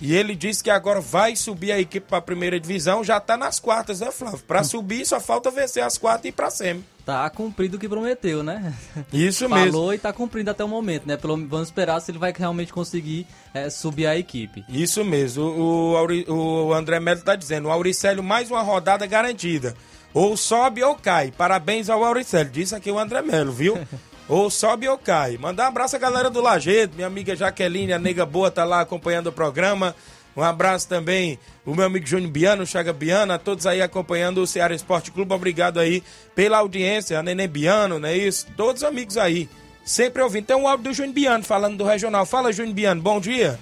E 0.00 0.14
ele 0.14 0.34
disse 0.34 0.62
que 0.62 0.70
agora 0.70 1.00
vai 1.00 1.36
subir 1.36 1.72
a 1.72 1.80
equipe 1.80 2.06
para 2.06 2.18
a 2.18 2.22
primeira 2.22 2.58
divisão, 2.58 3.04
já 3.04 3.20
tá 3.20 3.36
nas 3.36 3.58
quartas, 3.58 4.00
né, 4.00 4.10
Flávio? 4.10 4.40
Para 4.40 4.64
subir 4.64 5.04
só 5.04 5.20
falta 5.20 5.50
vencer 5.50 5.82
as 5.82 5.98
quartas 5.98 6.26
e 6.26 6.28
ir 6.28 6.32
para 6.32 6.50
semi. 6.50 6.84
Tá 7.04 7.28
cumprido 7.30 7.76
o 7.76 7.80
que 7.80 7.88
prometeu, 7.88 8.44
né? 8.44 8.72
Isso 9.12 9.46
Falou 9.50 9.64
mesmo. 9.64 9.72
Falou 9.78 9.94
e 9.94 9.98
tá 9.98 10.12
cumprindo 10.12 10.52
até 10.52 10.62
o 10.62 10.68
momento, 10.68 11.04
né? 11.04 11.16
Pelo, 11.16 11.36
vamos 11.48 11.68
esperar 11.68 12.00
se 12.00 12.12
ele 12.12 12.18
vai 12.18 12.32
realmente 12.36 12.72
conseguir 12.72 13.26
é, 13.52 13.68
subir 13.68 14.06
a 14.06 14.16
equipe. 14.16 14.64
Isso 14.68 15.04
mesmo. 15.04 15.42
O, 15.42 15.94
o, 16.28 16.66
o 16.66 16.72
André 16.72 17.00
Melo 17.00 17.20
tá 17.20 17.34
dizendo, 17.34 17.66
o 17.66 17.72
Auricélio 17.72 18.22
mais 18.22 18.48
uma 18.48 18.62
rodada 18.62 19.04
garantida. 19.06 19.74
Ou 20.14 20.36
sobe 20.36 20.82
ou 20.82 20.94
cai. 20.94 21.32
Parabéns 21.36 21.88
ao 21.88 22.04
Auricélio. 22.04 22.52
Disse 22.52 22.74
aqui 22.74 22.90
o 22.90 22.98
André 22.98 23.22
Melo, 23.22 23.52
viu? 23.52 23.78
ou 24.28 24.50
sobe 24.50 24.88
ou 24.88 24.98
cai. 24.98 25.38
Mandar 25.38 25.64
um 25.64 25.68
abraço 25.68 25.96
à 25.96 25.98
galera 25.98 26.28
do 26.28 26.40
Lajedo. 26.40 26.94
Minha 26.94 27.06
amiga 27.06 27.34
Jaqueline, 27.34 27.92
a 27.92 27.98
nega 27.98 28.26
boa, 28.26 28.50
tá 28.50 28.64
lá 28.64 28.80
acompanhando 28.80 29.28
o 29.28 29.32
programa. 29.32 29.94
Um 30.36 30.42
abraço 30.42 30.88
também 30.88 31.38
o 31.64 31.74
meu 31.74 31.84
amigo 31.84 32.06
Júnior 32.06 32.30
Biano, 32.30 32.66
Chaga 32.66 32.92
Biana, 32.92 33.38
todos 33.38 33.66
aí 33.66 33.82
acompanhando 33.82 34.38
o 34.38 34.46
Ceará 34.46 34.74
Esporte 34.74 35.12
Clube. 35.12 35.32
Obrigado 35.34 35.78
aí 35.78 36.02
pela 36.34 36.58
audiência, 36.58 37.18
a 37.18 37.22
Nenê 37.22 37.46
Biano, 37.46 37.98
não 37.98 38.08
é 38.08 38.16
isso? 38.16 38.46
Todos 38.56 38.82
os 38.82 38.88
amigos 38.88 39.18
aí, 39.18 39.48
sempre 39.84 40.22
ouvindo. 40.22 40.46
Tem 40.46 40.56
um 40.56 40.66
áudio 40.66 40.84
do 40.84 40.94
Júnior 40.94 41.14
Biano 41.14 41.44
falando 41.44 41.76
do 41.76 41.84
Regional. 41.84 42.24
Fala, 42.24 42.52
Júnior 42.52 42.74
Biano, 42.74 43.02
bom 43.02 43.20
dia. 43.20 43.58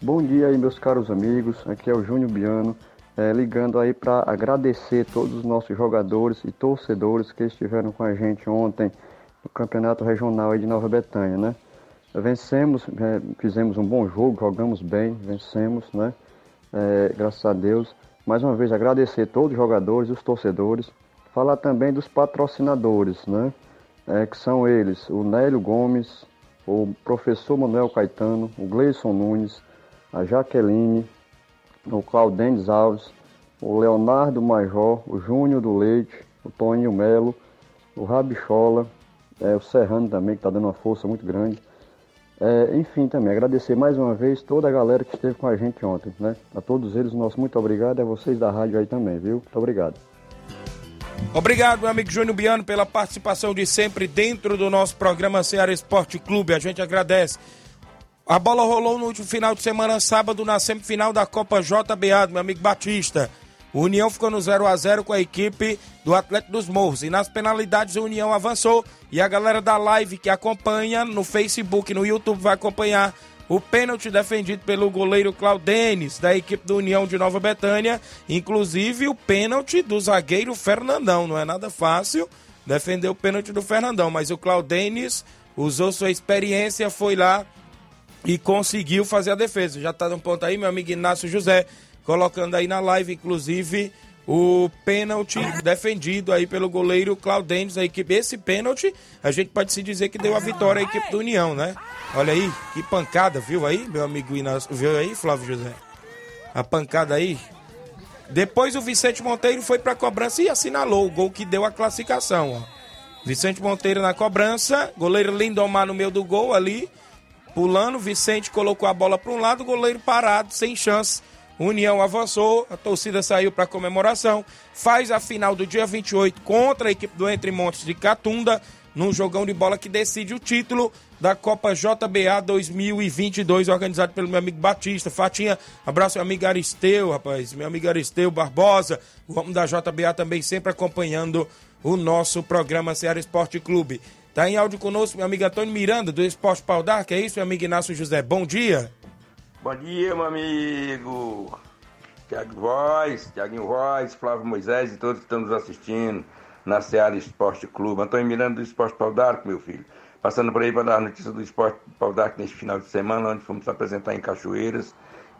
Bom 0.00 0.22
dia 0.22 0.48
aí, 0.48 0.56
meus 0.56 0.78
caros 0.78 1.10
amigos. 1.10 1.56
Aqui 1.66 1.90
é 1.90 1.94
o 1.94 2.02
Júnior 2.02 2.30
Biano, 2.30 2.76
é, 3.16 3.32
ligando 3.32 3.78
aí 3.78 3.94
para 3.94 4.22
agradecer 4.26 5.06
todos 5.06 5.32
os 5.32 5.44
nossos 5.44 5.76
jogadores 5.76 6.44
e 6.44 6.52
torcedores 6.52 7.32
que 7.32 7.44
estiveram 7.44 7.90
com 7.90 8.04
a 8.04 8.14
gente 8.14 8.48
ontem 8.48 8.92
no 9.42 9.50
Campeonato 9.50 10.04
Regional 10.04 10.56
de 10.58 10.66
Nova 10.66 10.88
Betânia, 10.88 11.38
né? 11.38 11.54
Vencemos, 12.14 12.86
é, 12.88 13.20
fizemos 13.38 13.76
um 13.76 13.84
bom 13.84 14.08
jogo, 14.08 14.38
jogamos 14.40 14.82
bem, 14.82 15.14
vencemos, 15.14 15.84
né? 15.92 16.12
É, 16.72 17.12
graças 17.16 17.44
a 17.44 17.52
Deus. 17.52 17.94
Mais 18.26 18.42
uma 18.42 18.54
vez 18.54 18.72
agradecer 18.72 19.26
todos 19.26 19.52
os 19.52 19.56
jogadores, 19.56 20.10
os 20.10 20.22
torcedores. 20.22 20.90
Falar 21.32 21.56
também 21.56 21.92
dos 21.92 22.08
patrocinadores, 22.08 23.24
né? 23.26 23.52
É, 24.06 24.26
que 24.26 24.36
são 24.36 24.68
eles, 24.68 25.08
o 25.10 25.24
Nélio 25.24 25.60
Gomes, 25.60 26.24
o 26.66 26.94
professor 27.04 27.56
Manuel 27.56 27.88
Caetano, 27.88 28.50
o 28.56 28.66
Gleison 28.66 29.12
Nunes, 29.12 29.60
a 30.12 30.24
Jaqueline, 30.24 31.04
o 31.90 32.02
Claudênis 32.02 32.68
Alves, 32.68 33.10
o 33.60 33.78
Leonardo 33.78 34.40
Major, 34.42 35.02
o 35.06 35.18
Júnior 35.20 35.60
do 35.60 35.76
Leite, 35.76 36.14
o 36.44 36.50
Toninho 36.50 36.92
Melo, 36.92 37.34
o 37.96 38.04
Rabichola, 38.04 38.86
é, 39.40 39.54
o 39.54 39.60
Serrano 39.60 40.08
também, 40.08 40.34
que 40.34 40.40
está 40.40 40.50
dando 40.50 40.64
uma 40.64 40.72
força 40.72 41.06
muito 41.06 41.24
grande. 41.24 41.58
É, 42.38 42.76
enfim, 42.76 43.08
também 43.08 43.32
agradecer 43.32 43.74
mais 43.74 43.96
uma 43.96 44.14
vez 44.14 44.42
toda 44.42 44.68
a 44.68 44.70
galera 44.70 45.02
que 45.04 45.14
esteve 45.14 45.34
com 45.34 45.46
a 45.46 45.56
gente 45.56 45.84
ontem, 45.84 46.12
né? 46.20 46.36
A 46.54 46.60
todos 46.60 46.94
eles, 46.94 47.12
nosso 47.12 47.40
muito 47.40 47.58
obrigado, 47.58 48.00
a 48.00 48.04
vocês 48.04 48.38
da 48.38 48.50
rádio 48.50 48.78
aí 48.78 48.86
também, 48.86 49.18
viu? 49.18 49.36
Muito 49.36 49.56
obrigado. 49.56 49.94
Obrigado, 51.32 51.80
meu 51.80 51.88
amigo 51.88 52.10
Júnior 52.10 52.36
Biano, 52.36 52.62
pela 52.62 52.84
participação 52.84 53.54
de 53.54 53.66
sempre 53.66 54.06
dentro 54.06 54.56
do 54.56 54.68
nosso 54.68 54.96
programa 54.96 55.42
Ceará 55.42 55.72
Esporte 55.72 56.18
Clube. 56.18 56.52
A 56.52 56.58
gente 56.58 56.82
agradece. 56.82 57.38
A 58.28 58.40
bola 58.40 58.64
rolou 58.64 58.98
no 58.98 59.06
último 59.06 59.24
final 59.24 59.54
de 59.54 59.62
semana, 59.62 60.00
sábado, 60.00 60.44
na 60.44 60.58
semifinal 60.58 61.12
da 61.12 61.24
Copa 61.24 61.62
JBA, 61.62 62.26
meu 62.28 62.40
amigo 62.40 62.58
Batista. 62.58 63.30
O 63.72 63.82
União 63.82 64.10
ficou 64.10 64.28
no 64.28 64.40
0 64.40 64.66
a 64.66 64.76
0 64.76 65.04
com 65.04 65.12
a 65.12 65.20
equipe 65.20 65.78
do 66.04 66.12
Atlético 66.12 66.50
dos 66.50 66.66
Morros. 66.66 67.04
E 67.04 67.10
nas 67.10 67.28
penalidades 67.28 67.94
o 67.94 68.02
União 68.02 68.34
avançou. 68.34 68.84
E 69.12 69.20
a 69.20 69.28
galera 69.28 69.62
da 69.62 69.76
live 69.76 70.18
que 70.18 70.28
acompanha 70.28 71.04
no 71.04 71.22
Facebook, 71.22 71.94
no 71.94 72.04
YouTube, 72.04 72.40
vai 72.40 72.54
acompanhar 72.54 73.14
o 73.48 73.60
pênalti 73.60 74.10
defendido 74.10 74.64
pelo 74.64 74.90
goleiro 74.90 75.32
Claudenes, 75.32 76.18
da 76.18 76.36
equipe 76.36 76.66
do 76.66 76.78
União 76.78 77.06
de 77.06 77.16
Nova 77.16 77.38
Betânia. 77.38 78.00
Inclusive 78.28 79.06
o 79.06 79.14
pênalti 79.14 79.82
do 79.82 80.00
zagueiro 80.00 80.52
Fernandão. 80.56 81.28
Não 81.28 81.38
é 81.38 81.44
nada 81.44 81.70
fácil 81.70 82.28
defender 82.66 83.08
o 83.08 83.14
pênalti 83.14 83.52
do 83.52 83.62
Fernandão. 83.62 84.10
Mas 84.10 84.32
o 84.32 84.36
Claudenes 84.36 85.24
usou 85.56 85.92
sua 85.92 86.10
experiência, 86.10 86.90
foi 86.90 87.14
lá 87.14 87.46
e 88.26 88.36
conseguiu 88.36 89.04
fazer 89.04 89.30
a 89.30 89.34
defesa. 89.36 89.80
Já 89.80 89.92
tá 89.92 90.08
no 90.08 90.18
ponto 90.18 90.44
aí, 90.44 90.58
meu 90.58 90.68
amigo 90.68 90.90
Inácio 90.90 91.28
José 91.28 91.66
colocando 92.04 92.54
aí 92.54 92.68
na 92.68 92.78
live, 92.78 93.14
inclusive, 93.14 93.92
o 94.26 94.70
pênalti 94.84 95.40
defendido 95.62 96.32
aí 96.32 96.46
pelo 96.46 96.68
goleiro 96.68 97.16
Claudênis, 97.16 97.78
a 97.78 97.84
equipe. 97.84 98.14
Esse 98.14 98.36
pênalti, 98.38 98.94
a 99.22 99.30
gente 99.30 99.50
pode 99.50 99.72
se 99.72 99.82
dizer 99.82 100.08
que 100.08 100.18
deu 100.18 100.36
a 100.36 100.40
vitória 100.40 100.80
à 100.80 100.82
equipe 100.82 101.10
do 101.10 101.18
União, 101.18 101.54
né? 101.54 101.74
Olha 102.14 102.32
aí, 102.32 102.52
que 102.74 102.82
pancada, 102.84 103.40
viu 103.40 103.66
aí, 103.66 103.86
meu 103.88 104.04
amigo 104.04 104.36
Inácio? 104.36 104.74
Viu 104.74 104.96
aí, 104.96 105.14
Flávio 105.14 105.46
José? 105.46 105.72
A 106.54 106.62
pancada 106.62 107.14
aí. 107.14 107.38
Depois 108.30 108.74
o 108.74 108.80
Vicente 108.80 109.22
Monteiro 109.22 109.62
foi 109.62 109.78
pra 109.78 109.94
cobrança 109.94 110.42
e 110.42 110.48
assinalou 110.48 111.06
o 111.06 111.10
gol 111.10 111.30
que 111.30 111.44
deu 111.44 111.64
a 111.64 111.70
classificação, 111.70 112.52
ó. 112.52 112.76
Vicente 113.24 113.60
Monteiro 113.60 114.00
na 114.00 114.14
cobrança, 114.14 114.92
goleiro 114.96 115.36
Lindomar 115.36 115.86
no 115.86 115.94
meio 115.94 116.12
do 116.12 116.22
gol 116.22 116.54
ali, 116.54 116.88
pulando, 117.56 117.98
Vicente 117.98 118.50
colocou 118.50 118.86
a 118.86 118.92
bola 118.92 119.16
para 119.16 119.32
um 119.32 119.40
lado, 119.40 119.64
goleiro 119.64 119.98
parado, 119.98 120.52
sem 120.52 120.76
chance 120.76 121.22
União 121.58 122.02
avançou, 122.02 122.66
a 122.68 122.76
torcida 122.76 123.22
saiu 123.22 123.50
para 123.50 123.66
comemoração, 123.66 124.44
faz 124.74 125.10
a 125.10 125.18
final 125.18 125.56
do 125.56 125.66
dia 125.66 125.86
28 125.86 126.42
contra 126.42 126.88
a 126.88 126.92
equipe 126.92 127.16
do 127.16 127.28
Entre 127.28 127.50
Montes 127.50 127.84
de 127.84 127.94
Catunda, 127.94 128.60
num 128.94 129.12
jogão 129.12 129.46
de 129.46 129.54
bola 129.54 129.78
que 129.78 129.88
decide 129.88 130.34
o 130.34 130.38
título 130.38 130.92
da 131.18 131.34
Copa 131.34 131.74
JBA 131.74 132.42
2022, 132.44 133.68
organizado 133.68 134.12
pelo 134.12 134.28
meu 134.28 134.38
amigo 134.38 134.58
Batista. 134.58 135.10
Fatinha, 135.10 135.58
abraço 135.86 136.18
meu 136.18 136.22
amigo 136.22 136.46
Aristeu, 136.46 137.10
rapaz, 137.10 137.54
meu 137.54 137.66
amigo 137.66 137.88
Aristeu 137.88 138.30
Barbosa, 138.30 139.00
o 139.26 139.38
homem 139.38 139.52
da 139.52 139.64
JBA 139.64 140.12
também 140.14 140.42
sempre 140.42 140.70
acompanhando 140.70 141.48
o 141.82 141.96
nosso 141.96 142.42
programa 142.42 142.94
Ceará 142.94 143.18
Esporte 143.18 143.58
Clube. 143.60 144.00
Tá 144.36 144.50
em 144.50 144.58
áudio 144.58 144.78
conosco 144.78 145.16
meu 145.16 145.24
amigo 145.24 145.46
Antônio 145.46 145.72
Miranda, 145.72 146.12
do 146.12 146.22
Esporte 146.22 146.62
Pau 146.62 146.84
que 147.06 147.14
é 147.14 147.20
isso, 147.20 147.38
meu 147.38 147.44
amigo 147.44 147.64
Inácio 147.64 147.94
José, 147.94 148.20
bom 148.20 148.44
dia. 148.44 148.92
Bom 149.62 149.74
dia, 149.74 150.14
meu 150.14 150.26
amigo. 150.26 151.58
Tiago 152.28 152.60
Voz, 152.60 153.30
Tiaguinho 153.32 153.66
Voz, 153.66 154.14
Flávio 154.14 154.44
Moisés 154.44 154.92
e 154.92 154.98
todos 154.98 155.20
que 155.20 155.24
estão 155.24 155.40
nos 155.40 155.50
assistindo 155.52 156.22
na 156.66 156.82
Seara 156.82 157.16
Esporte 157.16 157.66
Clube. 157.66 158.02
Antônio 158.02 158.26
Miranda 158.26 158.56
do 158.56 158.62
Esporte 158.62 158.94
Pau 158.98 159.10
d'Arco, 159.10 159.48
meu 159.48 159.58
filho. 159.58 159.86
Passando 160.20 160.52
por 160.52 160.60
aí 160.60 160.70
para 160.70 160.82
dar 160.82 160.96
a 160.96 161.00
notícia 161.00 161.32
do 161.32 161.40
Esporte 161.40 161.78
Pau 161.98 162.12
d'Arco 162.12 162.38
neste 162.38 162.56
final 162.56 162.78
de 162.78 162.84
semana, 162.84 163.30
onde 163.30 163.42
fomos 163.42 163.66
apresentar 163.66 164.14
em 164.14 164.20
Cachoeiras 164.20 164.94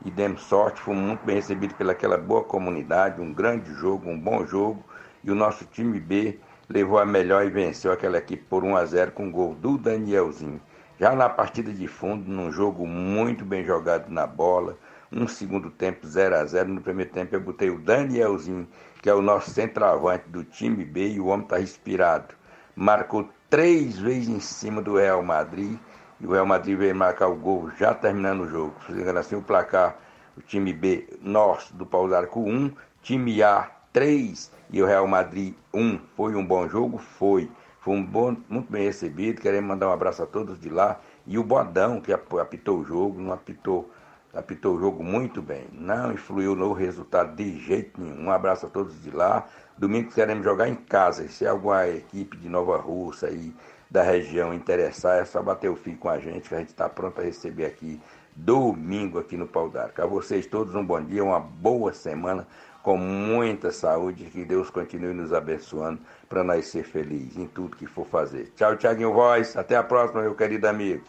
e 0.07 0.11
demos 0.11 0.41
sorte. 0.45 0.81
Fomos 0.81 1.03
muito 1.03 1.23
bem 1.23 1.37
recebidos 1.37 1.77
pelaquela 1.77 2.17
boa 2.17 2.45
comunidade, 2.45 3.21
um 3.21 3.31
grande 3.31 3.75
jogo, 3.75 4.09
um 4.09 4.19
bom 4.19 4.47
jogo. 4.47 4.83
E 5.23 5.31
o 5.31 5.35
nosso 5.35 5.67
time 5.67 6.01
B 6.01 6.41
levou 6.69 6.99
a 6.99 7.07
melhor 7.07 7.47
e 7.47 7.51
venceu 7.51 7.93
aquela 7.93 8.19
equipe 8.19 8.45
por 8.45 8.65
1 8.65 8.77
a 8.77 8.85
0 8.85 9.13
com 9.13 9.31
gol 9.31 9.55
do 9.55 9.79
Danielzinho. 9.79 10.61
Já 10.99 11.15
na 11.15 11.29
partida 11.29 11.73
de 11.73 11.87
fundo, 11.87 12.29
num 12.31 12.51
jogo 12.51 12.87
muito 12.87 13.45
bem 13.45 13.65
jogado 13.65 14.09
na 14.09 14.27
bola, 14.27 14.77
um 15.13 15.29
segundo 15.29 15.71
tempo 15.71 16.07
0 16.07 16.37
a 16.37 16.45
0 16.45 16.69
No 16.71 16.81
primeiro 16.81 17.13
tempo 17.13 17.35
eu 17.35 17.41
botei 17.41 17.71
o 17.71 17.79
Danielzinho, 17.79 18.67
que 19.01 19.09
é 19.09 19.15
o 19.15 19.23
nosso 19.23 19.51
centroavante 19.51 20.29
do 20.29 20.43
time 20.43 20.85
B, 20.85 21.11
e 21.11 21.21
o 21.21 21.27
homem 21.27 21.45
está 21.45 21.59
respirado. 21.59 22.35
Marcou 22.75 23.29
três 23.49 23.99
vezes 23.99 24.29
em 24.29 24.41
cima 24.41 24.83
do 24.83 24.97
Real 24.97 25.23
Madrid, 25.23 25.79
e 26.21 26.27
o 26.27 26.33
Real 26.33 26.47
Madrid 26.47 26.77
veio 26.79 26.97
marcar 26.97 27.29
o 27.29 27.37
gol 27.37 27.71
já 27.79 27.95
terminando 27.95 28.41
o 28.41 28.49
jogo. 28.49 28.75
Assim 29.19 29.37
o 29.37 29.43
placar, 29.43 29.97
o 30.37 30.41
time 30.41 30.73
B 30.73 31.07
nosso 31.23 31.75
do 31.75 31.87
Pau 31.87 32.09
d'Arco 32.09 32.41
1, 32.41 32.73
time 33.03 33.43
A 33.43 33.71
3 33.93 34.56
e 34.71 34.83
o 34.83 34.87
Real 34.87 35.07
Madrid 35.07 35.55
1. 35.73 35.99
Foi 36.17 36.35
um 36.35 36.45
bom 36.45 36.69
jogo? 36.69 36.99
Foi. 36.99 37.51
Foi 37.81 37.95
um 37.95 38.05
bom, 38.05 38.37
muito 38.49 38.71
bem 38.71 38.85
recebido. 38.85 39.41
Queremos 39.41 39.69
mandar 39.69 39.89
um 39.89 39.93
abraço 39.93 40.23
a 40.23 40.27
todos 40.27 40.61
de 40.61 40.69
lá. 40.69 41.01
E 41.27 41.39
o 41.39 41.45
Bodão, 41.45 42.01
que 42.01 42.13
apitou 42.13 42.79
o 42.81 42.85
jogo, 42.85 43.21
não 43.21 43.33
apitou, 43.33 43.91
apitou 44.35 44.75
o 44.75 44.81
jogo 44.81 45.05
muito 45.05 45.41
bem. 45.41 45.67
Não 45.73 46.13
influiu 46.13 46.57
no 46.57 46.73
resultado 46.73 47.37
de 47.37 47.59
jeito 47.61 48.01
nenhum. 48.01 48.25
Um 48.27 48.31
abraço 48.31 48.67
a 48.67 48.69
todos 48.69 49.01
de 49.03 49.11
lá. 49.11 49.47
Domingo 49.79 50.11
queremos 50.11 50.45
jogar 50.45 50.69
em 50.69 50.75
casa. 50.75 51.29
Se 51.29 51.47
alguma 51.47 51.87
equipe 51.87 52.37
de 52.37 52.49
Nova 52.49 52.77
Russa 52.77 53.29
aí 53.29 53.55
da 53.89 54.03
região 54.03 54.53
interessar, 54.53 55.19
é 55.19 55.25
só 55.25 55.41
bater 55.41 55.71
o 55.71 55.77
fio 55.77 55.97
com 55.97 56.09
a 56.09 56.19
gente, 56.19 56.49
que 56.49 56.55
a 56.55 56.59
gente 56.59 56.71
está 56.71 56.89
pronto 56.89 57.21
a 57.21 57.25
receber 57.25 57.67
aqui 57.67 58.01
domingo 58.37 59.19
aqui 59.19 59.37
no 59.37 59.47
Pau 59.47 59.71
d'Arco. 59.71 60.03
A 60.03 60.07
vocês 60.07 60.47
todos 60.47 60.75
um 60.75 60.85
bom 60.85 61.01
dia, 61.03 61.25
uma 61.25 61.41
boa 61.41 61.93
semana 61.93 62.47
com 62.87 62.97
muita 62.97 63.73
saúde, 63.73 64.27
que 64.27 64.45
Deus 64.45 64.71
continue 64.71 65.13
nos 65.13 65.33
abençoando 65.33 65.99
para 66.29 66.45
nós 66.45 66.67
ser 66.67 66.85
felizes 66.85 67.37
em 67.37 67.49
tudo 67.49 67.77
que 67.77 67.85
for 67.85 68.07
fazer. 68.07 68.53
Tchau, 68.55 68.77
Tiaguinho 68.77 69.13
Voz, 69.13 69.57
até 69.57 69.75
a 69.75 69.83
próxima, 69.83 70.23
meu 70.23 70.37
querido 70.37 70.69
amigo. 70.69 71.03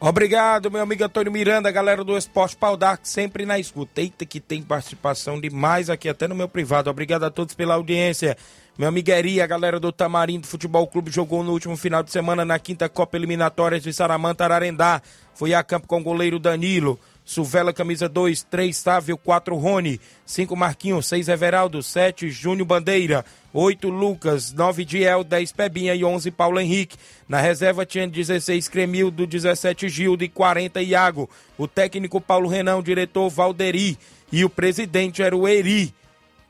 Obrigado, 0.00 0.70
meu 0.70 0.80
amigo 0.80 1.04
Antônio 1.04 1.30
Miranda, 1.30 1.70
galera 1.70 2.02
do 2.02 2.16
Esporte 2.16 2.56
Pau 2.56 2.74
Dark, 2.74 3.00
sempre 3.02 3.44
na 3.44 3.58
escuta. 3.58 4.00
Eita 4.00 4.24
que 4.24 4.40
tem 4.40 4.62
participação 4.62 5.38
demais 5.38 5.90
aqui, 5.90 6.08
até 6.08 6.26
no 6.26 6.34
meu 6.34 6.48
privado. 6.48 6.88
Obrigado 6.88 7.24
a 7.24 7.30
todos 7.30 7.54
pela 7.54 7.74
audiência. 7.74 8.34
Meu 8.78 8.88
amigo 8.88 9.10
Eri, 9.10 9.42
a 9.42 9.46
galera 9.46 9.78
do 9.78 9.92
Tamarindo 9.92 10.46
Futebol 10.46 10.86
Clube 10.86 11.10
jogou 11.10 11.44
no 11.44 11.52
último 11.52 11.76
final 11.76 12.02
de 12.02 12.10
semana 12.10 12.46
na 12.46 12.58
quinta 12.58 12.88
Copa 12.88 13.18
Eliminatórias 13.18 13.82
de 13.82 13.92
Saramanta 13.92 14.44
Ararendá. 14.44 15.02
Foi 15.34 15.52
a 15.52 15.62
campo 15.62 15.86
com 15.86 16.00
o 16.00 16.02
goleiro 16.02 16.38
Danilo. 16.38 16.98
Suvela, 17.24 17.72
camisa 17.72 18.08
2, 18.08 18.42
3, 18.42 18.76
Sávio, 18.76 19.16
4, 19.16 19.56
Rony, 19.56 20.00
5, 20.26 20.56
Marquinhos, 20.56 21.06
6, 21.06 21.28
Everaldo, 21.28 21.82
7, 21.82 22.28
Júnior 22.30 22.66
Bandeira, 22.66 23.24
8, 23.52 23.88
Lucas, 23.88 24.52
9, 24.52 24.84
Diel, 24.84 25.22
10, 25.22 25.52
Pebinha 25.52 25.94
e 25.94 26.04
11, 26.04 26.30
Paulo 26.32 26.58
Henrique. 26.58 26.96
Na 27.28 27.40
reserva 27.40 27.86
tinha 27.86 28.08
16, 28.08 28.68
Cremildo, 28.68 29.26
17, 29.26 29.88
Gildo 29.88 30.24
e 30.24 30.28
40, 30.28 30.82
Iago. 30.82 31.30
O 31.56 31.68
técnico 31.68 32.20
Paulo 32.20 32.48
Renão, 32.48 32.80
o 32.80 32.82
diretor 32.82 33.28
Valderi 33.30 33.96
e 34.32 34.44
o 34.44 34.50
presidente 34.50 35.22
era 35.22 35.36
o 35.36 35.46
Eri. 35.46 35.94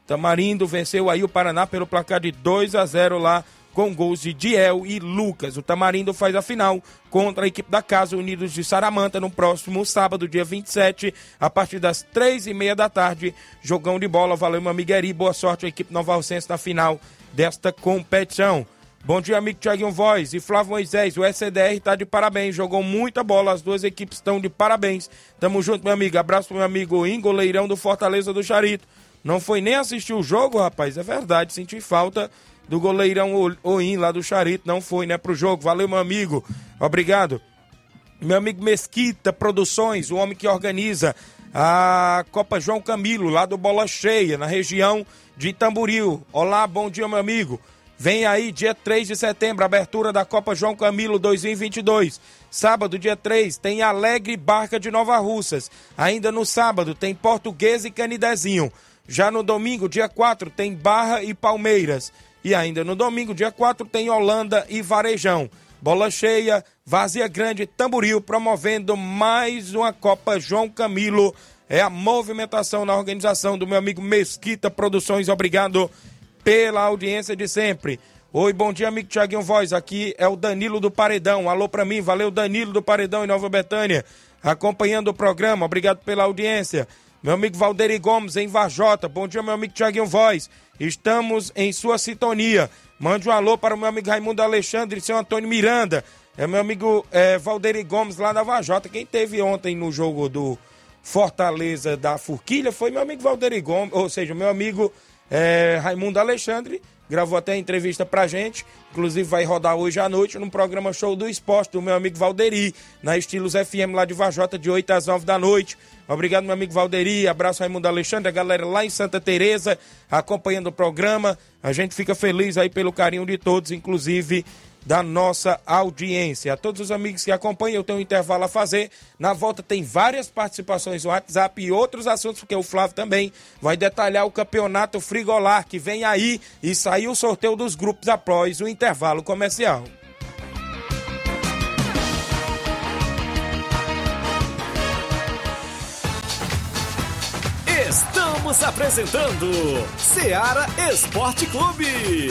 Tamarindo 0.07 0.67
venceu 0.67 1.11
aí 1.11 1.23
o 1.23 1.29
Paraná 1.29 1.67
pelo 1.67 1.87
placar 1.87 2.21
de 2.21 2.33
2 2.33 2.75
a 2.75 2.87
0 2.87 3.19
lá 3.19 3.45
com 3.73 3.95
gols 3.95 4.21
de 4.21 4.33
Diel 4.33 4.85
e 4.87 4.99
Lucas. 4.99 5.57
O 5.57 5.63
Tamarindo 5.63 6.13
faz 6.13 6.35
a 6.35 6.43
final 6.43 6.83
contra 7.11 7.45
a 7.45 7.47
equipe 7.49 7.71
da 7.71 7.83
Casa 7.83 8.17
Unidos 8.17 8.53
de 8.53 8.63
Saramanta 8.63 9.21
no 9.21 9.31
próximo 9.31 9.85
sábado, 9.85 10.29
dia 10.29 10.45
27, 10.45 11.13
a 11.39 11.51
partir 11.51 11.79
das 11.79 12.03
três 12.03 12.47
e 12.47 12.55
meia 12.55 12.75
da 12.75 12.89
tarde. 12.89 13.35
Jogão 13.63 13.99
de 13.99 14.09
bola, 14.09 14.37
valeu 14.37 14.61
meu 14.61 14.71
amigo 14.71 14.93
Eri, 14.93 15.13
boa 15.13 15.33
sorte 15.33 15.67
à 15.67 15.69
equipe 15.69 15.93
Nova 15.93 16.15
Rocense 16.15 16.49
na 16.49 16.59
final 16.59 17.01
desta 17.33 17.73
competição. 17.73 18.67
Bom 19.05 19.21
dia, 19.21 19.37
amigo 19.37 19.59
Thiaguinho 19.59 19.91
Voz 19.91 20.33
e 20.33 20.39
Flávio 20.39 20.71
Moisés. 20.71 21.17
O 21.17 21.25
SCDR 21.25 21.75
está 21.75 21.97
de 21.97 22.07
parabéns, 22.07 22.55
jogou 22.55 22.85
muita 22.85 23.25
bola, 23.25 23.53
as 23.53 23.61
duas 23.61 23.83
equipes 23.83 24.19
estão 24.19 24.41
de 24.41 24.49
parabéns. 24.49 25.11
Tamo 25.41 25.61
junto, 25.61 25.83
meu 25.83 25.93
amigo. 25.93 26.17
Abraço 26.17 26.47
pro 26.47 26.59
meu 26.59 26.65
amigo 26.65 27.05
Ingo 27.05 27.33
Leirão 27.33 27.67
do 27.67 27.77
Fortaleza 27.77 28.33
do 28.33 28.45
Charito. 28.45 28.87
Não 29.25 29.41
foi 29.41 29.61
nem 29.61 29.75
assistir 29.75 30.13
o 30.13 30.23
jogo, 30.23 30.59
rapaz, 30.59 30.97
é 30.97 31.03
verdade. 31.03 31.53
Senti 31.53 31.81
falta 31.81 32.31
do 32.69 32.81
goleirão 32.81 33.33
Oim 33.63 33.97
lá 33.97 34.13
do 34.13 34.23
Charito. 34.23 34.67
Não 34.67 34.81
foi, 34.81 35.07
né, 35.07 35.19
pro 35.19 35.35
jogo. 35.35 35.63
Valeu, 35.63 35.89
meu 35.89 35.99
amigo. 35.99 36.45
Obrigado. 36.81 37.41
Meu 38.21 38.37
amigo 38.37 38.63
Mesquita 38.63 39.33
Produções, 39.33 40.11
o 40.11 40.17
homem 40.17 40.37
que 40.37 40.47
organiza 40.47 41.15
a 41.53 42.25
Copa 42.31 42.61
João 42.61 42.81
Camilo, 42.81 43.29
lá 43.29 43.45
do 43.45 43.57
Bola 43.59 43.87
Cheia, 43.87 44.39
na 44.39 44.47
região 44.47 45.05
de 45.37 45.53
Tamboril. 45.53 46.25
Olá, 46.33 46.67
bom 46.67 46.89
dia, 46.89 47.09
meu 47.09 47.19
amigo. 47.19 47.61
Vem 47.99 48.25
aí, 48.27 48.51
dia 48.51 48.75
3 48.75 49.09
de 49.09 49.17
setembro, 49.17 49.65
abertura 49.65 50.13
da 50.13 50.25
Copa 50.25 50.55
João 50.55 50.75
Camilo 50.75 51.19
2022. 51.19 52.21
Sábado, 52.51 52.99
dia 52.99 53.17
3, 53.17 53.59
tem 53.59 53.83
Alegre 53.83 54.37
Barca 54.37 54.81
de 54.81 54.91
Nova 54.91 55.17
Russas. 55.19 55.71
Ainda 55.97 56.33
no 56.33 56.45
sábado, 56.45 56.95
tem 56.95 57.15
Português 57.15 57.85
e 57.85 57.91
Canidezinho. 57.91 58.73
Já 59.07 59.31
no 59.31 59.43
domingo, 59.43 59.89
dia 59.89 60.09
4, 60.09 60.51
tem 60.51 60.75
Barra 60.75 61.23
e 61.23 61.35
Palmeiras. 61.35 62.13
E 62.45 62.55
ainda 62.55 62.83
no 62.85 62.97
domingo, 62.97 63.35
dia 63.35 63.53
4, 63.53 63.87
tem 63.87 64.11
Holanda 64.11 64.67
e 64.69 64.83
Varejão. 64.83 65.49
Bola 65.81 66.11
cheia, 66.11 66.65
Vazia 66.85 67.27
Grande, 67.27 67.67
Tamboril, 67.67 68.21
promovendo 68.21 68.97
mais 68.97 69.75
uma 69.75 69.93
Copa 69.93 70.39
João 70.39 70.69
Camilo. 70.69 71.35
É 71.69 71.81
a 71.81 71.91
movimentação 71.91 72.85
na 72.85 72.97
organização 72.97 73.57
do 73.57 73.67
meu 73.67 73.79
amigo 73.79 74.03
Mesquita 74.03 74.71
Produções. 74.71 75.29
Obrigado 75.29 75.91
pela 76.45 76.83
audiência 76.83 77.35
de 77.35 77.49
sempre. 77.49 77.99
Oi, 78.33 78.53
bom 78.53 78.73
dia, 78.73 78.89
amigo 78.89 79.09
Tiaguinho 79.09 79.43
Voz. 79.43 79.73
Aqui 79.73 80.15
é 80.17 80.27
o 80.27 80.37
Danilo 80.37 80.81
do 80.81 80.91
Paredão. 80.91 81.51
Alô 81.51 81.69
pra 81.69 81.85
mim, 81.85 82.01
valeu, 82.01 82.31
Danilo 82.31 82.73
do 82.73 82.83
Paredão 82.83 83.25
em 83.25 83.27
Nova 83.29 83.49
Betânia. 83.49 84.05
Acompanhando 84.43 85.09
o 85.09 85.15
programa, 85.15 85.67
obrigado 85.67 85.99
pela 86.05 86.25
audiência. 86.25 86.89
Meu 87.23 87.35
amigo 87.35 87.57
Valderi 87.57 88.01
Gomes 88.01 88.35
em 88.35 88.49
Varjota. 88.49 89.09
Bom 89.09 89.29
dia, 89.29 89.41
meu 89.45 89.55
amigo 89.55 89.73
Tiaguinho 89.73 90.05
Voz. 90.05 90.51
Estamos 90.81 91.53
em 91.55 91.73
sua 91.73 91.97
sintonia. 91.97 92.69
Mande 92.99 93.29
um 93.29 93.33
alô 93.33 93.57
para 93.57 93.77
o 93.77 93.79
meu 93.79 93.87
amigo 93.87 94.11
Raimundo 94.11 94.43
Alexandre 94.43 94.99
e 94.99 95.01
seu 95.01 95.17
Antônio 95.17 95.49
Miranda. 95.49 96.05
É 96.37 96.49
meu 96.49 96.61
amigo 96.61 97.07
é, 97.13 97.39
Valderi 97.39 97.85
Gomes 97.85 98.17
lá 98.17 98.33
da 98.33 98.43
Vajota. 98.43 98.89
Quem 98.89 99.07
teve 99.07 99.41
ontem 99.41 99.77
no 99.77 99.93
jogo 99.93 100.29
do 100.29 100.59
Fortaleza 101.01 101.97
da 101.97 102.19
Forquilha 102.19 102.73
foi 102.73 102.91
meu 102.91 103.01
amigo 103.01 103.23
Valderi 103.23 103.61
Gomes, 103.61 103.93
ou 103.93 104.09
seja, 104.09 104.35
meu 104.35 104.49
amigo 104.49 104.93
é, 105.31 105.79
Raimundo 105.81 106.19
Alexandre, 106.19 106.83
gravou 107.13 107.37
até 107.37 107.55
entrevista 107.59 108.07
pra 108.07 108.27
gente, 108.27 108.65
inclusive 108.91 109.29
vai 109.29 109.45
rodar 109.45 109.77
hoje 109.77 110.01
à 110.01 110.09
noite 110.09 110.39
no 110.39 110.51
programa 110.51 110.95
Show 110.95 111.15
do 111.15 111.29
Esporte 111.29 111.73
do 111.73 111.83
meu 111.83 111.95
amigo 111.95 112.17
Valderi, 112.17 112.75
na 113.03 113.19
Estilos 113.19 113.53
FM 113.53 113.93
lá 113.93 114.07
de 114.07 114.15
Vajota, 114.15 114.59
de 114.59 114.71
8 114.71 114.91
às 114.95 115.07
9 115.07 115.27
da 115.27 115.39
noite. 115.39 115.77
Obrigado, 116.09 116.45
meu 116.45 116.55
amigo 116.55 116.73
Valderi, 116.73 117.29
abraço 117.29 117.61
Raimundo 117.61 117.87
Alexandre, 117.87 118.31
a 118.31 118.33
galera 118.33 118.65
lá 118.65 118.83
em 118.83 118.89
Santa 118.89 119.21
Teresa 119.21 119.79
acompanhando 120.11 120.69
o 120.69 120.73
programa. 120.73 121.39
A 121.63 121.71
gente 121.71 121.95
fica 121.95 122.15
feliz 122.15 122.57
aí 122.57 122.71
pelo 122.71 122.91
carinho 122.91 123.27
de 123.27 123.37
todos, 123.37 123.71
inclusive 123.73 124.43
da 124.85 125.03
nossa 125.03 125.61
audiência. 125.67 126.53
A 126.53 126.57
todos 126.57 126.81
os 126.81 126.91
amigos 126.91 127.25
que 127.25 127.33
acompanham, 127.33 127.77
eu 127.77 127.85
tenho 127.85 127.99
um 127.99 128.03
intervalo 128.03 128.45
a 128.45 128.49
fazer. 128.49 128.91
Na 129.19 129.33
volta 129.33 129.63
tem 129.63 129.83
várias 129.83 130.29
participações 130.29 131.05
no 131.05 131.11
WhatsApp 131.11 131.63
e 131.63 131.73
outros 131.73 132.07
assuntos, 132.07 132.41
porque 132.41 132.57
o 132.57 132.63
Flávio 132.63 132.95
também 132.95 133.33
vai 133.61 133.77
detalhar 133.77 134.27
o 134.27 134.31
campeonato 134.31 135.01
frigolar 135.01 135.67
que 135.67 135.79
vem 135.79 136.05
aí 136.05 136.41
e 136.63 136.75
saiu 136.75 137.13
o 137.13 137.17
sorteio 137.17 137.57
dos 137.57 137.75
grupos 137.75 138.09
após 138.09 138.61
o 138.61 138.69
intervalo 138.69 139.23
comercial. 139.23 139.85
Estamos 147.89 148.63
apresentando 148.63 149.51
Seara 149.99 150.67
Esporte 150.91 151.47
Clube. 151.47 152.31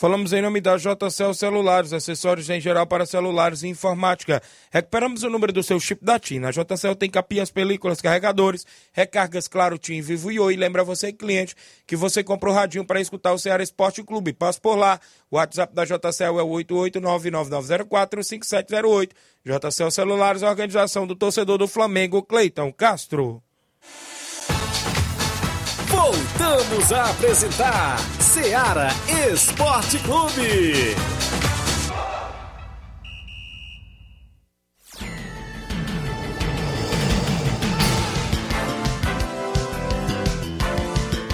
Falamos 0.00 0.32
em 0.32 0.40
nome 0.40 0.62
da 0.62 0.78
JCL 0.78 1.34
Celulares, 1.34 1.92
acessórios 1.92 2.48
em 2.48 2.58
geral 2.58 2.86
para 2.86 3.04
celulares 3.04 3.62
e 3.62 3.68
informática. 3.68 4.40
Recuperamos 4.70 5.22
o 5.24 5.28
número 5.28 5.52
do 5.52 5.62
seu 5.62 5.78
chip 5.78 6.02
da 6.02 6.18
TIM. 6.18 6.42
A 6.46 6.50
JCL 6.50 6.94
tem 6.94 7.10
capinhas, 7.10 7.50
películas, 7.50 8.00
carregadores, 8.00 8.64
recargas 8.94 9.46
Claro, 9.46 9.76
TIM, 9.76 10.00
Vivo 10.00 10.32
e 10.32 10.40
Oi. 10.40 10.56
Lembra 10.56 10.82
você, 10.82 11.12
cliente, 11.12 11.54
que 11.86 11.96
você 11.96 12.24
comprou 12.24 12.54
o 12.54 12.56
radinho 12.56 12.82
para 12.82 12.98
escutar 12.98 13.34
o 13.34 13.38
Ceará 13.38 13.62
Esporte 13.62 14.02
Clube. 14.02 14.32
Passe 14.32 14.58
por 14.58 14.74
lá. 14.74 14.98
O 15.30 15.36
WhatsApp 15.36 15.74
da 15.74 15.84
JCL 15.84 16.40
é 16.40 16.42
o 16.42 16.48
88999045708. 16.48 19.10
JCL 19.44 19.90
Celulares, 19.90 20.42
organização 20.42 21.06
do 21.06 21.14
torcedor 21.14 21.58
do 21.58 21.68
Flamengo, 21.68 22.22
Cleiton 22.22 22.72
Castro. 22.72 23.42
Voltamos 26.00 26.90
a 26.92 27.10
apresentar 27.10 27.98
Seara 28.18 28.88
Esporte 29.30 29.98
Clube. 29.98 30.96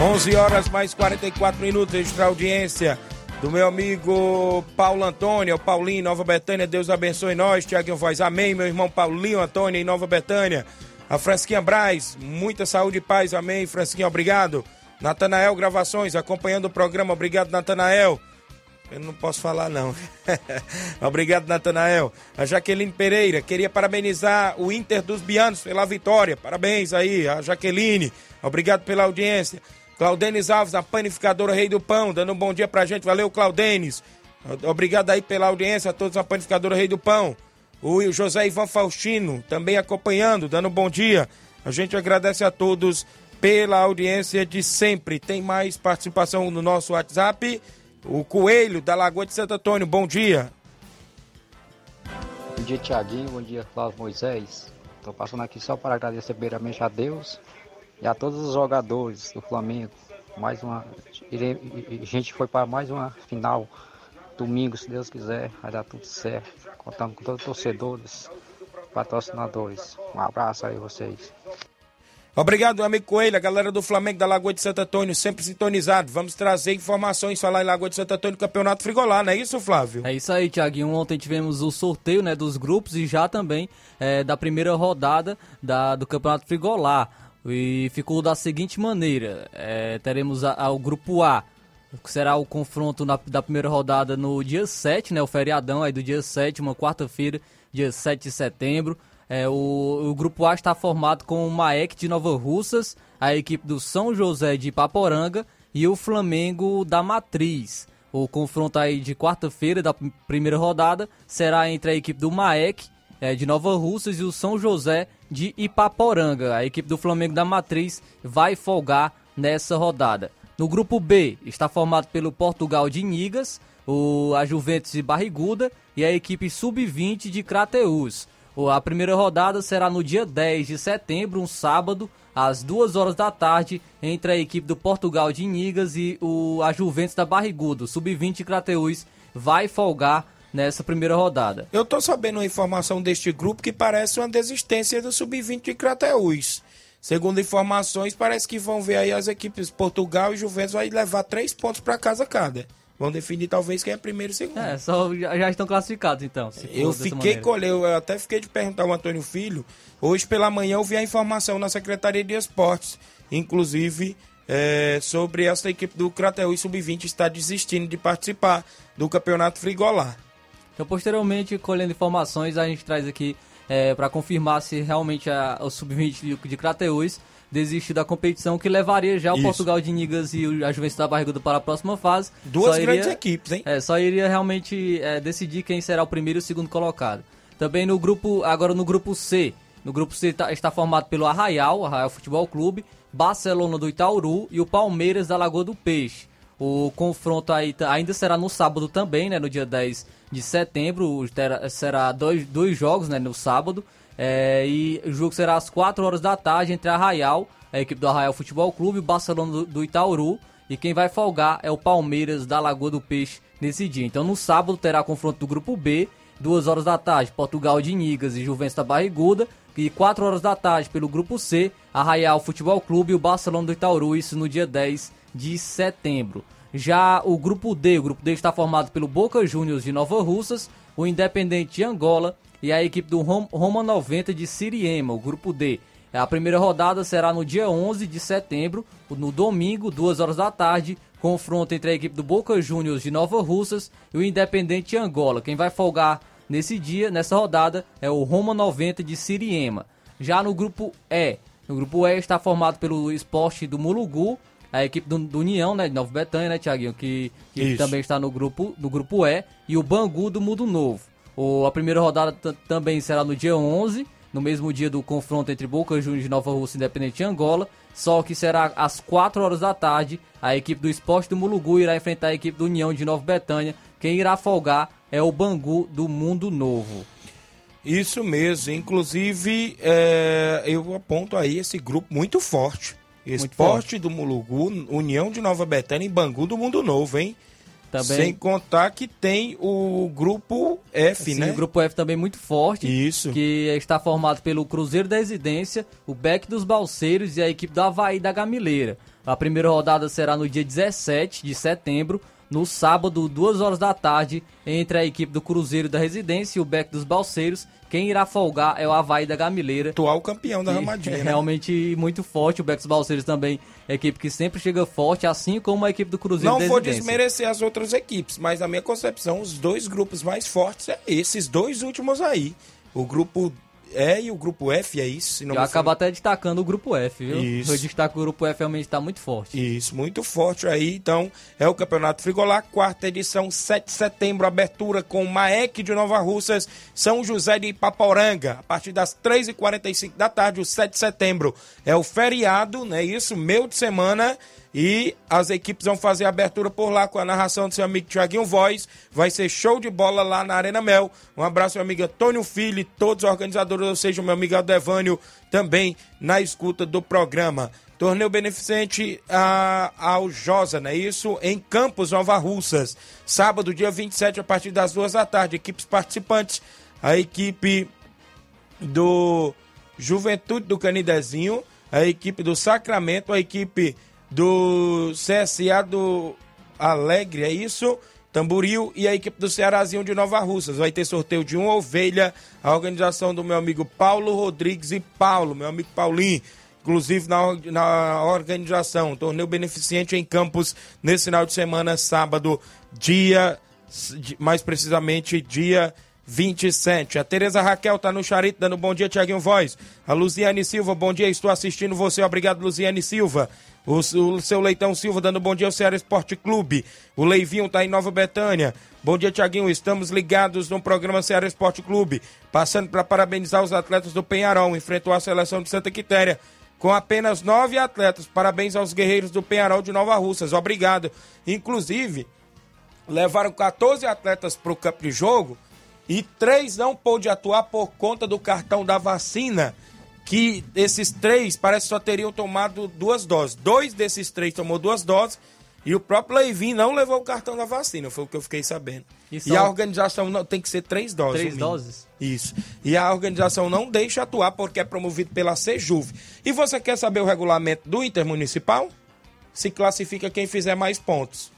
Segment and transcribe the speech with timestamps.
[0.01, 2.99] 11 horas mais 44 minutos, extra audiência
[3.41, 6.67] do meu amigo Paulo Antônio, Paulinho, Nova Betânia.
[6.67, 8.21] Deus abençoe nós, Tiaguinho Voz.
[8.21, 10.67] Amém, meu irmão Paulinho Antônio, em Nova Betânia.
[11.09, 14.65] A Fresquinha Braz, muita saúde e paz, amém, Fresquinha, obrigado.
[15.01, 18.21] Natanael Gravações, acompanhando o programa, obrigado, Natanael.
[18.91, 19.95] Eu não posso falar, não.
[21.01, 22.13] obrigado, Natanael.
[22.37, 26.37] A Jaqueline Pereira, queria parabenizar o Inter dos Bianos pela vitória.
[26.37, 28.13] Parabéns aí, a Jaqueline.
[28.43, 29.61] Obrigado pela audiência.
[29.99, 33.05] Claudenis Alves, a panificadora Rei do Pão, dando um bom dia pra gente.
[33.05, 34.03] Valeu, Claudenis.
[34.63, 37.37] Obrigado aí pela audiência a todos a panificadora Rei do Pão.
[37.83, 41.29] O José Ivan Faustino também acompanhando, dando um bom dia.
[41.65, 43.07] A gente agradece a todos
[43.41, 45.21] pela audiência de sempre.
[45.21, 47.61] Tem mais participação no nosso WhatsApp.
[48.05, 50.51] O Coelho, da Lagoa de Santo Antônio, bom dia.
[52.57, 53.31] Bom dia, Tiaguinho.
[53.31, 54.73] Bom dia, Flávio Moisés.
[54.99, 57.39] Estou passando aqui só para agradecer primeiramente a Deus
[58.01, 59.93] e a todos os jogadores do Flamengo.
[60.37, 60.85] Mais uma.
[61.31, 63.69] A gente foi para mais uma final
[64.37, 66.66] domingo, se Deus quiser, vai dar tudo certo.
[66.87, 68.31] Contamos com todos os torcedores,
[68.95, 69.99] patrocinadores.
[70.15, 71.33] Um abraço aí vocês.
[72.37, 76.13] Obrigado, amigo Coelho, a galera do Flamengo da Lagoa de Santo Antônio, sempre sintonizado.
[76.13, 80.07] Vamos trazer informações, falar em Lagoa de Santo Antônio, Campeonato Frigolar, não é isso, Flávio?
[80.07, 80.95] É isso aí, Tiaguinho.
[80.95, 83.69] Ontem tivemos o sorteio né, dos grupos e já também
[83.99, 87.11] é, da primeira rodada da, do Campeonato Frigolar.
[87.45, 91.43] E ficou da seguinte maneira: é, teremos a, a, o grupo A,
[92.05, 95.23] será o confronto na, da primeira rodada no dia 7, né?
[95.23, 97.41] O feriadão aí do dia 7, uma quarta-feira,
[97.73, 98.97] dia 7 de setembro.
[99.29, 99.53] É, o,
[100.11, 104.15] o, grupo A está formado com o Maek de Nova Russas, a equipe do São
[104.15, 105.45] José de Paporanga
[105.75, 107.89] e o Flamengo da Matriz.
[108.13, 109.95] O confronto aí de quarta-feira da
[110.27, 112.89] primeira rodada será entre a equipe do Maek
[113.21, 116.55] é, de Nova Russas e o São José de Ipaporanga.
[116.55, 120.31] A equipe do Flamengo da Matriz vai folgar nessa rodada.
[120.59, 126.03] No grupo B está formado pelo Portugal de Nigas, o, a Juventus de Barriguda e
[126.03, 128.27] a equipe sub-20 de Crateus.
[128.73, 133.31] A primeira rodada será no dia 10 de setembro, um sábado, às 2 horas da
[133.31, 137.87] tarde, entre a equipe do Portugal de Inigas e o, a Juventus da Barrigudo.
[137.87, 141.69] Sub-20 Crateus vai folgar nessa primeira rodada.
[141.71, 146.63] Eu tô sabendo uma informação deste grupo que parece uma desistência do Sub-20 de Crateus.
[147.07, 151.55] Segundo informações, parece que vão ver aí as equipes Portugal e Juventus vai levar três
[151.55, 152.67] pontos para casa cada.
[152.99, 154.59] Vão definir talvez quem é primeiro e segundo.
[154.59, 156.51] É, só já, já estão classificados então.
[156.69, 159.65] eu fiquei colheu, eu até fiquei de perguntar ao Antônio Filho.
[160.01, 162.99] Hoje pela manhã eu vi a informação na Secretaria de Esportes,
[163.31, 164.17] inclusive
[164.49, 168.65] é, sobre essa equipe do Crateus Sub-20 está desistindo de participar
[168.97, 170.17] do Campeonato Frigolar.
[170.75, 173.37] Então, posteriormente, colhendo informações, a gente traz aqui
[173.69, 179.19] é, para confirmar se realmente a, o Sub-20 de, Crateus desistir da competição, que levaria
[179.19, 179.45] já o Isso.
[179.45, 182.31] Portugal de Nigas e a Juventus da Barriguda para a próxima fase.
[182.45, 183.63] Duas iria, grandes equipes, hein?
[183.65, 187.23] É, só iria realmente é, decidir quem será o primeiro e o segundo colocado.
[187.59, 189.55] Também no grupo, agora no grupo C.
[189.85, 194.61] No grupo C tá, está formado pelo Arraial, Arraial Futebol Clube, Barcelona do Itauru e
[194.61, 196.27] o Palmeiras da Lagoa do Peixe.
[196.59, 201.29] O confronto aí ainda será no sábado também, né, no dia 10 de setembro.
[201.29, 203.85] Terá, será dois, dois jogos né, no sábado.
[204.17, 208.01] É, e o jogo será às 4 horas da tarde entre a Arraial, a equipe
[208.01, 210.39] do Arraial Futebol Clube, e o Barcelona do, do Itauru.
[210.69, 214.07] E quem vai folgar é o Palmeiras da Lagoa do Peixe nesse dia.
[214.07, 216.09] Então no sábado terá confronto do grupo B,
[216.41, 219.47] 2 horas da tarde, Portugal de Nigas e Juventus da Barriguda.
[219.77, 223.73] E 4 horas da tarde pelo grupo C, Arraial Futebol Clube e o Barcelona do
[223.75, 226.43] Itauru, isso no dia 10 de setembro.
[226.75, 230.69] Já o grupo D, o grupo D está formado pelo Boca Juniors de Nova Russas,
[230.97, 235.79] o Independente de Angola e a equipe do Roma 90 de Siriema, o grupo D.
[236.13, 240.97] A primeira rodada será no dia 11 de setembro, no domingo, 2 horas da tarde,
[241.21, 245.43] confronto entre a equipe do Boca Juniors de Nova Russas e o Independente de Angola.
[245.43, 249.85] Quem vai folgar nesse dia, nessa rodada, é o Roma 90 de Siriema.
[250.19, 254.39] Já no grupo E, no grupo E está formado pelo Esporte do Mulugu,
[254.73, 258.19] a equipe do, do União, né, de Nova Betânia, né, Tiaguinho, que, que também está
[258.19, 261.01] no grupo, no grupo E, e o Bangu do Mundo Novo.
[261.37, 262.33] O, a primeira rodada
[262.67, 266.51] também será no dia 11, no mesmo dia do confronto entre Boca Juniors de Nova
[266.51, 270.21] Rússia e Independente de Angola, só que será às 4 horas da tarde.
[270.41, 273.75] A equipe do Esporte do Mulugu irá enfrentar a equipe do União de Nova Betânia.
[273.99, 277.07] Quem irá folgar é o Bangu do Mundo Novo.
[277.85, 282.97] Isso mesmo, inclusive é, eu aponto aí esse grupo muito forte.
[283.27, 287.37] Esporte do Mulugu, União de Nova Betânia e Bangu do Mundo Novo, hein?
[287.91, 288.17] Também.
[288.17, 291.51] Sem contar que tem o grupo F, Sim, né?
[291.51, 292.87] O grupo F também muito forte.
[292.87, 293.31] Isso.
[293.31, 297.81] Que está formado pelo Cruzeiro da Residência, o Beck dos Balseiros e a equipe do
[297.81, 298.99] Havaí da Gamileira.
[299.25, 302.21] A primeira rodada será no dia 17 de setembro,
[302.51, 306.65] no sábado, 2 horas da tarde, entre a equipe do Cruzeiro da Residência e o
[306.65, 307.67] Beck dos Balseiros.
[307.97, 309.89] Quem irá folgar é o Havaí da Gamileira.
[309.89, 311.15] Atual campeão da Ramadinha.
[311.17, 311.25] É né?
[311.25, 312.61] realmente muito forte.
[312.61, 316.19] O dos Balseiros também é equipe que sempre chega forte, assim como a equipe do
[316.19, 320.47] Cruzeiro Não vou desmerecer as outras equipes, mas na minha concepção, os dois grupos mais
[320.47, 322.55] fortes é esses dois últimos aí.
[322.93, 323.51] O grupo
[323.95, 325.45] é e o grupo F é isso.
[325.45, 327.39] Eu acabo até destacando o grupo F, viu?
[327.39, 327.73] Isso.
[327.73, 329.77] Eu destaco o grupo F realmente está muito forte.
[329.77, 330.95] Isso, muito forte aí.
[330.95, 336.19] Então, é o Campeonato Frigolar, quarta edição, 7 de setembro, abertura com Maek de Nova
[336.19, 338.59] Russas, São José de Ipaporanga.
[338.61, 343.03] A partir das 3h45 da tarde, o 7 de setembro, é o feriado, né?
[343.03, 344.37] Isso, meio de semana.
[344.79, 348.09] E as equipes vão fazer a abertura por lá com a narração do seu amigo
[348.09, 348.87] Tiaguinho Voz.
[349.11, 351.11] Vai ser show de bola lá na Arena Mel.
[351.35, 355.19] Um abraço, meu amigo Antônio Filho, todos os organizadores, ou seja, meu amigo Aldevânio,
[355.51, 357.73] também na escuta do programa.
[357.99, 361.39] Torneio beneficente a, ao Josa, não é isso?
[361.41, 362.99] Em Campos, Nova Russas.
[363.25, 365.57] Sábado, dia 27, a partir das duas da tarde.
[365.57, 366.61] Equipes participantes,
[367.03, 367.89] a equipe
[368.79, 369.55] do
[369.97, 373.97] Juventude do Canidezinho, a equipe do Sacramento, a equipe
[374.37, 376.37] do CSA do
[376.79, 377.99] Alegre, é isso?
[378.31, 380.77] Tamboril e a equipe do Cearazinho de Nova Russas.
[380.77, 385.55] Vai ter sorteio de uma ovelha, a organização do meu amigo Paulo Rodrigues e Paulo,
[385.55, 386.43] meu amigo Paulinho.
[386.83, 392.61] Inclusive na, na organização, torneio beneficente em Campos nesse final de semana, sábado,
[392.93, 393.59] dia,
[394.39, 395.95] mais precisamente, dia
[396.27, 397.19] 27.
[397.19, 399.79] A Tereza Raquel tá no Charito, dando bom dia, Tiaguinho Voz.
[400.07, 402.23] A Luziane Silva, bom dia, estou assistindo você.
[402.23, 403.49] Obrigado, Luziane Silva.
[403.87, 406.85] O, o, seu Leitão Silva dando bom dia ao Ceará Esporte Clube.
[407.15, 408.75] O Leivinho tá em Nova Betânia.
[409.01, 409.71] Bom dia, Tiaguinho.
[409.71, 412.21] Estamos ligados no programa Ceará Esporte Clube.
[412.51, 414.77] Passando para parabenizar os atletas do Penharol.
[414.77, 416.41] Enfrentou a seleção de Santa Quitéria
[416.81, 418.27] com apenas nove atletas.
[418.27, 420.53] Parabéns aos guerreiros do Penharol de Nova Russas.
[420.53, 421.09] Obrigado.
[421.47, 422.27] Inclusive,
[423.09, 425.57] levaram 14 atletas para o campo de jogo
[426.09, 429.77] e três não pôde atuar por conta do cartão da vacina
[430.27, 433.55] que esses três parece só teriam tomado duas doses.
[433.55, 435.39] Dois desses três tomou duas doses
[435.85, 438.61] e o próprio Leivin não levou o cartão da vacina, foi o que eu fiquei
[438.61, 439.05] sabendo.
[439.31, 441.41] E, e a organização não, tem que ser três doses.
[441.41, 442.09] Três doses?
[442.21, 442.57] Isso.
[442.85, 446.13] E a organização não deixa atuar porque é promovido pela Sejuve.
[446.45, 448.89] E você quer saber o regulamento do Intermunicipal?
[449.55, 451.53] Se classifica quem fizer mais pontos.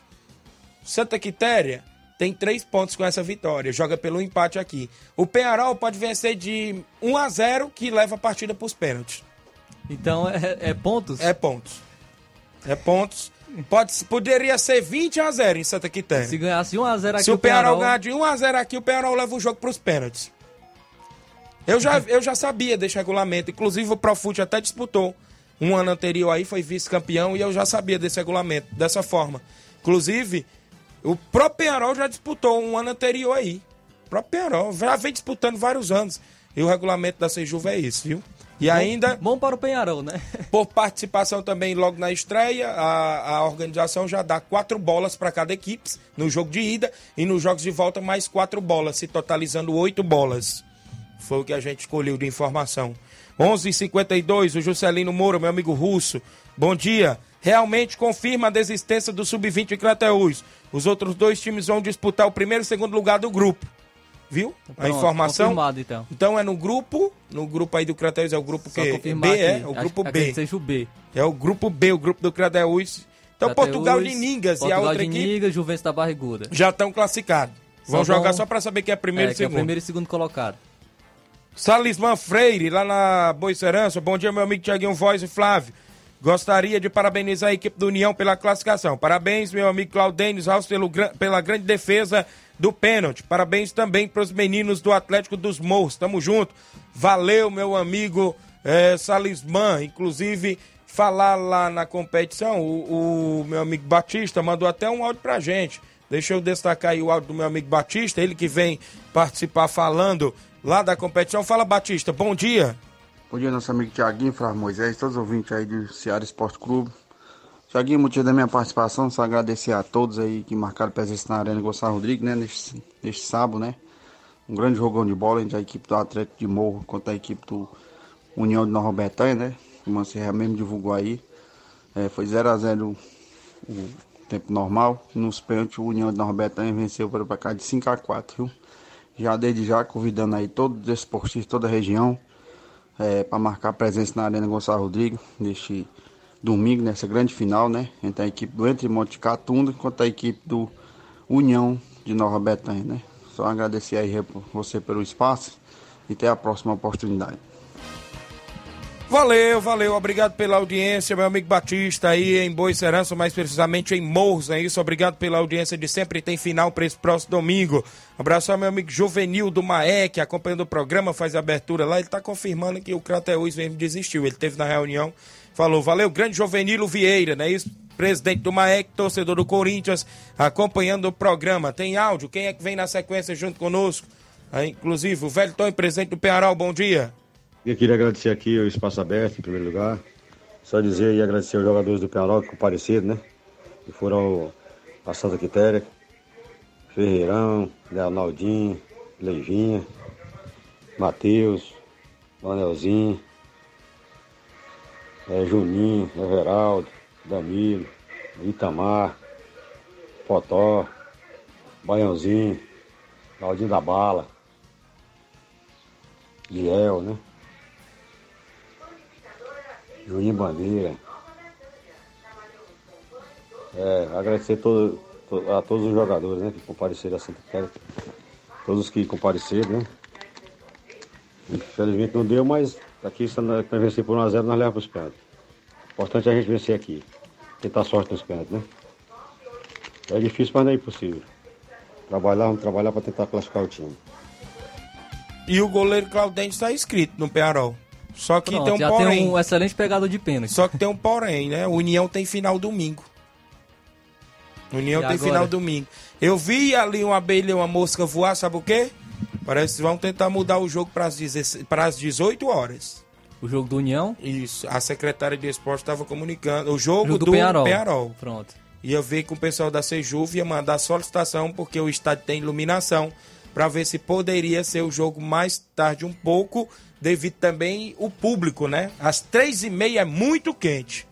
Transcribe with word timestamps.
Santa 0.85 1.19
Quitéria 1.19 1.83
tem 2.19 2.33
três 2.33 2.65
pontos 2.65 2.97
com 2.97 3.05
essa 3.05 3.23
vitória. 3.23 3.73
Joga 3.73 3.97
pelo 3.97 4.21
empate 4.21 4.59
aqui. 4.59 4.91
O 5.17 5.25
Penharol 5.25 5.77
pode 5.77 5.97
vencer 5.97 6.35
de 6.35 6.83
1 7.01 7.17
a 7.17 7.29
0 7.29 7.73
que 7.73 7.91
leva 7.91 8.17
a 8.17 8.19
partida 8.19 8.53
para 8.53 8.67
os 8.67 8.75
pênaltis. 8.75 9.23
Então 9.89 10.29
é, 10.29 10.59
é, 10.61 10.75
pontos? 10.75 11.21
É 11.21 11.33
pontos. 11.33 11.81
É 12.67 12.75
pontos. 12.75 13.31
Pode, 13.71 14.05
poderia 14.05 14.59
ser 14.59 14.83
20 14.83 15.21
a 15.21 15.31
0 15.31 15.59
em 15.61 15.65
Santa 15.65 15.89
Quitéria. 15.89 16.27
Se 16.27 16.37
ganhasse 16.37 16.77
1 16.77 16.85
a 16.85 16.99
0 16.99 17.17
aqui 17.17 17.25
Se 17.25 17.31
o 17.31 17.39
Penharol, 17.39 17.79
Penharol 17.79 17.81
ganhar 17.81 17.99
de 17.99 18.13
1 18.13 18.25
a 18.25 18.37
0 18.37 18.59
aqui, 18.59 18.77
o 18.77 18.83
Penharol 18.83 19.15
leva 19.15 19.35
o 19.35 19.41
jogo 19.41 19.59
para 19.61 19.71
os 19.71 19.79
pênaltis. 19.79 20.31
Eu 21.67 21.79
já, 21.79 21.99
eu 22.07 22.21
já 22.21 22.35
sabia 22.35 22.77
desse 22.77 22.97
regulamento. 22.97 23.51
Inclusive 23.51 23.93
o 23.93 23.97
Profute 23.97 24.43
até 24.43 24.61
disputou. 24.61 25.15
Um 25.61 25.77
ano 25.77 25.91
anterior 25.93 26.31
aí 26.31 26.45
foi 26.45 26.63
vice-campeão 26.63 27.37
e 27.37 27.41
eu 27.41 27.53
já 27.53 27.65
sabia 27.65 27.99
desse 27.99 28.19
regulamento, 28.19 28.75
dessa 28.75 29.03
forma. 29.03 29.41
Inclusive, 29.81 30.45
o 31.03 31.17
próprio 31.17 31.57
Penharol 31.57 31.95
já 31.95 32.07
disputou 32.07 32.63
um 32.63 32.77
ano 32.77 32.91
anterior 32.91 33.33
aí. 33.33 33.63
O 34.07 34.11
próprio 34.11 34.31
Penharol 34.31 34.73
já 34.73 34.97
vem 34.97 35.13
disputando 35.13 35.57
vários 35.57 35.93
anos. 35.93 36.21
E 36.57 36.63
o 36.63 36.67
regulamento 36.67 37.21
da 37.21 37.29
Sejuva 37.29 37.71
é 37.71 37.79
isso, 37.79 38.09
viu? 38.09 38.23
E 38.61 38.67
bom, 38.67 38.73
ainda. 38.73 39.17
Bom 39.17 39.39
para 39.39 39.55
o 39.55 39.59
Penharol, 39.59 40.03
né? 40.03 40.21
Por 40.51 40.67
participação 40.67 41.43
também 41.43 41.75
logo 41.75 41.99
na 41.99 42.11
estreia, 42.11 42.69
a, 42.71 43.37
a 43.37 43.45
organização 43.45 44.09
já 44.09 44.23
dá 44.23 44.41
quatro 44.41 44.79
bolas 44.79 45.15
para 45.15 45.31
cada 45.31 45.53
equipe 45.53 45.91
no 46.17 46.29
jogo 46.29 46.51
de 46.51 46.61
ida 46.61 46.93
e 47.17 47.25
nos 47.25 47.43
jogos 47.43 47.63
de 47.63 47.71
volta 47.71 48.01
mais 48.01 48.27
quatro 48.27 48.61
bolas, 48.61 48.97
se 48.97 49.07
totalizando 49.07 49.75
oito 49.77 50.03
bolas. 50.03 50.65
Foi 51.21 51.41
o 51.41 51.45
que 51.45 51.53
a 51.53 51.61
gente 51.61 51.81
escolheu 51.81 52.17
de 52.17 52.27
informação. 52.27 52.95
11:52 53.39 53.67
h 53.67 53.73
52 53.73 54.55
o 54.57 54.61
Juscelino 54.61 55.13
Moura, 55.13 55.39
meu 55.39 55.49
amigo 55.49 55.73
russo. 55.73 56.21
Bom 56.57 56.75
dia. 56.75 57.19
Realmente 57.41 57.97
confirma 57.97 58.49
a 58.49 58.51
desistência 58.51 59.13
do 59.13 59.25
Sub-20 59.25 59.67
de 59.67 59.77
Crateús. 59.77 60.45
Os 60.73 60.87
outros 60.87 61.15
dois 61.15 61.41
times 61.41 61.67
vão 61.67 61.81
disputar 61.81 62.27
o 62.27 62.33
primeiro 62.33 62.63
e 62.63 62.65
segundo 62.65 62.95
lugar 62.95 63.19
do 63.19 63.31
grupo. 63.31 63.67
Viu? 64.31 64.55
Pronto, 64.67 64.83
a 64.83 64.89
informação. 64.89 65.53
Então. 65.77 66.07
então 66.11 66.39
é 66.39 66.43
no 66.43 66.55
grupo, 66.55 67.13
no 67.31 67.47
grupo 67.47 67.77
aí 67.77 67.87
do 67.87 67.95
Crateus 67.95 68.33
é 68.33 68.39
o 68.39 68.43
grupo 68.43 68.69
que 68.69 68.81
B 69.15 69.29
aqui. 69.31 69.43
é, 69.43 69.67
o 69.67 69.73
grupo 69.73 70.03
Acho, 70.03 70.13
B. 70.13 70.35
Seja 70.35 70.57
o 70.57 70.61
B. 70.61 70.87
É 71.15 71.25
o 71.25 71.33
grupo 71.33 71.71
B, 71.71 71.93
o 71.93 71.99
grupo 71.99 72.21
do 72.21 72.31
Crateus. 72.31 73.07
Então 73.37 73.49
Crateus, 73.49 73.67
Portugal 73.69 74.03
de 74.03 74.15
Ningas 74.15 74.59
Portugal 74.59 74.83
e 74.83 74.87
a 74.87 74.89
outra 74.91 75.05
de 75.05 75.11
equipe 75.11 75.27
Ningas, 75.27 75.55
Juventus 75.55 75.83
da 75.83 75.93
Barriguda. 75.93 76.49
Já 76.51 76.69
estão 76.69 76.93
classificados. 76.93 77.55
Vão 77.87 78.05
Só 78.05 78.13
jogar 78.13 78.31
vão... 78.31 78.37
só 78.37 78.45
para 78.45 78.61
saber 78.61 78.83
quem 78.83 78.93
é 78.93 78.97
primeiro 78.97 79.31
é, 79.31 79.33
e 79.33 79.37
segundo. 79.37 79.51
Que 79.51 79.57
é 79.57 79.61
primeiro 79.61 79.79
e 79.79 79.83
segundo 79.83 80.07
colocado. 80.07 80.59
Salismã 81.57 82.15
Freire, 82.15 82.69
lá 82.69 82.85
na 82.85 83.33
Boicerança. 83.33 84.01
Bom 84.01 84.19
dia, 84.19 84.31
meu 84.31 84.43
amigo 84.43 84.63
Tiaguinho 84.63 84.95
Voz 84.95 85.23
e 85.23 85.27
Flávio. 85.27 85.73
Gostaria 86.21 86.81
de 86.81 86.91
parabenizar 86.91 87.51
a 87.51 87.55
equipe 87.55 87.79
do 87.79 87.87
União 87.87 88.13
pela 88.13 88.37
classificação. 88.37 88.99
Parabéns, 88.99 89.53
meu 89.53 89.69
amigo 89.69 89.93
Claudênis 89.93 90.49
Alves, 90.49 90.67
pelo, 90.67 90.91
pela 90.91 91.41
grande 91.41 91.65
defesa 91.65 92.27
do 92.59 92.73
pênalti. 92.73 93.23
Parabéns 93.23 93.71
também 93.71 94.09
para 94.09 94.23
os 94.23 94.33
meninos 94.33 94.81
do 94.81 94.93
Atlético 94.93 95.37
dos 95.37 95.61
Morros. 95.61 95.97
Tamo 95.97 96.21
junto. 96.21 96.53
Valeu, 96.93 97.51
meu 97.51 97.77
amigo 97.77 98.35
é, 98.65 98.97
Salismã. 98.97 99.81
Inclusive, 99.83 100.59
falar 100.85 101.37
lá 101.37 101.71
na 101.71 101.87
competição, 101.87 102.61
o, 102.61 103.43
o, 103.43 103.45
meu 103.45 103.61
amigo 103.61 103.87
Batista 103.87 104.43
mandou 104.43 104.67
até 104.67 104.91
um 104.91 105.05
áudio 105.05 105.23
pra 105.23 105.39
gente. 105.39 105.81
Deixa 106.11 106.35
eu 106.35 106.41
destacar 106.41 106.93
aí 106.93 107.03
o 107.03 107.13
áudio 107.13 107.29
do 107.29 107.35
meu 107.35 107.47
amigo 107.47 107.69
Batista, 107.69 108.21
ele 108.21 108.35
que 108.35 108.49
vem 108.49 108.81
participar 109.13 109.69
falando 109.69 110.35
lá 110.65 110.83
da 110.83 110.97
competição. 110.97 111.45
Fala, 111.45 111.65
Batista, 111.65 112.13
bom 112.13 112.35
dia. 112.35 112.75
Bom 113.31 113.39
dia, 113.39 113.51
nosso 113.51 113.71
amigo 113.71 113.91
Tiaguinho, 113.91 114.33
Flávio 114.33 114.59
Moisés, 114.59 114.97
todos 114.97 115.15
os 115.15 115.21
ouvintes 115.21 115.53
aí 115.53 115.67
do 115.67 115.93
Ceará 115.93 116.25
Esporte 116.25 116.59
Clube. 116.59 116.91
Tiaguinho, 117.69 117.99
motivo 117.99 118.25
da 118.25 118.33
minha 118.33 118.49
participação, 118.49 119.11
só 119.11 119.23
agradecer 119.23 119.73
a 119.73 119.83
todos 119.83 120.19
aí 120.19 120.43
que 120.43 120.57
marcaram 120.57 120.91
presença 120.91 121.27
na 121.29 121.41
Arena 121.41 121.61
Gonçalo 121.61 121.93
Rodrigues, 121.93 122.25
né, 122.25 122.35
neste, 122.35 122.83
neste 123.03 123.27
sábado, 123.27 123.59
né. 123.59 123.75
Um 124.49 124.55
grande 124.55 124.79
jogão 124.79 125.05
de 125.05 125.15
bola 125.15 125.43
entre 125.43 125.59
a 125.59 125.61
equipe 125.61 125.87
do 125.87 125.95
Atlético 125.95 126.39
de 126.39 126.47
Morro 126.47 126.83
contra 126.87 127.13
a 127.13 127.17
equipe 127.17 127.47
do 127.47 127.69
União 128.35 128.65
de 128.65 128.73
Nova 128.73 128.91
Betânia, 128.93 129.35
né. 129.35 129.55
O 129.87 129.91
Mancerra 129.91 130.33
mesmo 130.33 130.57
divulgou 130.57 130.95
aí. 130.95 131.23
É, 131.95 132.09
foi 132.09 132.25
0x0 132.25 132.81
o, 132.81 132.97
o 133.71 133.91
tempo 134.27 134.51
normal. 134.51 135.07
Nos 135.15 135.39
pênaltis, 135.39 135.77
o 135.77 135.85
União 135.85 136.11
de 136.11 136.17
Nova 136.17 136.33
Betânia 136.33 136.73
venceu 136.73 137.11
para 137.11 137.37
cá 137.37 137.53
de 137.53 137.63
5x4, 137.63 138.25
viu. 138.39 138.51
Já 139.19 139.37
desde 139.37 139.67
já 139.67 139.85
convidando 139.85 140.35
aí 140.35 140.49
todos 140.49 140.81
os 140.81 140.89
esportistas, 140.89 141.45
toda 141.45 141.67
a 141.67 141.71
região, 141.71 142.19
é, 142.99 143.23
para 143.23 143.39
marcar 143.39 143.73
presença 143.73 144.15
na 144.17 144.25
Arena 144.25 144.47
Gonçalo 144.47 144.83
Rodrigues 144.83 145.21
neste 145.39 145.87
domingo, 146.43 146.83
nessa 146.83 147.07
grande 147.07 147.35
final, 147.35 147.69
né? 147.69 147.89
Entre 148.03 148.25
a 148.25 148.27
equipe 148.27 148.55
do 148.55 148.67
Entre 148.67 148.89
Monte 148.89 149.19
Catunda 149.19 149.73
contra 149.73 150.05
a 150.05 150.09
equipe 150.09 150.41
do 150.45 150.69
União 151.29 151.81
de 152.05 152.15
Nova 152.15 152.39
Betânia, 152.39 152.85
né? 152.85 153.03
Só 153.35 153.47
agradecer 153.47 153.97
aí 153.97 154.13
você 154.53 154.81
pelo 154.81 155.01
espaço 155.01 155.59
e 156.09 156.13
até 156.13 156.29
a 156.29 156.35
próxima 156.35 156.73
oportunidade. 156.73 157.39
Valeu, 159.11 159.59
valeu, 159.59 159.95
obrigado 159.95 160.35
pela 160.35 160.59
audiência, 160.59 161.17
meu 161.17 161.25
amigo 161.25 161.47
Batista 161.47 162.11
aí 162.11 162.37
em 162.41 162.53
Boa 162.53 162.75
Serança, 162.75 163.17
mais 163.17 163.33
precisamente 163.33 163.95
em 163.95 164.03
Morros, 164.03 164.51
é 164.51 164.61
isso, 164.61 164.79
obrigado 164.79 165.17
pela 165.17 165.39
audiência 165.39 165.79
de 165.79 165.89
sempre, 165.89 166.21
tem 166.21 166.37
final 166.37 166.71
para 166.71 166.85
esse 166.85 166.97
próximo 166.97 167.31
domingo. 167.31 167.83
Abraço 168.19 168.53
ao 168.53 168.59
meu 168.59 168.69
amigo 168.69 168.91
Juvenil 168.91 169.51
do 169.51 169.63
Maek, 169.63 170.21
acompanhando 170.21 170.61
o 170.61 170.67
programa, 170.67 171.15
faz 171.15 171.35
abertura 171.35 171.87
lá, 171.87 171.99
ele 171.99 172.09
tá 172.09 172.21
confirmando 172.21 172.83
que 172.83 172.93
o 172.93 173.01
Crateus 173.01 173.57
mesmo 173.57 173.77
desistiu, 173.77 174.27
ele 174.27 174.37
teve 174.37 174.59
na 174.59 174.67
reunião, 174.67 175.11
falou, 175.55 175.83
valeu, 175.83 176.11
grande 176.11 176.37
Juvenilo 176.37 176.87
Vieira, 176.87 177.35
né, 177.35 177.51
isso, 177.51 177.71
presidente 177.97 178.43
do 178.43 178.53
Maek, 178.53 178.91
torcedor 178.95 179.37
do 179.37 179.45
Corinthians, 179.47 180.07
acompanhando 180.37 181.07
o 181.07 181.13
programa, 181.13 181.73
tem 181.73 181.97
áudio, 181.97 182.29
quem 182.29 182.47
é 182.47 182.53
que 182.53 182.63
vem 182.63 182.77
na 182.77 182.87
sequência 182.87 183.35
junto 183.35 183.59
conosco? 183.59 184.07
Aí, 184.53 184.69
inclusive, 184.69 185.25
o 185.25 185.31
velho 185.31 185.55
Tom, 185.55 185.73
presidente 185.73 186.11
do 186.11 186.19
Pearal, 186.19 186.55
bom 186.55 186.75
dia. 186.75 187.11
Eu 187.67 187.77
queria 187.77 187.97
agradecer 187.97 188.31
aqui 188.31 188.57
o 188.57 188.67
espaço 188.69 189.01
aberto, 189.01 189.39
em 189.39 189.43
primeiro 189.43 189.67
lugar. 189.67 189.99
Só 190.63 190.81
dizer 190.81 191.15
e 191.15 191.21
agradecer 191.21 191.57
aos 191.57 191.67
jogadores 191.67 192.01
do 192.01 192.09
Penarol 192.09 192.41
que 192.41 192.49
compareceram, 192.49 193.09
né? 193.09 193.19
Que 193.85 193.91
foram 193.91 194.53
a 195.05 195.13
Santa 195.13 195.37
Quitéria, 195.37 195.83
Ferreirão, 196.95 197.71
Leonaldinho, 197.91 198.81
Leivinha, 199.21 199.85
Matheus, 200.97 201.75
Manelzinho, 202.41 203.21
é, 205.29 205.45
Juninho, 205.45 206.11
Everaldo, 206.17 206.89
Danilo, 207.25 207.87
Itamar, 208.43 209.19
Potó, 210.27 210.87
Baiãozinho, 211.83 212.61
Claudinho 213.39 213.69
da 213.69 213.81
Bala, 213.81 214.29
Liel, 216.51 217.03
né? 217.03 217.19
Juninho 220.09 220.35
Bandeira. 220.35 220.95
É, 223.77 224.09
agradecer 224.17 224.57
todo, 224.57 224.99
to- 225.29 225.53
a 225.53 225.61
todos 225.63 225.87
os 225.87 225.93
jogadores 225.93 226.43
né, 226.43 226.51
que 226.51 226.61
compareceram 226.63 227.17
a 227.17 227.21
Santa 227.21 227.39
Quitéria. 227.43 227.71
Todos 228.65 228.89
que 228.91 229.05
compareceram, 229.05 229.71
né? 229.71 229.87
Infelizmente 231.51 232.15
não 232.15 232.25
deu, 232.25 232.45
mas 232.45 232.79
aqui 233.05 233.29
se 233.29 233.41
nós 233.41 233.65
nós 233.71 233.81
vencer 233.81 234.05
por 234.05 234.17
1x0, 234.17 234.43
nós 234.43 234.59
levamos 234.59 234.87
para 234.87 235.03
os 235.07 235.13
importante 235.93 236.29
é 236.29 236.33
a 236.33 236.35
gente 236.37 236.49
vencer 236.49 236.75
aqui. 236.75 237.03
Tentar 237.61 237.85
sorte 237.85 238.13
nos 238.13 238.23
pênaltis, 238.23 238.53
né? 238.53 238.63
É 240.11 240.19
difícil, 240.19 240.53
mas 240.55 240.65
não 240.65 240.73
é 240.73 240.75
impossível. 240.75 241.23
Trabalhar, 242.09 242.47
vamos 242.47 242.61
trabalhar 242.63 242.93
para 242.93 243.03
tentar 243.03 243.27
classificar 243.27 243.63
o 243.65 243.69
time. 243.69 243.97
E 245.47 245.61
o 245.61 245.69
goleiro 245.69 246.09
Claudente 246.09 246.55
está 246.55 246.73
inscrito 246.73 247.15
no 247.19 247.29
Penarol. 247.29 247.77
Só 248.19 248.41
que 248.41 248.51
Pronto, 248.51 248.65
tem 248.65 248.75
um 248.75 248.79
já 248.79 248.89
porém. 248.89 249.09
tem 249.11 249.29
um 249.29 249.39
excelente 249.39 249.75
pegador 249.77 250.09
de 250.09 250.19
pênalti. 250.19 250.53
Só 250.53 250.67
que 250.67 250.77
tem 250.77 250.89
um 250.89 250.97
porém, 250.97 251.49
né? 251.49 251.69
O 251.69 251.75
União 251.75 252.09
tem 252.09 252.25
final 252.27 252.59
domingo. 252.59 253.05
União 254.73 255.01
E 255.01 255.07
tem 255.07 255.15
agora? 255.15 255.31
final 255.31 255.47
domingo. 255.47 255.87
Eu 256.21 256.37
vi 256.37 256.75
ali 256.75 257.05
uma 257.05 257.17
abelha, 257.17 257.55
uma 257.55 257.69
mosca 257.69 258.05
voar, 258.05 258.35
sabe 258.35 258.57
o 258.57 258.61
quê? 258.61 258.91
Parece 259.47 259.77
que 259.77 259.83
vão 259.83 259.97
tentar 259.97 260.29
mudar 260.29 260.59
o 260.59 260.69
jogo 260.69 260.91
para 260.93 261.07
as 261.87 261.97
18 261.97 262.47
horas. 262.49 263.05
O 263.41 263.49
jogo 263.49 263.69
do 263.69 263.77
União? 263.77 264.17
Isso. 264.21 264.67
A 264.69 264.81
secretária 264.81 265.37
de 265.37 265.47
esporte 265.49 265.83
estava 265.83 266.05
comunicando. 266.05 266.73
O 266.73 266.79
jogo, 266.79 267.07
Jogo 267.07 267.19
do 267.19 267.25
do, 267.27 267.33
Penharol. 267.33 267.65
Penharol. 267.65 268.17
Pronto. 268.19 268.53
Ia 268.83 269.01
ver 269.01 269.23
com 269.23 269.35
o 269.35 269.39
pessoal 269.39 269.71
da 269.71 269.81
Sejuv, 269.81 270.35
ia 270.37 270.45
mandar 270.45 270.79
solicitação, 270.79 271.53
porque 271.53 271.81
o 271.81 271.89
estádio 271.89 272.25
tem 272.27 272.41
iluminação, 272.41 273.13
para 273.55 273.69
ver 273.69 273.85
se 273.87 273.97
poderia 273.97 274.63
ser 274.65 274.83
o 274.83 274.91
jogo 274.91 275.21
mais 275.21 275.65
tarde 275.75 276.05
um 276.05 276.13
pouco, 276.13 276.69
devido 277.01 277.35
também 277.35 277.95
o 277.99 278.11
público, 278.11 278.67
né? 278.69 278.91
Às 278.99 279.21
três 279.21 279.63
e 279.63 279.71
meia 279.71 280.01
é 280.01 280.05
muito 280.05 280.53
quente. 280.53 281.07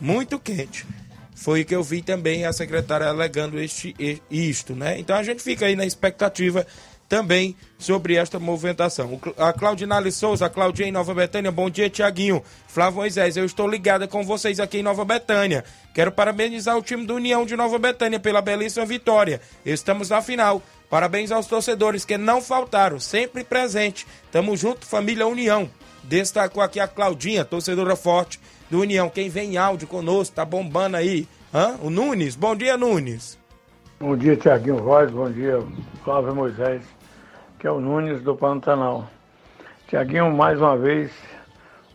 Muito 0.00 0.38
quente. 0.38 0.86
Foi 1.34 1.64
que 1.64 1.74
eu 1.74 1.82
vi 1.82 2.02
também 2.02 2.44
a 2.44 2.52
secretária 2.52 3.06
alegando 3.06 3.60
este, 3.60 3.94
isto, 4.30 4.74
né? 4.74 4.98
Então 4.98 5.16
a 5.16 5.22
gente 5.22 5.42
fica 5.42 5.66
aí 5.66 5.74
na 5.74 5.84
expectativa 5.84 6.66
também 7.12 7.54
sobre 7.78 8.14
esta 8.14 8.38
movimentação. 8.38 9.20
A 9.36 9.52
Claudinale 9.52 10.10
Souza, 10.10 10.46
a 10.46 10.48
Claudinha 10.48 10.88
em 10.88 10.92
Nova 10.92 11.12
Betânia, 11.12 11.52
bom 11.52 11.68
dia, 11.68 11.90
Tiaguinho. 11.90 12.42
Flávio 12.66 13.00
Moisés, 13.00 13.36
eu 13.36 13.44
estou 13.44 13.68
ligada 13.68 14.08
com 14.08 14.24
vocês 14.24 14.58
aqui 14.58 14.78
em 14.78 14.82
Nova 14.82 15.04
Betânia. 15.04 15.62
Quero 15.92 16.10
parabenizar 16.10 16.74
o 16.74 16.80
time 16.80 17.04
do 17.04 17.16
União 17.16 17.44
de 17.44 17.54
Nova 17.54 17.78
Betânia 17.78 18.18
pela 18.18 18.40
belíssima 18.40 18.86
vitória. 18.86 19.42
Estamos 19.62 20.08
na 20.08 20.22
final. 20.22 20.62
Parabéns 20.88 21.30
aos 21.30 21.44
torcedores 21.44 22.02
que 22.06 22.16
não 22.16 22.40
faltaram, 22.40 22.98
sempre 22.98 23.44
presente. 23.44 24.06
Tamo 24.30 24.56
junto, 24.56 24.86
família 24.86 25.26
União. 25.26 25.68
Destacou 26.04 26.62
aqui 26.62 26.80
a 26.80 26.88
Claudinha, 26.88 27.44
torcedora 27.44 27.94
forte 27.94 28.40
do 28.70 28.80
União. 28.80 29.10
Quem 29.10 29.28
vem 29.28 29.52
em 29.52 29.56
áudio 29.58 29.86
conosco, 29.86 30.34
tá 30.34 30.46
bombando 30.46 30.96
aí. 30.96 31.28
Hã? 31.52 31.76
O 31.82 31.90
Nunes, 31.90 32.34
bom 32.34 32.56
dia, 32.56 32.78
Nunes. 32.78 33.38
Bom 34.00 34.16
dia, 34.16 34.34
Tiaguinho 34.34 34.78
Voz, 34.78 35.10
bom 35.12 35.30
dia, 35.30 35.62
Flávio 36.02 36.34
Moisés, 36.34 36.82
que 37.62 37.68
é 37.68 37.70
o 37.70 37.80
Nunes 37.80 38.20
do 38.24 38.34
Pantanal. 38.34 39.06
Tiaguinho, 39.86 40.36
mais 40.36 40.60
uma 40.60 40.76
vez, 40.76 41.12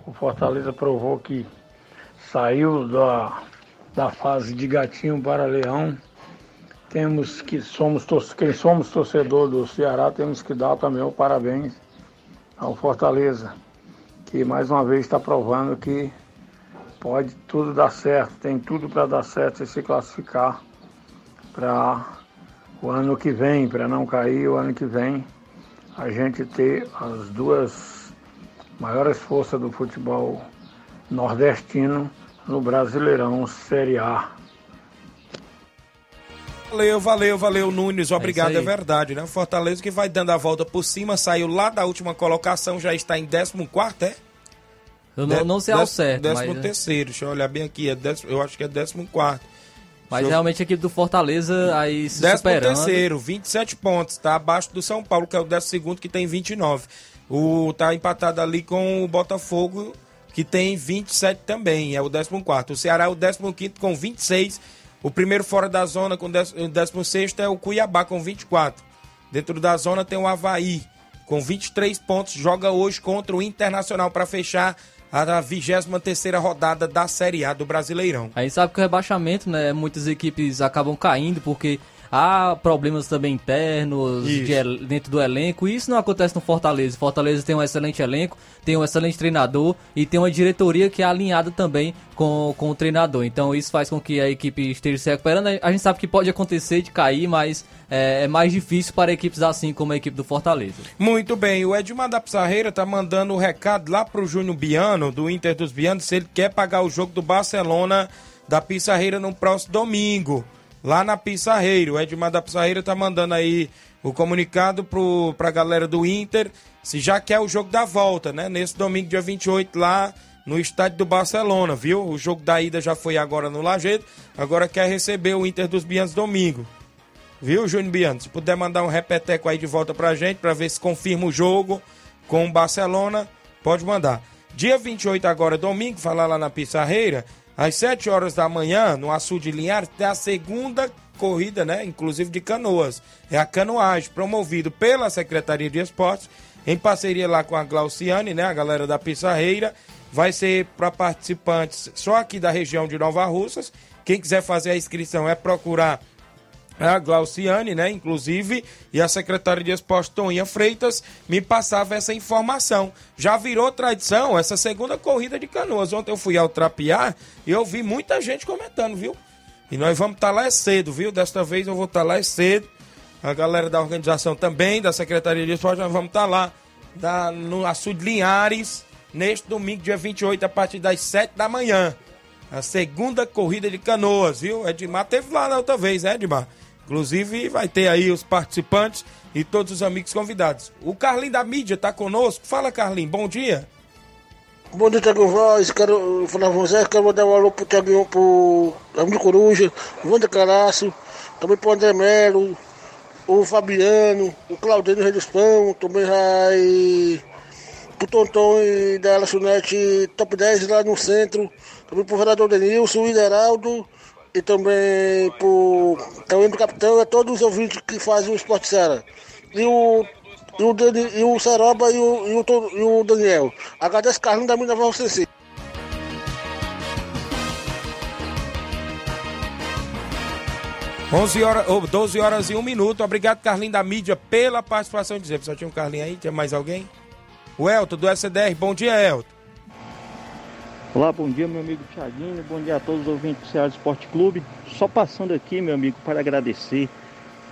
o 0.05 0.13
Fortaleza 0.13 0.71
provou 0.71 1.19
que 1.19 1.45
saiu 2.31 2.87
da, 2.87 3.41
da 3.93 4.09
fase 4.09 4.53
de 4.53 4.65
gatinho 4.65 5.21
para 5.21 5.43
leão. 5.43 5.97
Temos 6.87 7.41
que 7.41 7.59
somos 7.59 8.05
quem 8.33 8.53
somos 8.53 8.91
torcedor 8.91 9.49
do 9.49 9.67
Ceará, 9.67 10.09
temos 10.09 10.41
que 10.41 10.53
dar 10.53 10.77
também 10.77 11.03
o 11.03 11.11
parabéns 11.11 11.75
ao 12.57 12.73
Fortaleza, 12.73 13.53
que 14.27 14.45
mais 14.45 14.71
uma 14.71 14.85
vez 14.85 15.01
está 15.01 15.19
provando 15.19 15.75
que 15.75 16.09
pode 16.97 17.35
tudo 17.45 17.73
dar 17.73 17.91
certo, 17.91 18.33
tem 18.39 18.57
tudo 18.57 18.87
para 18.87 19.05
dar 19.05 19.23
certo 19.23 19.63
e 19.63 19.67
se 19.67 19.83
classificar 19.83 20.61
para 21.51 22.05
o 22.81 22.89
ano 22.89 23.17
que 23.17 23.33
vem, 23.33 23.67
para 23.67 23.85
não 23.85 24.05
cair 24.05 24.47
o 24.47 24.55
ano 24.55 24.73
que 24.73 24.85
vem, 24.85 25.25
a 25.97 26.09
gente 26.11 26.45
ter 26.45 26.87
as 26.99 27.29
duas 27.29 28.13
maiores 28.79 29.17
forças 29.17 29.59
do 29.59 29.71
futebol 29.71 30.43
nordestino 31.09 32.09
no 32.47 32.61
Brasileirão 32.61 33.45
Série 33.47 33.97
A. 33.97 34.29
Valeu, 36.69 36.99
valeu, 36.99 37.37
valeu, 37.37 37.71
Nunes. 37.71 38.11
Obrigado, 38.11 38.49
isso 38.49 38.57
é, 38.57 38.59
aí. 38.59 38.65
verdade, 38.65 39.15
né? 39.15 39.25
Fortaleza 39.25 39.81
que 39.81 39.89
vai 39.89 40.07
dando 40.07 40.31
a 40.31 40.37
volta 40.37 40.63
por 40.63 40.83
cima, 40.83 41.17
saiu 41.17 41.47
lá 41.47 41.69
da 41.69 41.85
última 41.85 42.13
colocação, 42.13 42.79
já 42.79 42.93
está 42.93 43.17
em 43.17 43.25
14, 43.25 43.55
é? 44.01 44.15
Eu 45.15 45.25
não, 45.25 45.43
não 45.43 45.59
sei 45.59 45.73
ao 45.73 45.87
certo, 45.87 46.21
Décimo 46.21 46.53
mas, 46.53 46.61
terceiro, 46.61 47.09
deixa 47.09 47.25
eu 47.25 47.29
olhar 47.29 47.47
bem 47.47 47.63
aqui, 47.63 47.89
é 47.89 47.95
décimo, 47.95 48.31
eu 48.31 48.39
acho 48.39 48.55
que 48.55 48.63
é 48.63 48.67
14. 48.67 49.07
Mas 50.09 50.27
realmente 50.27 50.61
a 50.61 50.63
equipe 50.63 50.81
do 50.81 50.89
Fortaleza 50.89 51.77
aí 51.77 52.09
se 52.09 52.21
Décimo 52.21 52.37
superando. 52.37 52.75
terceiro, 52.75 53.19
27 53.19 53.75
pontos, 53.75 54.17
tá 54.17 54.35
abaixo 54.35 54.73
do 54.73 54.81
São 54.81 55.03
Paulo, 55.03 55.27
que 55.27 55.35
é 55.35 55.39
o 55.39 55.43
décimo 55.43 55.69
segundo, 55.69 56.01
que 56.01 56.09
tem 56.09 56.25
29. 56.25 56.87
O, 57.29 57.73
tá 57.73 57.93
empatado 57.93 58.39
ali 58.39 58.61
com 58.61 59.03
o 59.03 59.07
Botafogo, 59.07 59.93
que 60.33 60.43
tem 60.43 60.77
27 60.77 61.41
também, 61.45 61.95
é 61.95 62.01
o 62.01 62.09
14. 62.09 62.71
O 62.71 62.75
Ceará 62.75 63.05
é 63.05 63.07
o 63.07 63.15
15 63.15 63.73
com 63.79 63.95
26. 63.95 64.61
O 65.03 65.11
primeiro 65.11 65.43
fora 65.43 65.67
da 65.69 65.85
zona 65.85 66.17
com 66.17 66.27
o 66.27 66.29
16 66.29 67.35
é 67.37 67.47
o 67.47 67.57
Cuiabá 67.57 68.05
com 68.05 68.21
24. 68.21 68.83
Dentro 69.31 69.59
da 69.59 69.75
zona 69.77 70.05
tem 70.05 70.17
o 70.17 70.25
Havaí 70.25 70.83
com 71.25 71.41
23 71.41 71.99
pontos, 71.99 72.33
joga 72.33 72.71
hoje 72.71 73.01
contra 73.01 73.35
o 73.35 73.41
Internacional 73.41 74.09
para 74.09 74.25
fechar 74.25 74.77
a 75.11 75.41
23 75.41 76.35
rodada 76.35 76.87
da 76.87 77.07
Série 77.07 77.45
A 77.45 77.53
do 77.53 77.65
Brasileirão. 77.65 78.29
A 78.35 78.41
gente 78.41 78.53
sabe 78.53 78.73
que 78.73 78.79
o 78.79 78.83
rebaixamento, 78.83 79.49
né, 79.49 79.73
muitas 79.73 80.07
equipes 80.07 80.61
acabam 80.61 80.95
caindo 80.95 81.41
porque 81.41 81.79
há 82.11 82.57
problemas 82.61 83.07
também 83.07 83.33
internos 83.33 84.25
de 84.25 84.45
dentro 84.85 85.11
do 85.11 85.21
elenco 85.21 85.67
e 85.67 85.75
isso 85.75 85.89
não 85.89 85.97
acontece 85.97 86.35
no 86.35 86.41
Fortaleza. 86.41 86.97
Fortaleza 86.97 87.43
tem 87.43 87.55
um 87.55 87.61
excelente 87.61 88.01
elenco, 88.01 88.37
tem 88.63 88.75
um 88.75 88.83
excelente 88.83 89.17
treinador 89.17 89.75
e 89.95 90.05
tem 90.05 90.19
uma 90.19 90.31
diretoria 90.31 90.89
que 90.89 91.01
é 91.01 91.05
alinhada 91.05 91.51
também 91.51 91.93
com, 92.15 92.53
com 92.57 92.69
o 92.69 92.75
treinador. 92.75 93.23
Então 93.23 93.53
isso 93.53 93.71
faz 93.71 93.89
com 93.89 93.99
que 93.99 94.19
a 94.19 94.29
equipe 94.29 94.71
esteja 94.71 94.97
se 94.97 95.09
recuperando. 95.09 95.47
A 95.61 95.71
gente 95.71 95.81
sabe 95.81 95.99
que 95.99 96.07
pode 96.07 96.29
acontecer 96.29 96.81
de 96.81 96.91
cair, 96.91 97.27
mas 97.27 97.65
é, 97.89 98.23
é 98.23 98.27
mais 98.27 98.51
difícil 98.51 98.93
para 98.93 99.11
equipes 99.11 99.41
assim 99.41 99.73
como 99.73 99.93
a 99.93 99.97
equipe 99.97 100.15
do 100.15 100.23
Fortaleza. 100.23 100.75
Muito 100.97 101.35
bem, 101.35 101.65
o 101.65 101.75
Edmar 101.75 102.09
da 102.09 102.19
Pissarreira 102.19 102.71
tá 102.71 102.85
mandando 102.85 103.33
o 103.33 103.37
recado 103.37 103.91
lá 103.91 104.03
pro 104.03 104.25
Júnior 104.25 104.55
Biano, 104.55 105.11
do 105.11 105.29
Inter 105.29 105.55
dos 105.55 105.71
Bianos, 105.71 106.05
se 106.05 106.15
ele 106.17 106.27
quer 106.33 106.53
pagar 106.53 106.81
o 106.81 106.89
jogo 106.89 107.13
do 107.13 107.21
Barcelona 107.21 108.09
da 108.47 108.61
Pissarreira 108.61 109.19
no 109.19 109.33
próximo 109.33 109.73
domingo, 109.73 110.43
lá 110.87 111.03
na 111.03 111.17
Pissarreira. 111.17 111.91
O 111.91 111.99
Edmar 111.99 112.31
da 112.31 112.41
Pissarreira 112.41 112.81
tá 112.81 112.95
mandando 112.95 113.33
aí 113.33 113.69
o 114.01 114.13
comunicado 114.13 114.85
pro, 114.85 115.35
pra 115.37 115.51
galera 115.51 115.85
do 115.85 116.05
Inter, 116.05 116.49
se 116.81 117.01
já 117.01 117.19
quer 117.19 117.41
o 117.41 117.47
jogo 117.47 117.69
da 117.69 117.83
volta, 117.83 118.31
né? 118.31 118.47
Nesse 118.47 118.77
domingo, 118.77 119.09
dia 119.09 119.19
28, 119.19 119.77
lá 119.77 120.13
no 120.45 120.57
estádio 120.57 120.99
do 120.99 121.05
Barcelona, 121.05 121.75
viu? 121.75 122.07
O 122.07 122.17
jogo 122.17 122.41
da 122.41 122.61
ida 122.61 122.79
já 122.79 122.95
foi 122.95 123.17
agora 123.17 123.49
no 123.49 123.61
Lajeado, 123.61 124.05
agora 124.37 124.65
quer 124.65 124.87
receber 124.87 125.35
o 125.35 125.45
Inter 125.45 125.67
dos 125.67 125.83
Bianos 125.83 126.13
domingo. 126.13 126.65
Viu, 127.41 127.67
Júnior 127.67 127.91
Biano? 127.91 128.21
Se 128.21 128.29
puder 128.29 128.55
mandar 128.55 128.83
um 128.83 128.87
repeteco 128.87 129.49
aí 129.49 129.57
de 129.57 129.65
volta 129.65 129.93
pra 129.93 130.15
gente, 130.15 130.37
pra 130.37 130.53
ver 130.53 130.69
se 130.69 130.79
confirma 130.79 131.25
o 131.25 131.31
jogo 131.31 131.81
com 132.29 132.45
o 132.45 132.51
Barcelona, 132.51 133.27
pode 133.61 133.83
mandar. 133.83 134.23
Dia 134.55 134.77
28 134.77 135.27
agora, 135.27 135.57
domingo, 135.57 135.99
falar 135.99 136.27
lá 136.27 136.37
na 136.37 136.49
Pissarreira, 136.49 137.25
às 137.57 137.73
7 137.75 138.09
horas 138.09 138.35
da 138.35 138.47
manhã, 138.47 138.95
no 138.95 139.11
Açude 139.11 139.51
de 139.51 139.57
Linhares, 139.57 139.89
tem 139.97 140.05
a 140.05 140.13
segunda 140.13 140.91
corrida, 141.17 141.65
né, 141.65 141.83
inclusive 141.83 142.29
de 142.29 142.39
canoas. 142.39 143.01
É 143.31 143.37
a 143.39 143.45
canoagem, 143.45 144.11
promovido 144.13 144.69
pela 144.69 145.09
Secretaria 145.09 145.69
de 145.69 145.79
Esportes, 145.79 146.29
em 146.65 146.77
parceria 146.77 147.27
lá 147.27 147.43
com 147.43 147.55
a 147.55 147.63
Glauciane, 147.63 148.33
né, 148.33 148.43
a 148.43 148.53
galera 148.53 148.85
da 148.85 148.99
Pissarreira. 148.99 149.73
Vai 150.13 150.31
ser 150.31 150.65
para 150.77 150.91
participantes 150.91 151.91
só 151.95 152.15
aqui 152.17 152.39
da 152.39 152.51
região 152.51 152.87
de 152.87 152.97
Nova 152.97 153.25
Russas. 153.25 153.73
Quem 154.05 154.21
quiser 154.21 154.41
fazer 154.41 154.71
a 154.71 154.77
inscrição 154.77 155.27
é 155.27 155.35
procurar 155.35 155.99
a 156.79 156.99
Glauciane, 156.99 157.73
né, 157.73 157.89
inclusive, 157.89 158.63
e 158.93 159.01
a 159.01 159.07
secretária 159.07 159.63
de 159.63 159.71
esporte 159.71 160.11
Toninha 160.11 160.45
Freitas 160.45 161.03
me 161.27 161.41
passava 161.41 161.95
essa 161.95 162.13
informação. 162.13 162.91
Já 163.17 163.37
virou 163.37 163.71
tradição 163.71 164.37
essa 164.37 164.55
segunda 164.55 164.97
corrida 164.97 165.39
de 165.39 165.47
canoas. 165.47 165.93
Ontem 165.93 166.11
eu 166.11 166.17
fui 166.17 166.37
ao 166.37 166.47
Trapiá 166.47 167.15
e 167.45 167.51
eu 167.51 167.65
vi 167.65 167.81
muita 167.81 168.21
gente 168.21 168.45
comentando, 168.45 168.95
viu? 168.95 169.15
E 169.71 169.77
nós 169.77 169.97
vamos 169.97 170.15
estar 170.15 170.31
lá 170.31 170.45
é 170.45 170.51
cedo, 170.51 170.93
viu? 170.93 171.11
Desta 171.11 171.43
vez 171.43 171.67
eu 171.67 171.75
vou 171.75 171.85
estar 171.85 172.03
lá 172.03 172.17
é 172.17 172.23
cedo. 172.23 172.69
A 173.21 173.33
galera 173.33 173.69
da 173.69 173.81
organização 173.81 174.35
também, 174.35 174.81
da 174.81 174.93
Secretaria 174.93 175.45
de 175.45 175.53
Esporte, 175.53 175.79
nós 175.79 175.91
vamos 175.91 176.07
estar 176.07 176.25
lá 176.25 176.51
da, 176.95 177.31
no 177.31 177.65
Açude 177.65 178.05
Linhares, 178.05 178.85
neste 179.13 179.47
domingo, 179.47 179.81
dia 179.81 179.97
28, 179.97 180.45
a 180.45 180.49
partir 180.49 180.79
das 180.79 181.01
7 181.01 181.31
da 181.35 181.49
manhã. 181.49 181.95
A 182.51 182.61
segunda 182.61 183.25
corrida 183.25 183.69
de 183.69 183.77
canoas, 183.77 184.41
viu? 184.41 184.67
Edmar 184.67 185.05
teve 185.05 185.33
lá 185.33 185.49
na 185.49 185.57
outra 185.57 185.75
vez, 185.75 186.03
né, 186.03 186.15
Edmar? 186.15 186.47
Inclusive, 186.87 187.49
vai 187.49 187.67
ter 187.67 187.89
aí 187.89 188.09
os 188.09 188.23
participantes 188.23 189.03
e 189.35 189.43
todos 189.43 189.73
os 189.73 189.83
amigos 189.83 190.13
convidados. 190.13 190.71
O 190.81 190.95
Carlinho 190.95 191.33
da 191.33 191.43
mídia 191.43 191.75
tá 191.75 191.91
conosco. 191.91 192.47
Fala, 192.47 192.71
Carlinho, 192.71 193.09
bom 193.09 193.27
dia. 193.27 193.67
Bom 194.73 194.89
dia, 194.89 195.01
Thiago 195.01 195.27
Voz. 195.27 195.69
Quero 195.69 196.25
falar 196.29 196.47
com 196.47 196.59
vocês. 196.59 196.87
Quero 196.87 197.03
mandar 197.03 197.25
um 197.25 197.35
alô 197.35 197.51
pro 197.51 197.65
Thiago, 197.65 198.05
pro 198.05 198.73
Amigo 198.97 199.19
Coruja, 199.19 199.69
o 200.01 200.09
Wander 200.09 200.29
Caraço, 200.29 200.93
também 201.41 201.57
pro 201.57 201.73
André 201.73 201.91
Melo, 201.91 202.57
o 203.27 203.43
Fabiano, 203.43 204.33
o 204.49 204.55
Claudinho 204.55 205.03
Rei 205.03 205.11
dos 205.11 205.25
Pão, 205.25 205.73
também 205.73 206.05
vai 206.05 207.21
pro 207.99 208.07
Tonton 208.07 208.61
e 208.61 208.97
da 208.99 209.17
Lanchonete 209.17 210.09
Top 210.15 210.33
10 210.37 210.69
lá 210.69 210.83
no 210.83 210.95
centro, 210.95 211.51
também 211.89 212.05
pro 212.05 212.17
vereador 212.17 212.47
Denilson, 212.47 213.01
o 213.01 213.07
Hideraldo 213.09 213.85
e 214.33 214.41
também 214.41 215.31
pro, 215.39 215.97
também 216.27 216.49
pro 216.49 216.59
capitão 216.59 216.97
e 216.97 217.01
a 217.01 217.05
todos 217.05 217.35
os 217.35 217.41
ouvintes 217.41 217.81
que 217.87 217.99
fazem 217.99 218.31
o 218.31 218.35
Esporte 218.35 218.67
Sara. 218.67 219.03
E 219.53 219.65
o, 219.65 220.05
e 220.59 220.63
o, 220.63 220.73
Dani, 220.73 221.07
e 221.15 221.23
o 221.23 221.39
Saroba 221.39 221.91
e 221.91 221.97
o, 221.97 222.27
e 222.27 222.33
o, 222.33 222.77
e 222.77 222.83
o 222.83 223.03
Daniel. 223.03 223.51
Agradeço 223.79 224.21
Carlinhos 224.21 224.47
da 224.47 224.57
Mina 224.57 224.75
Valseci. 224.75 225.27
11 231.11 231.41
horas, 231.41 231.69
ou 231.69 231.87
12 231.87 232.19
horas 232.19 232.49
e 232.49 232.55
1 232.55 232.61
minuto. 232.61 233.01
Obrigado, 233.01 233.41
Carlinho 233.41 233.71
da 233.71 233.81
mídia, 233.81 234.15
pela 234.15 234.61
participação. 234.61 235.17
Dizer, 235.17 235.41
só 235.41 235.55
tinha 235.55 235.67
um 235.67 235.71
Carlinho 235.71 236.03
aí, 236.03 236.17
tinha 236.17 236.33
mais 236.33 236.53
alguém? 236.53 236.87
O 237.57 237.69
Elton, 237.69 237.95
do 237.95 238.09
SDR. 238.09 238.53
Bom 238.59 238.75
dia, 238.75 239.01
Elton. 239.01 239.36
Olá, 240.95 241.11
bom 241.11 241.29
dia, 241.29 241.47
meu 241.47 241.59
amigo 241.59 241.83
Thiaguinho. 241.93 242.43
Bom 242.49 242.61
dia 242.61 242.77
a 242.77 242.79
todos 242.79 243.01
os 243.01 243.07
ouvintes 243.07 243.43
do 243.43 243.47
Ceará 243.49 243.67
Esporte 243.67 244.07
Clube. 244.07 244.41
Só 244.67 244.87
passando 244.87 245.33
aqui, 245.33 245.59
meu 245.59 245.75
amigo, 245.75 245.97
para 246.03 246.21
agradecer 246.21 246.87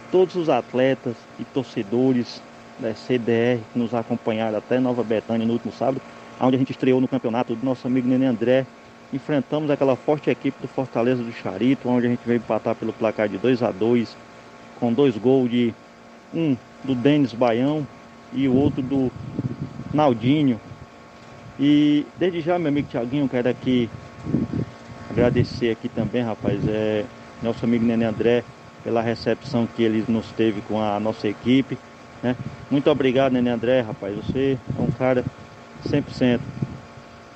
todos 0.09 0.35
os 0.35 0.47
atletas 0.47 1.15
e 1.37 1.43
torcedores 1.43 2.41
da 2.79 2.95
CDR 2.95 3.59
que 3.73 3.77
nos 3.77 3.93
acompanharam 3.93 4.57
até 4.57 4.79
Nova 4.79 5.03
Betânia 5.03 5.45
no 5.45 5.51
último 5.51 5.73
sábado, 5.73 6.01
onde 6.39 6.55
a 6.55 6.59
gente 6.59 6.71
estreou 6.71 7.01
no 7.01 7.09
campeonato 7.09 7.53
do 7.55 7.65
nosso 7.65 7.85
amigo 7.85 8.07
Nenê 8.07 8.25
André. 8.25 8.65
Enfrentamos 9.13 9.69
aquela 9.69 9.97
forte 9.97 10.29
equipe 10.29 10.57
do 10.61 10.67
Fortaleza 10.67 11.21
do 11.21 11.31
Charito, 11.33 11.89
onde 11.89 12.07
a 12.07 12.09
gente 12.09 12.25
veio 12.25 12.37
empatar 12.37 12.73
pelo 12.73 12.93
placar 12.93 13.27
de 13.27 13.37
2 13.37 13.61
a 13.61 13.69
2 13.69 14.15
com 14.79 14.93
dois 14.93 15.17
gols 15.17 15.51
de 15.51 15.73
um 16.33 16.55
do 16.83 16.95
Denis 16.95 17.33
Baião 17.33 17.85
e 18.33 18.47
o 18.47 18.55
outro 18.55 18.81
do 18.81 19.11
Naldinho. 19.93 20.59
E 21.59 22.05
desde 22.17 22.41
já, 22.41 22.59
meu 22.59 22.69
amigo 22.69 22.89
Tiaguinho, 22.89 23.29
quero 23.29 23.49
aqui 23.49 23.89
agradecer 25.09 25.71
aqui 25.71 25.87
também, 25.87 26.21
rapaz, 26.21 26.59
é 26.67 27.05
nosso 27.41 27.63
amigo 27.63 27.85
Nenê 27.85 28.05
André 28.05 28.43
pela 28.83 29.01
recepção 29.01 29.65
que 29.65 29.81
ele 29.81 30.03
nos 30.07 30.27
teve 30.31 30.61
com 30.61 30.81
a 30.81 30.99
nossa 30.99 31.27
equipe. 31.27 31.77
Né? 32.21 32.35
Muito 32.69 32.89
obrigado, 32.89 33.31
Nenê 33.33 33.49
André, 33.49 33.81
rapaz. 33.81 34.15
Você 34.17 34.57
é 34.77 34.81
um 34.81 34.91
cara 34.91 35.23
100%. 35.87 36.39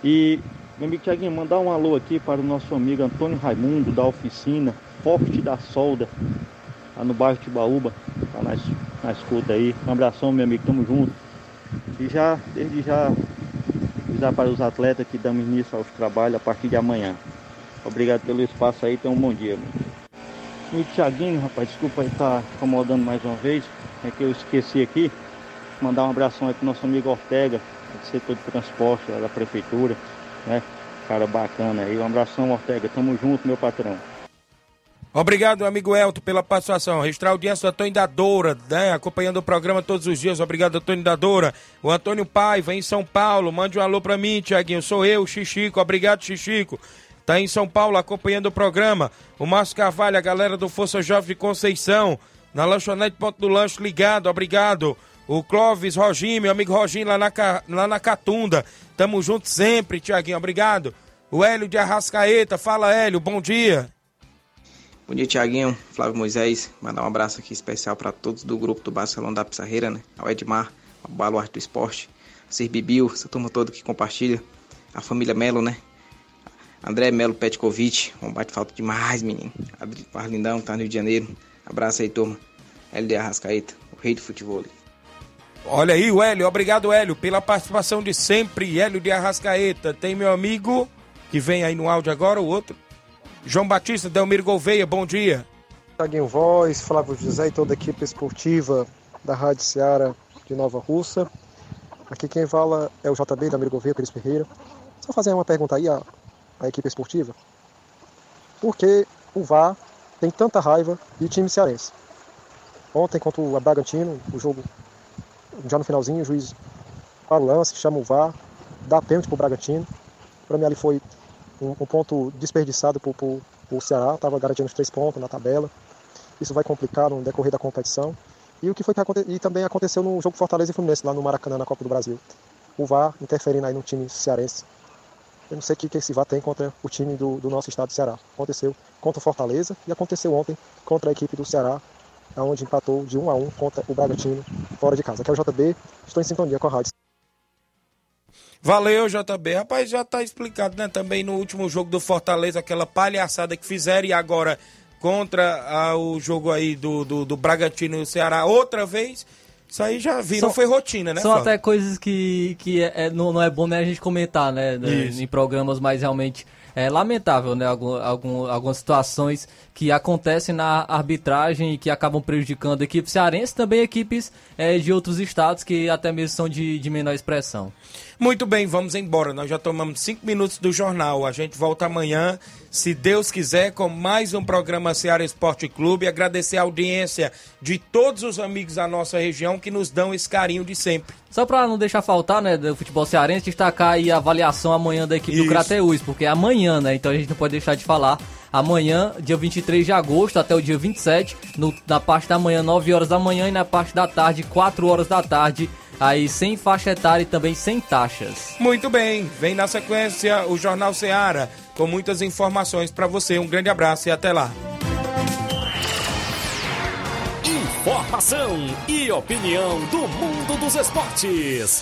E, 0.04 0.40
meu 0.78 0.88
amigo 0.88 1.04
Tiaguinho, 1.04 1.32
mandar 1.32 1.60
um 1.60 1.72
alô 1.72 1.96
aqui 1.96 2.20
para 2.20 2.42
o 2.42 2.44
nosso 2.44 2.76
amigo 2.76 3.04
Antônio 3.04 3.38
Raimundo, 3.38 3.92
da 3.92 4.06
oficina 4.06 4.74
Forte 5.04 5.42
da 5.42 5.58
Solda, 5.58 6.10
lá 6.96 7.04
no 7.04 7.14
bairro 7.14 7.38
Tibaúba. 7.38 7.94
Tá 8.34 8.42
na, 8.44 8.56
na 9.04 9.12
escuta 9.12 9.54
aí. 9.54 9.74
Um 9.88 9.92
abração, 9.92 10.32
meu 10.32 10.44
amigo, 10.44 10.64
tamo 10.66 10.86
junto. 10.86 11.12
E 12.00 12.08
já, 12.08 12.38
desde 12.54 12.82
já, 12.82 13.12
avisar 14.20 14.34
para 14.34 14.50
os 14.50 14.60
atletas 14.60 15.08
que 15.10 15.18
damos 15.18 15.44
início 15.44 15.78
aos 15.78 15.88
trabalhos 15.88 16.36
a 16.36 16.40
partir 16.40 16.68
de 16.68 16.76
amanhã. 16.76 17.16
Obrigado 17.86 18.22
pelo 18.22 18.42
espaço 18.42 18.86
aí, 18.86 18.98
tenham 18.98 19.16
um 19.16 19.20
bom 19.20 19.34
dia. 19.34 19.58
Meu 20.72 20.84
Thiaguinho, 20.94 21.40
rapaz, 21.40 21.70
desculpa 21.70 22.04
estar 22.04 22.44
incomodando 22.56 23.04
mais 23.04 23.24
uma 23.24 23.36
vez. 23.36 23.64
É 24.04 24.12
que 24.12 24.24
eu 24.24 24.32
esqueci 24.32 24.82
aqui. 24.82 25.10
Mandar 25.82 26.06
um 26.06 26.10
abração 26.10 26.50
aí 26.50 26.54
pro 26.54 26.66
nosso 26.66 26.86
amigo 26.86 27.10
Ortega, 27.10 27.58
do 27.58 28.06
setor 28.06 28.36
de 28.36 28.42
transporte 28.44 29.10
lá 29.10 29.20
da 29.20 29.30
prefeitura, 29.30 29.96
né? 30.46 30.62
Cara 31.08 31.26
bacana 31.26 31.84
aí. 31.84 31.98
Um 31.98 32.06
abração, 32.06 32.52
Ortega. 32.52 32.90
Tamo 32.94 33.18
junto, 33.18 33.48
meu 33.48 33.58
patrão. 33.58 33.98
Obrigado, 35.12 35.66
amigo 35.66 35.96
Elton, 35.96 36.22
pela 36.22 36.44
participação. 36.44 37.02
Registrar 37.02 37.30
a 37.30 37.32
audiência 37.32 37.68
do 37.68 37.74
Antônio 37.74 37.94
da 37.94 38.06
Doura, 38.06 38.56
né? 38.70 38.94
acompanhando 38.94 39.38
o 39.38 39.42
programa 39.42 39.82
todos 39.82 40.06
os 40.06 40.20
dias. 40.20 40.40
Obrigado, 40.40 40.78
Antônio 40.78 41.04
da 41.04 41.16
Doura. 41.16 41.52
O 41.82 41.90
Antônio 41.90 42.26
Paiva, 42.26 42.76
em 42.76 42.82
São 42.82 43.04
Paulo. 43.04 43.52
Mande 43.52 43.80
um 43.80 43.82
alô 43.82 44.00
pra 44.00 44.18
mim, 44.18 44.40
Tiaguinho. 44.40 44.84
Sou 44.84 45.04
eu, 45.04 45.26
Xixico. 45.26 45.80
Obrigado, 45.80 46.24
Xixico. 46.24 46.80
Tá 47.26 47.40
em 47.40 47.48
São 47.48 47.68
Paulo 47.68 47.98
acompanhando 47.98 48.46
o 48.46 48.52
programa. 48.52 49.12
O 49.40 49.48
Márcio 49.48 49.76
Carvalho, 49.76 50.18
a 50.18 50.22
galera 50.22 50.56
do 50.56 50.70
Força 50.70 51.02
Jovem 51.02 51.30
de 51.30 51.36
Conceição. 51.36 52.18
Na 52.54 52.66
lanchonete 52.66 53.16
Ponto 53.18 53.40
do 53.40 53.48
Lanche, 53.48 53.82
ligado. 53.82 54.28
Obrigado. 54.28 54.96
O 55.28 55.44
Clóvis 55.44 55.96
Roginho, 55.96 56.44
meu 56.44 56.52
amigo 56.52 56.74
Roginho, 56.74 57.08
lá 57.08 57.18
na, 57.18 57.32
lá 57.68 57.88
na 57.88 58.00
Catunda. 58.00 58.64
Tamo 58.96 59.22
junto 59.24 59.50
sempre, 59.50 60.00
Tiaguinho. 60.00 60.38
Obrigado. 60.38 60.94
O 61.32 61.44
Hélio 61.44 61.68
de 61.68 61.80
Arrascaeta. 61.80 62.60
Fala, 62.60 62.94
Hélio. 62.94 63.20
Bom 63.20 63.42
dia. 63.42 63.90
Bom 65.10 65.16
dia, 65.16 65.26
Tiaguinho, 65.26 65.76
Flávio 65.92 66.16
Moisés. 66.16 66.70
Mandar 66.80 67.02
um 67.02 67.08
abraço 67.08 67.40
aqui 67.40 67.52
especial 67.52 67.96
para 67.96 68.12
todos 68.12 68.44
do 68.44 68.56
grupo 68.56 68.80
do 68.84 68.92
Barcelona 68.92 69.38
da 69.38 69.44
Pissarreira, 69.44 69.90
né? 69.90 70.04
Ao 70.16 70.30
Edmar, 70.30 70.72
ao 71.04 71.10
Baluarte 71.10 71.54
do 71.54 71.58
Esporte, 71.58 72.08
a 72.48 72.52
Sir 72.52 72.70
Bibil, 72.70 73.10
essa 73.12 73.28
turma 73.28 73.50
toda 73.50 73.72
que 73.72 73.84
compartilha. 73.84 74.40
A 74.94 75.02
família 75.02 75.34
Melo, 75.34 75.64
né? 75.64 75.78
André 76.84 77.10
Melo 77.10 77.34
Petkovic, 77.34 78.12
um 78.22 78.32
bate 78.32 78.54
falta 78.54 78.72
demais, 78.72 79.24
menino. 79.24 79.52
Arlindão, 80.14 80.62
tá 80.62 80.74
no 80.74 80.82
Rio 80.82 80.90
de 80.90 80.94
Janeiro. 80.94 81.36
Abraço 81.66 82.04
aí, 82.04 82.10
turma. 82.10 82.38
LD 82.94 83.16
Arrascaeta, 83.16 83.74
o 83.92 84.00
rei 84.00 84.14
do 84.14 84.22
futebol. 84.22 84.64
Olha 85.66 85.96
aí, 85.96 86.12
o 86.12 86.22
Hélio. 86.22 86.46
Obrigado, 86.46 86.94
Hélio, 86.94 87.16
pela 87.16 87.42
participação 87.42 88.04
de 88.04 88.14
sempre. 88.14 88.80
Hélio 88.80 89.02
de 89.02 89.10
Arrascaeta. 89.10 89.92
Tem 89.92 90.14
meu 90.14 90.32
amigo 90.32 90.88
que 91.32 91.40
vem 91.40 91.64
aí 91.64 91.74
no 91.74 91.90
áudio 91.90 92.12
agora, 92.12 92.40
o 92.40 92.46
outro. 92.46 92.76
João 93.46 93.68
Batista, 93.68 94.10
Delmiro 94.10 94.44
Gouveia, 94.44 94.86
bom 94.86 95.06
dia. 95.06 95.46
Taguinho 95.98 96.28
Voz, 96.28 96.82
Flávio 96.82 97.16
José 97.16 97.48
e 97.48 97.52
toda 97.52 97.74
a 97.74 97.76
equipe 97.76 98.04
esportiva 98.04 98.86
da 99.24 99.34
Rádio 99.34 99.64
Seara 99.64 100.16
de 100.46 100.54
Nova 100.54 100.78
Russa. 100.80 101.30
Aqui 102.12 102.28
quem 102.28 102.46
fala 102.46 102.92
é 103.04 103.10
o 103.10 103.14
JB 103.14 103.50
da 103.50 103.56
Amigo 103.56 103.72
Gouveia, 103.72 103.94
Cris 103.94 104.10
Ferreira. 104.10 104.46
Só 105.00 105.14
fazer 105.14 105.34
uma 105.34 105.46
pergunta 105.46 105.76
aí 105.76 105.88
à, 105.88 106.02
à 106.60 106.68
equipe 106.68 106.88
esportiva. 106.88 107.34
Por 108.60 108.76
que 108.76 109.08
o 109.34 109.42
VAR 109.42 109.76
tem 110.20 110.30
tanta 110.30 110.60
raiva 110.60 111.00
de 111.20 111.30
time 111.30 111.50
cearense? 111.50 111.92
Ontem 112.94 113.20
contra 113.20 113.42
o 113.42 113.60
Bragantino, 113.60 114.20
o 114.34 114.40
jogo 114.40 114.62
já 115.66 115.78
no 115.78 115.84
finalzinho, 115.86 116.22
o 116.22 116.26
juiz 116.26 116.54
para 117.28 117.42
o 117.42 117.46
lance, 117.46 117.76
chama 117.76 117.98
o 118.00 118.04
VAR, 118.04 118.34
dá 118.88 119.02
pênalti 119.02 119.28
pro 119.28 119.38
Bragantino. 119.38 119.88
Para 120.48 120.58
mim 120.58 120.66
ali 120.66 120.76
foi 120.76 121.02
um, 121.62 121.72
um 121.72 121.86
ponto 121.86 122.32
desperdiçado 122.36 123.00
pro, 123.00 123.14
pro 123.14 123.82
Ceará, 123.82 124.16
estava 124.16 124.40
garantindo 124.40 124.68
os 124.68 124.74
três 124.74 124.90
pontos 124.90 125.22
na 125.22 125.28
tabela. 125.28 125.70
Isso 126.40 126.54
vai 126.54 126.64
complicar 126.64 127.10
no 127.10 127.22
decorrer 127.22 127.52
da 127.52 127.60
competição. 127.60 128.16
E 128.62 128.70
o 128.70 128.76
que 128.76 128.84
foi 128.84 128.94
que 128.94 129.00
aconte... 129.00 129.24
e 129.28 129.40
também 129.40 129.64
aconteceu 129.64 130.04
no 130.04 130.22
jogo 130.22 130.36
Fortaleza 130.36 130.72
e 130.72 130.74
Fluminense, 130.74 131.06
lá 131.06 131.14
no 131.14 131.22
Maracanã, 131.22 131.58
na 131.58 131.66
Copa 131.66 131.84
do 131.84 131.90
Brasil. 131.90 132.20
O 132.78 132.86
VAR 132.86 133.14
interferindo 133.22 133.66
aí 133.66 133.74
no 133.74 133.82
time 133.82 134.10
cearense. 134.10 134.64
Eu 135.50 135.56
não 135.56 135.62
sei 135.62 135.74
o 135.74 135.78
que, 135.78 135.90
que 135.90 135.98
esse 135.98 136.14
VAR 136.14 136.26
tem 136.26 136.40
contra 136.40 136.74
o 136.84 136.90
time 136.90 137.16
do, 137.16 137.38
do 137.38 137.50
nosso 137.50 137.70
estado 137.70 137.88
do 137.88 137.94
Ceará. 137.94 138.18
Aconteceu 138.34 138.76
contra 139.02 139.20
o 139.20 139.22
Fortaleza 139.22 139.76
e 139.88 139.92
aconteceu 139.92 140.34
ontem 140.34 140.58
contra 140.86 141.10
a 141.10 141.12
equipe 141.12 141.36
do 141.36 141.46
Ceará, 141.46 141.82
onde 142.38 142.64
empatou 142.64 143.04
de 143.06 143.18
1 143.18 143.30
a 143.30 143.34
1 143.34 143.52
contra 143.52 143.84
o 143.88 143.94
Bragantino 143.94 144.44
fora 144.80 144.96
de 144.96 145.04
casa. 145.04 145.22
Aqui 145.22 145.32
é 145.32 145.34
o 145.34 145.36
JB, 145.36 145.76
estou 146.08 146.22
em 146.22 146.24
sintonia 146.24 146.60
com 146.60 146.68
a 146.68 146.70
rádio. 146.70 146.89
Valeu, 148.70 149.08
JB. 149.10 149.56
Rapaz, 149.56 149.90
já 149.90 150.06
tá 150.06 150.22
explicado, 150.22 150.78
né? 150.78 150.88
Também 150.88 151.24
no 151.24 151.34
último 151.34 151.68
jogo 151.68 151.90
do 151.90 152.00
Fortaleza, 152.00 152.60
aquela 152.60 152.86
palhaçada 152.86 153.58
que 153.58 153.66
fizeram 153.66 154.08
e 154.08 154.14
agora 154.14 154.60
contra 155.00 155.66
ah, 155.68 155.98
o 155.98 156.20
jogo 156.20 156.52
aí 156.52 156.76
do, 156.76 157.04
do, 157.04 157.26
do 157.26 157.36
Bragantino 157.36 157.98
e 157.98 158.02
o 158.02 158.06
Ceará 158.06 158.46
outra 158.46 158.86
vez. 158.86 159.26
Isso 159.68 159.82
aí 159.82 160.00
já 160.00 160.22
virou, 160.22 160.52
São- 160.52 160.54
foi 160.54 160.66
rotina, 160.66 161.16
né, 161.16 161.22
São 161.22 161.32
Flávio? 161.32 161.50
até 161.50 161.58
coisas 161.58 161.98
que, 161.98 162.56
que 162.60 162.84
é, 162.84 163.06
é- 163.06 163.10
não, 163.10 163.34
não 163.34 163.42
é 163.42 163.50
bom 163.50 163.66
né, 163.66 163.80
a 163.80 163.84
gente 163.84 164.00
comentar, 164.00 164.54
né? 164.54 164.78
né, 164.78 164.88
Isso. 164.88 165.24
Em 165.24 165.26
programas, 165.26 165.80
mas 165.80 166.02
realmente 166.02 166.46
é 166.76 166.92
lamentável, 166.92 167.56
né? 167.56 167.66
Algum, 167.66 167.96
algum, 167.96 168.46
algumas 168.46 168.78
situações 168.78 169.48
que 169.80 169.94
acontecem 169.94 170.54
na 170.54 170.84
arbitragem 170.90 171.74
e 171.74 171.78
que 171.78 171.90
acabam 171.90 172.22
prejudicando 172.22 172.82
a 172.82 172.84
equipe 172.84 173.10
cearense, 173.10 173.56
também 173.56 173.80
equipes 173.80 174.30
é, 174.58 174.78
de 174.78 174.92
outros 174.92 175.22
estados 175.22 175.64
que 175.64 175.90
até 175.90 176.12
mesmo 176.12 176.36
são 176.36 176.50
de, 176.50 176.78
de 176.78 176.90
menor 176.90 177.14
expressão. 177.14 177.72
Muito 178.20 178.46
bem, 178.46 178.68
vamos 178.68 178.94
embora. 178.94 179.34
Nós 179.34 179.50
já 179.50 179.58
tomamos 179.58 180.02
cinco 180.02 180.26
minutos 180.26 180.58
do 180.58 180.74
jornal. 180.74 181.26
A 181.26 181.32
gente 181.32 181.58
volta 181.58 181.86
amanhã, 181.86 182.38
se 182.70 182.94
Deus 182.94 183.32
quiser, 183.32 183.72
com 183.72 183.88
mais 183.88 184.34
um 184.34 184.44
programa 184.44 184.94
Ceará 184.94 185.24
Esporte 185.24 185.70
Clube. 185.70 186.06
Agradecer 186.06 186.58
a 186.58 186.64
audiência 186.64 187.32
de 187.62 187.80
todos 187.80 188.24
os 188.24 188.38
amigos 188.38 188.76
da 188.76 188.86
nossa 188.86 189.18
região 189.18 189.58
que 189.58 189.72
nos 189.72 189.90
dão 189.90 190.14
esse 190.14 190.28
carinho 190.28 190.66
de 190.66 190.76
sempre. 190.76 191.16
Só 191.32 191.46
para 191.46 191.66
não 191.66 191.78
deixar 191.78 192.02
faltar, 192.02 192.42
né, 192.42 192.58
do 192.58 192.76
futebol 192.76 193.06
cearense, 193.06 193.46
destacar 193.46 193.94
aí 193.94 194.12
a 194.12 194.18
avaliação 194.18 194.74
amanhã 194.74 195.08
da 195.08 195.16
equipe 195.16 195.38
Isso. 195.38 195.46
do 195.46 195.50
Crateus, 195.50 196.02
porque 196.02 196.26
é 196.26 196.28
amanhã, 196.28 196.82
né? 196.82 196.96
Então 196.96 197.14
a 197.14 197.16
gente 197.16 197.30
não 197.30 197.38
pode 197.38 197.52
deixar 197.52 197.76
de 197.76 197.86
falar 197.86 198.20
amanhã, 198.52 199.14
dia 199.20 199.38
23 199.38 199.86
de 199.86 199.92
agosto, 199.92 200.40
até 200.40 200.56
o 200.56 200.62
dia 200.62 200.78
27, 200.78 201.36
no, 201.58 201.74
na 201.88 202.00
parte 202.00 202.28
da 202.28 202.40
manhã, 202.40 202.64
9 202.64 202.94
horas 202.94 203.08
da 203.08 203.20
manhã, 203.20 203.48
e 203.48 203.52
na 203.52 203.66
parte 203.66 203.94
da 203.94 204.08
tarde, 204.08 204.44
4 204.44 204.88
horas 204.88 205.08
da 205.08 205.22
tarde, 205.22 205.70
aí 206.00 206.28
sem 206.28 206.56
faixa 206.56 206.92
etária 206.92 207.24
e 207.24 207.26
também 207.26 207.54
sem 207.54 207.80
taxas. 207.80 208.56
Muito 208.60 208.90
bem, 208.90 209.30
vem 209.40 209.56
na 209.56 209.68
sequência 209.68 210.46
o 210.48 210.58
Jornal 210.58 210.94
Seara, 210.94 211.50
com 211.76 211.88
muitas 211.88 212.22
informações 212.22 212.92
para 212.92 213.08
você. 213.08 213.38
Um 213.40 213.48
grande 213.48 213.70
abraço 213.70 214.10
e 214.10 214.12
até 214.12 214.32
lá. 214.32 214.52
Informação 217.46 218.58
e 218.88 219.12
opinião 219.12 219.80
do 219.86 220.08
mundo 220.08 220.60
dos 220.60 220.76
esportes. 220.76 221.82